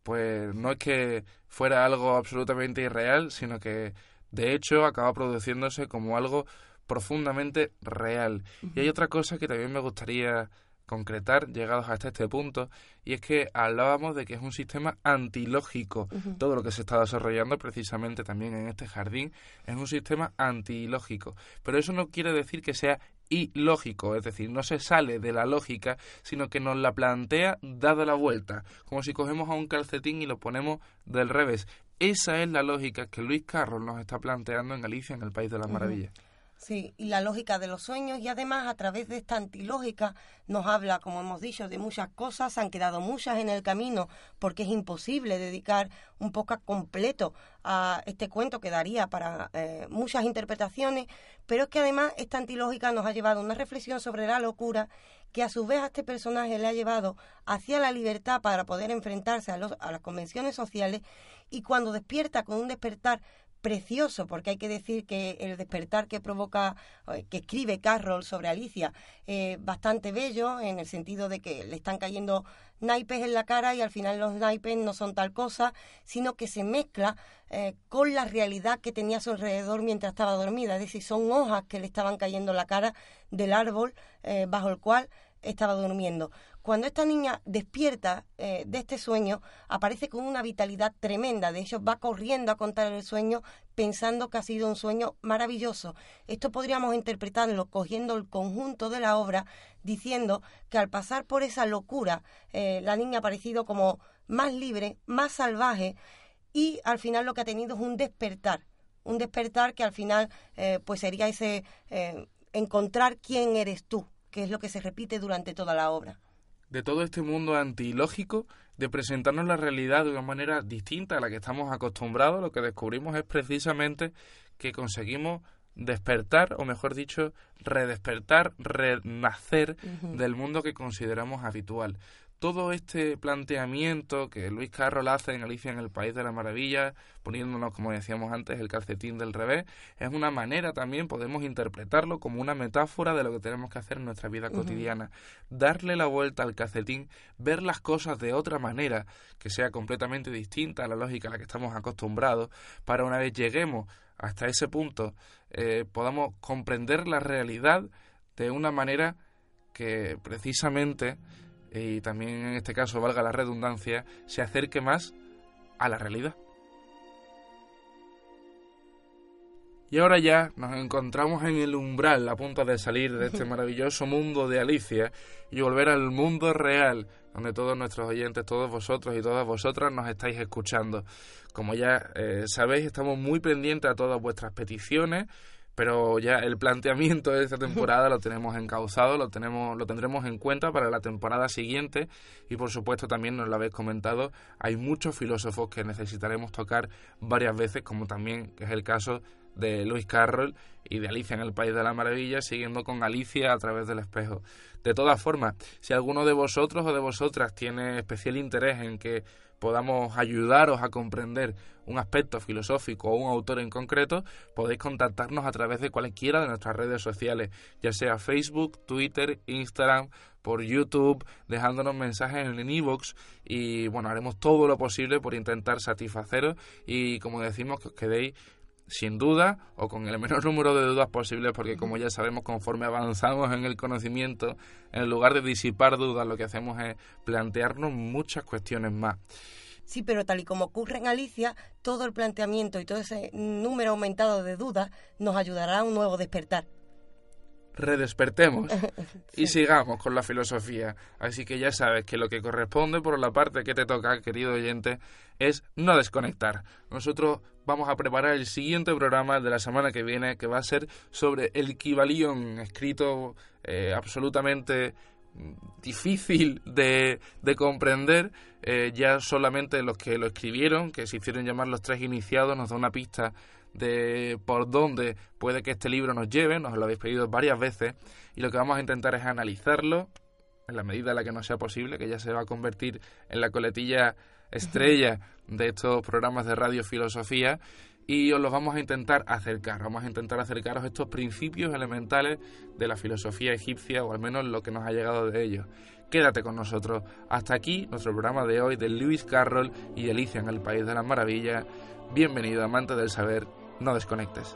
pues 0.04 0.54
no 0.54 0.72
es 0.72 0.78
que 0.78 1.24
fuera 1.48 1.86
algo 1.86 2.16
absolutamente 2.16 2.82
irreal, 2.82 3.32
sino 3.32 3.60
que 3.60 3.94
de 4.32 4.54
hecho 4.54 4.86
acaba 4.86 5.14
produciéndose 5.14 5.88
como 5.88 6.18
algo 6.18 6.46
profundamente 6.88 7.72
real. 7.82 8.44
Y 8.76 8.82
hay 8.82 8.90
otra 8.90 9.08
cosa 9.08 9.38
que 9.38 9.48
también 9.48 9.72
me 9.72 9.80
gustaría 9.80 10.50
concretar 10.86 11.48
llegados 11.48 11.90
hasta 11.90 12.10
este 12.10 12.28
punto 12.28 12.70
y 13.06 13.14
es 13.14 13.22
que 13.22 13.50
hablábamos 13.54 14.16
de 14.16 14.26
que 14.26 14.34
es 14.34 14.42
un 14.42 14.52
sistema 14.52 14.98
antilógico. 15.04 16.10
Todo 16.38 16.56
lo 16.56 16.64
que 16.64 16.72
se 16.72 16.82
está 16.82 17.00
desarrollando 17.00 17.58
precisamente 17.58 18.24
también 18.24 18.54
en 18.54 18.68
este 18.68 18.88
jardín 18.88 19.34
es 19.66 19.76
un 19.76 19.88
sistema 19.88 20.34
antilógico. 20.38 21.36
Pero 21.64 21.78
eso 21.78 21.94
no 21.94 22.08
quiere 22.08 22.34
decir 22.34 22.62
que 22.62 22.74
sea 22.74 23.00
ilógico, 23.34 24.16
es 24.16 24.24
decir, 24.24 24.50
no 24.50 24.64
se 24.64 24.80
sale 24.80 25.20
de 25.20 25.34
la 25.34 25.46
lógica, 25.46 25.98
sino 26.22 26.50
que 26.50 26.60
nos 26.60 26.78
la 26.78 26.94
plantea 26.94 27.58
dada 27.62 28.06
la 28.06 28.14
vuelta, 28.14 28.64
como 28.86 29.04
si 29.04 29.14
cogemos 29.14 29.50
a 29.50 29.54
un 29.54 29.68
calcetín 29.68 30.22
y 30.22 30.26
lo 30.26 30.38
ponemos 30.38 30.80
del 31.06 31.30
revés. 31.30 31.68
Esa 32.00 32.42
es 32.42 32.50
la 32.50 32.64
lógica 32.64 33.08
que 33.08 33.22
Luis 33.22 33.44
Carroll 33.46 33.86
nos 33.86 34.00
está 34.00 34.20
planteando 34.20 34.76
en 34.76 34.84
Alicia 34.84 35.16
en 35.16 35.24
el 35.24 35.32
País 35.32 35.50
de 35.50 35.60
las 35.60 35.70
Maravillas. 35.70 36.12
Sí, 36.64 36.94
y 36.96 37.08
la 37.08 37.20
lógica 37.20 37.60
de 37.60 37.68
los 37.68 37.82
sueños 37.82 38.20
y 38.20 38.30
además 38.30 38.68
a 38.68 38.76
través 38.76 39.10
de 39.10 39.18
esta 39.18 39.36
antilógica 39.36 40.16
nos 40.48 40.66
habla, 40.66 41.00
como 41.00 41.20
hemos 41.20 41.42
dicho, 41.42 41.68
de 41.68 41.78
muchas 41.78 42.08
cosas, 42.08 42.58
han 42.58 42.70
quedado 42.70 43.02
muchas 43.02 43.40
en 43.40 43.50
el 43.50 43.64
camino 43.64 44.08
porque 44.40 44.64
es 44.64 44.70
imposible 44.70 45.40
dedicar 45.40 45.90
un 46.20 46.32
poco 46.32 46.58
completo 46.62 47.34
a 47.66 48.02
este 48.06 48.30
cuento 48.30 48.62
que 48.62 48.70
daría 48.70 49.08
para 49.08 49.50
eh, 49.52 49.88
muchas 49.90 50.24
interpretaciones, 50.24 51.08
pero 51.48 51.64
es 51.64 51.70
que 51.70 51.80
además 51.80 52.14
esta 52.16 52.38
antilógica 52.38 52.94
nos 52.94 53.06
ha 53.06 53.12
llevado 53.12 53.42
a 53.42 53.44
una 53.44 53.56
reflexión 53.56 54.00
sobre 54.00 54.26
la 54.26 54.40
locura 54.40 54.88
que 55.34 55.44
a 55.44 55.50
su 55.50 55.66
vez 55.66 55.82
a 55.82 55.88
este 55.88 56.06
personaje 56.06 56.60
le 56.60 56.68
ha 56.68 56.74
llevado 56.74 57.18
hacia 57.46 57.80
la 57.80 57.92
libertad 57.92 58.40
para 58.40 58.64
poder 58.64 58.90
enfrentarse 58.90 59.52
a, 59.52 59.56
a 59.56 59.92
las 59.92 60.00
convenciones 60.00 60.56
sociales 60.56 61.02
y 61.50 61.62
cuando 61.62 61.92
despierta 61.92 62.44
con 62.44 62.58
un 62.58 62.70
despertar 62.70 63.22
precioso, 63.64 64.28
porque 64.28 64.52
hay 64.52 64.58
que 64.58 64.68
decir 64.68 65.06
que 65.06 65.38
el 65.40 65.56
despertar 65.56 66.10
que 66.10 66.20
provoca, 66.20 66.76
eh, 67.08 67.26
que 67.30 67.38
escribe 67.38 67.80
Carroll 67.80 68.26
sobre 68.26 68.50
Alicia, 68.50 68.92
es 69.26 69.58
bastante 69.64 70.12
bello, 70.12 70.60
en 70.60 70.80
el 70.80 70.86
sentido 70.86 71.30
de 71.30 71.40
que 71.40 71.64
le 71.64 71.78
están 71.78 71.98
cayendo 71.98 72.44
naipes 72.82 73.24
en 73.24 73.34
la 73.34 73.46
cara 73.46 73.74
y 73.74 73.82
al 73.82 73.90
final 73.90 74.20
los 74.20 74.34
naipes 74.34 74.76
no 74.76 74.94
son 74.94 75.16
tal 75.16 75.32
cosa, 75.32 75.74
sino 76.04 76.36
que 76.36 76.48
se 76.48 76.66
mezcla 76.66 77.16
eh, 77.50 77.76
con 77.88 78.14
la 78.14 78.26
realidad 78.26 78.80
que 78.80 78.92
tenía 78.92 79.18
a 79.18 79.22
su 79.22 79.32
alrededor 79.32 79.82
mientras 79.82 80.12
estaba 80.12 80.34
dormida, 80.34 80.76
es 80.76 80.82
decir, 80.82 81.02
son 81.02 81.32
hojas 81.32 81.64
que 81.70 81.80
le 81.80 81.86
estaban 81.86 82.18
cayendo 82.18 82.52
en 82.52 82.58
la 82.58 82.68
cara 82.68 82.94
del 83.32 83.54
árbol 83.54 83.94
eh, 84.24 84.46
bajo 84.50 84.68
el 84.68 84.78
cual 84.78 85.10
estaba 85.44 85.74
durmiendo. 85.74 86.32
Cuando 86.62 86.88
esta 86.88 87.06
niña 87.06 87.42
despierta 87.46 88.26
eh, 88.38 88.64
de 88.66 88.78
este 88.78 88.98
sueño, 88.98 89.42
aparece 89.68 90.08
con 90.08 90.24
una 90.24 90.42
vitalidad 90.42 90.94
tremenda. 91.00 91.52
De 91.52 91.60
hecho, 91.60 91.84
va 91.84 91.98
corriendo 91.98 92.52
a 92.52 92.56
contar 92.56 92.92
el 92.92 93.04
sueño 93.04 93.44
pensando 93.76 94.30
que 94.30 94.38
ha 94.38 94.44
sido 94.44 94.68
un 94.68 94.76
sueño 94.76 95.16
maravilloso. 95.22 95.94
Esto 96.28 96.52
podríamos 96.52 96.96
interpretarlo 96.96 97.66
cogiendo 97.66 98.16
el 98.16 98.28
conjunto 98.30 98.90
de 98.90 99.02
la 99.02 99.18
obra, 99.18 99.46
diciendo 99.84 100.42
que 100.70 100.78
al 100.78 100.90
pasar 100.90 101.26
por 101.26 101.44
esa 101.44 101.66
locura, 101.66 102.24
eh, 102.54 102.80
la 102.82 102.96
niña 102.96 103.20
ha 103.20 103.22
parecido 103.22 103.66
como 103.66 104.00
más 104.28 104.54
libre, 104.54 104.98
más 105.06 105.34
salvaje, 105.34 105.98
y 106.54 106.80
al 106.86 106.98
final 107.00 107.26
lo 107.26 107.34
que 107.34 107.42
ha 107.42 107.46
tenido 107.46 107.76
es 107.76 107.82
un 107.82 107.98
despertar. 107.98 108.66
Un 109.04 109.18
despertar 109.18 109.74
que 109.74 109.84
al 109.84 109.92
final 109.92 110.30
eh, 110.56 110.80
pues 110.86 111.02
sería 111.02 111.28
ese 111.28 111.66
encontrar 112.54 113.18
quién 113.18 113.58
eres 113.58 113.84
tú, 113.84 114.08
que 114.34 114.44
es 114.44 114.50
lo 114.50 114.60
que 114.60 114.68
se 114.68 114.82
repite 114.82 115.20
durante 115.20 115.54
toda 115.54 115.76
la 115.76 115.92
obra. 115.92 116.20
De 116.70 116.82
todo 116.82 117.04
este 117.04 117.22
mundo 117.22 117.56
antilógico, 117.56 118.48
de 118.78 118.90
presentarnos 118.90 119.46
la 119.46 119.58
realidad 119.58 120.06
de 120.06 120.12
una 120.12 120.24
manera 120.24 120.64
distinta 120.64 121.18
a 121.18 121.22
la 121.22 121.30
que 121.30 121.36
estamos 121.36 121.72
acostumbrados, 121.72 122.42
lo 122.42 122.52
que 122.52 122.60
descubrimos 122.60 123.16
es 123.16 123.24
precisamente 123.24 124.12
que 124.58 124.72
conseguimos 124.72 125.44
despertar, 125.76 126.56
o 126.58 126.66
mejor 126.66 126.96
dicho, 126.96 127.34
redespertar, 127.60 128.54
renacer 128.58 129.78
del 130.02 130.36
mundo 130.36 130.64
que 130.64 130.74
consideramos 130.74 131.44
habitual 131.44 132.00
todo 132.44 132.74
este 132.74 133.16
planteamiento 133.16 134.30
que 134.30 134.52
Luis 134.52 134.70
Carroll 134.70 135.08
hace 135.08 135.34
en 135.34 135.44
Alicia 135.44 135.72
en 135.72 135.80
el 135.80 135.90
País 135.90 136.14
de 136.14 136.26
la 136.26 136.34
Maravilla, 136.34 136.94
poniéndonos, 137.24 137.74
como 137.74 137.94
decíamos 137.94 138.34
antes, 138.34 138.60
el 138.60 138.68
calcetín 138.68 139.18
del 139.18 139.32
revés, 139.32 139.64
es 139.98 140.10
una 140.10 140.30
manera 140.30 140.74
también, 140.74 141.08
podemos 141.08 141.46
interpretarlo 141.46 142.20
como 142.20 142.42
una 142.42 142.54
metáfora 142.54 143.14
de 143.14 143.24
lo 143.24 143.32
que 143.32 143.40
tenemos 143.40 143.70
que 143.70 143.80
hacer 143.80 143.96
en 143.96 144.04
nuestra 144.04 144.28
vida 144.28 144.50
cotidiana. 144.50 145.10
Darle 145.50 145.96
la 145.96 146.06
vuelta 146.06 146.44
al 146.44 146.54
calcetín, 146.54 147.08
ver 147.38 147.64
las 147.64 147.80
cosas 147.80 148.20
de 148.20 148.34
otra 148.34 148.60
manera, 148.60 149.06
que 149.40 149.50
sea 149.50 149.72
completamente 149.72 150.30
distinta 150.30 150.84
a 150.84 150.90
la 150.90 150.98
lógica 150.98 151.30
a 151.30 151.32
la 151.32 151.38
que 151.38 151.44
estamos 151.44 151.74
acostumbrados, 151.74 152.50
para 152.84 153.06
una 153.06 153.20
vez 153.20 153.32
lleguemos 153.32 153.88
hasta 154.18 154.48
ese 154.48 154.68
punto, 154.68 155.14
eh, 155.50 155.86
podamos 155.90 156.36
comprender 156.42 157.08
la 157.08 157.22
realidad 157.22 157.84
de 158.36 158.52
una 158.52 158.74
manera 158.74 159.16
que 159.72 160.18
precisamente 160.22 161.18
y 161.74 162.02
también 162.02 162.46
en 162.46 162.54
este 162.56 162.74
caso, 162.74 163.02
valga 163.02 163.24
la 163.24 163.32
redundancia, 163.32 164.06
se 164.26 164.42
acerque 164.42 164.82
más 164.82 165.14
a 165.80 165.90
la 165.90 165.98
realidad. 165.98 166.36
Y 169.90 170.00
ahora 170.00 170.18
ya 170.18 170.52
nos 170.56 170.76
encontramos 170.76 171.44
en 171.44 171.58
el 171.58 171.76
umbral, 171.76 172.28
a 172.28 172.36
punto 172.36 172.66
de 172.66 172.80
salir 172.80 173.16
de 173.16 173.28
este 173.28 173.46
maravilloso 173.46 174.08
mundo 174.08 174.48
de 174.48 174.60
Alicia 174.60 175.12
y 175.52 175.62
volver 175.62 175.90
al 175.90 176.10
mundo 176.10 176.52
real, 176.52 177.08
donde 177.32 177.54
todos 177.54 177.78
nuestros 177.78 178.10
oyentes, 178.10 178.44
todos 178.44 178.72
vosotros 178.72 179.16
y 179.16 179.22
todas 179.22 179.46
vosotras 179.46 179.92
nos 179.92 180.08
estáis 180.08 180.40
escuchando. 180.40 181.04
Como 181.54 181.76
ya 181.76 182.10
eh, 182.16 182.46
sabéis, 182.48 182.88
estamos 182.88 183.20
muy 183.20 183.40
pendientes 183.40 183.92
a 183.92 183.94
todas 183.94 184.20
vuestras 184.20 184.52
peticiones 184.54 185.28
pero 185.76 186.20
ya 186.20 186.40
el 186.40 186.58
planteamiento 186.58 187.32
de 187.32 187.44
esta 187.44 187.58
temporada 187.58 188.10
lo 188.10 188.20
tenemos 188.20 188.56
encauzado, 188.56 189.18
lo 189.18 189.30
tenemos, 189.30 189.78
lo 189.78 189.86
tendremos 189.86 190.26
en 190.26 190.38
cuenta 190.38 190.72
para 190.72 190.90
la 190.90 191.00
temporada 191.00 191.50
siguiente 191.50 192.08
y 192.50 192.58
por 192.58 192.70
supuesto 192.70 193.08
también 193.08 193.38
nos 193.38 193.48
lo 193.48 193.56
habéis 193.56 193.74
comentado, 193.74 194.32
hay 194.60 194.76
muchos 194.78 195.18
filósofos 195.18 195.70
que 195.70 195.84
necesitaremos 195.84 196.52
tocar 196.52 196.90
varias 197.20 197.56
veces, 197.56 197.82
como 197.84 198.06
también 198.06 198.54
es 198.60 198.70
el 198.70 198.84
caso 198.84 199.22
de 199.56 199.86
Lewis 199.86 200.06
Carroll 200.06 200.56
y 200.84 201.00
de 201.00 201.08
Alicia 201.08 201.36
en 201.36 201.42
el 201.42 201.54
País 201.54 201.74
de 201.74 201.84
la 201.84 201.94
Maravilla, 201.94 202.42
siguiendo 202.42 202.84
con 202.84 203.04
Alicia 203.04 203.54
a 203.54 203.58
través 203.58 203.88
del 203.88 204.00
espejo. 204.00 204.42
De 204.84 204.94
todas 204.94 205.22
formas, 205.22 205.56
si 205.80 205.94
alguno 205.94 206.26
de 206.26 206.34
vosotros 206.34 206.86
o 206.86 206.94
de 206.94 207.00
vosotras 207.00 207.54
tiene 207.56 208.00
especial 208.00 208.38
interés 208.38 208.82
en 208.82 208.98
que 208.98 209.24
podamos 209.64 210.18
ayudaros 210.18 210.82
a 210.84 210.90
comprender 210.90 211.56
un 211.86 211.98
aspecto 211.98 212.42
filosófico 212.42 213.12
o 213.12 213.16
un 213.16 213.30
autor 213.30 213.60
en 213.60 213.70
concreto, 213.70 214.26
podéis 214.58 214.78
contactarnos 214.78 215.46
a 215.46 215.52
través 215.54 215.80
de 215.80 215.90
cualquiera 215.90 216.42
de 216.42 216.50
nuestras 216.50 216.76
redes 216.76 217.02
sociales, 217.02 217.50
ya 217.82 217.94
sea 217.94 218.18
Facebook, 218.18 218.86
Twitter, 218.86 219.40
Instagram, 219.46 220.10
por 220.42 220.64
YouTube, 220.64 221.24
dejándonos 221.48 221.96
mensajes 221.96 222.46
en 222.46 222.70
iVoox 222.70 223.14
y 223.46 223.88
bueno, 223.88 224.10
haremos 224.10 224.38
todo 224.38 224.68
lo 224.68 224.78
posible 224.78 225.22
por 225.22 225.34
intentar 225.34 225.80
satisfaceros 225.80 226.58
y 226.86 227.20
como 227.20 227.40
decimos 227.40 227.80
que 227.80 227.88
os 227.88 227.94
quedéis 227.94 228.34
sin 228.94 229.18
duda 229.18 229.58
o 229.76 229.88
con 229.88 230.08
el 230.08 230.20
menor 230.20 230.46
número 230.46 230.76
de 230.76 230.86
dudas 230.86 231.10
posibles, 231.10 231.52
porque 231.54 231.76
como 231.76 231.98
ya 231.98 232.10
sabemos, 232.10 232.44
conforme 232.44 232.86
avanzamos 232.86 233.52
en 233.52 233.66
el 233.66 233.76
conocimiento, 233.76 234.56
en 234.92 235.10
lugar 235.10 235.34
de 235.34 235.42
disipar 235.42 235.98
dudas, 235.98 236.28
lo 236.28 236.38
que 236.38 236.44
hacemos 236.44 236.80
es 236.82 236.96
plantearnos 237.26 237.92
muchas 237.92 238.44
cuestiones 238.44 238.92
más. 238.92 239.18
Sí, 239.86 240.02
pero 240.02 240.26
tal 240.26 240.40
y 240.40 240.46
como 240.46 240.66
ocurre 240.66 240.98
en 240.98 241.08
Alicia, 241.08 241.56
todo 241.82 242.06
el 242.06 242.14
planteamiento 242.14 242.80
y 242.80 242.86
todo 242.86 243.00
ese 243.00 243.32
número 243.34 243.92
aumentado 243.92 244.44
de 244.44 244.56
dudas 244.56 244.92
nos 245.20 245.36
ayudará 245.36 245.80
a 245.80 245.84
un 245.84 245.94
nuevo 245.94 246.16
despertar 246.18 246.66
redespertemos 247.76 248.72
y 249.36 249.48
sigamos 249.48 250.02
con 250.02 250.16
la 250.16 250.24
filosofía. 250.24 250.96
Así 251.20 251.46
que 251.46 251.60
ya 251.60 251.72
sabes 251.72 252.06
que 252.06 252.18
lo 252.18 252.30
que 252.30 252.42
corresponde 252.42 253.02
por 253.02 253.20
la 253.20 253.32
parte 253.32 253.64
que 253.64 253.74
te 253.74 253.86
toca, 253.86 254.22
querido 254.22 254.54
oyente, 254.54 255.00
es 255.40 255.64
no 255.76 255.98
desconectar. 255.98 256.64
Nosotros 256.90 257.40
vamos 257.66 257.90
a 257.90 257.96
preparar 257.96 258.34
el 258.34 258.46
siguiente 258.46 258.94
programa 258.96 259.40
de 259.40 259.50
la 259.50 259.60
semana 259.60 259.92
que 259.92 260.04
viene, 260.04 260.38
que 260.38 260.48
va 260.48 260.58
a 260.58 260.64
ser 260.64 260.88
sobre 261.12 261.52
el 261.54 261.78
Kibalión, 261.78 262.60
escrito 262.60 263.36
eh, 263.64 263.94
absolutamente 263.96 264.94
difícil 265.82 266.62
de, 266.66 267.20
de 267.42 267.56
comprender. 267.56 268.32
Eh, 268.62 268.92
ya 268.94 269.20
solamente 269.20 269.84
los 269.84 269.98
que 269.98 270.18
lo 270.18 270.28
escribieron, 270.28 270.92
que 270.92 271.06
se 271.06 271.18
hicieron 271.18 271.46
llamar 271.46 271.68
los 271.68 271.82
tres 271.82 272.02
iniciados, 272.02 272.56
nos 272.56 272.70
da 272.70 272.78
una 272.78 272.92
pista 272.92 273.34
de 273.74 274.40
por 274.46 274.70
dónde 274.70 275.18
puede 275.38 275.64
que 275.64 275.72
este 275.72 275.90
libro 275.90 276.14
nos 276.14 276.30
lleve, 276.30 276.60
nos 276.60 276.78
lo 276.78 276.84
habéis 276.86 277.00
pedido 277.00 277.28
varias 277.28 277.60
veces, 277.60 277.96
y 278.36 278.42
lo 278.42 278.52
que 278.52 278.58
vamos 278.58 278.78
a 278.78 278.80
intentar 278.80 279.16
es 279.16 279.26
analizarlo 279.26 280.08
en 280.68 280.78
la 280.78 280.84
medida 280.84 281.10
en 281.10 281.18
la 281.18 281.24
que 281.26 281.32
no 281.32 281.44
sea 281.44 281.58
posible, 281.58 281.98
que 281.98 282.08
ya 282.08 282.20
se 282.20 282.32
va 282.32 282.42
a 282.42 282.46
convertir 282.46 283.02
en 283.28 283.42
la 283.42 283.50
coletilla 283.50 284.16
estrella 284.54 285.20
de 285.48 285.70
estos 285.70 286.06
programas 286.06 286.46
de 286.46 286.56
radio 286.56 286.84
filosofía 286.84 287.60
y 288.08 288.32
os 288.32 288.40
los 288.40 288.52
vamos 288.52 288.76
a 288.76 288.80
intentar 288.80 289.24
acercar, 289.28 289.82
vamos 289.82 290.04
a 290.04 290.08
intentar 290.08 290.40
acercaros 290.40 290.84
estos 290.84 291.08
principios 291.08 291.74
elementales 291.74 292.40
de 292.78 292.88
la 292.88 292.96
filosofía 292.96 293.54
egipcia 293.54 294.04
o 294.04 294.14
al 294.14 294.20
menos 294.20 294.46
lo 294.46 294.62
que 294.62 294.72
nos 294.72 294.86
ha 294.86 294.92
llegado 294.92 295.30
de 295.30 295.44
ellos. 295.44 295.66
Quédate 296.10 296.44
con 296.44 296.56
nosotros. 296.56 297.04
Hasta 297.30 297.56
aquí 297.56 297.88
nuestro 297.90 298.12
programa 298.12 298.46
de 298.46 298.62
hoy 298.62 298.76
de 298.76 298.90
Lewis 298.90 299.24
Carroll 299.24 299.72
y 299.96 300.10
Alicia 300.10 300.42
en 300.42 300.50
el 300.50 300.62
País 300.62 300.86
de 300.86 300.94
las 300.94 301.06
Maravillas. 301.06 301.66
Bienvenido, 302.14 302.64
amante 302.64 302.96
del 302.96 303.10
saber 303.10 303.48
no 303.80 303.96
desconectes. 303.96 304.56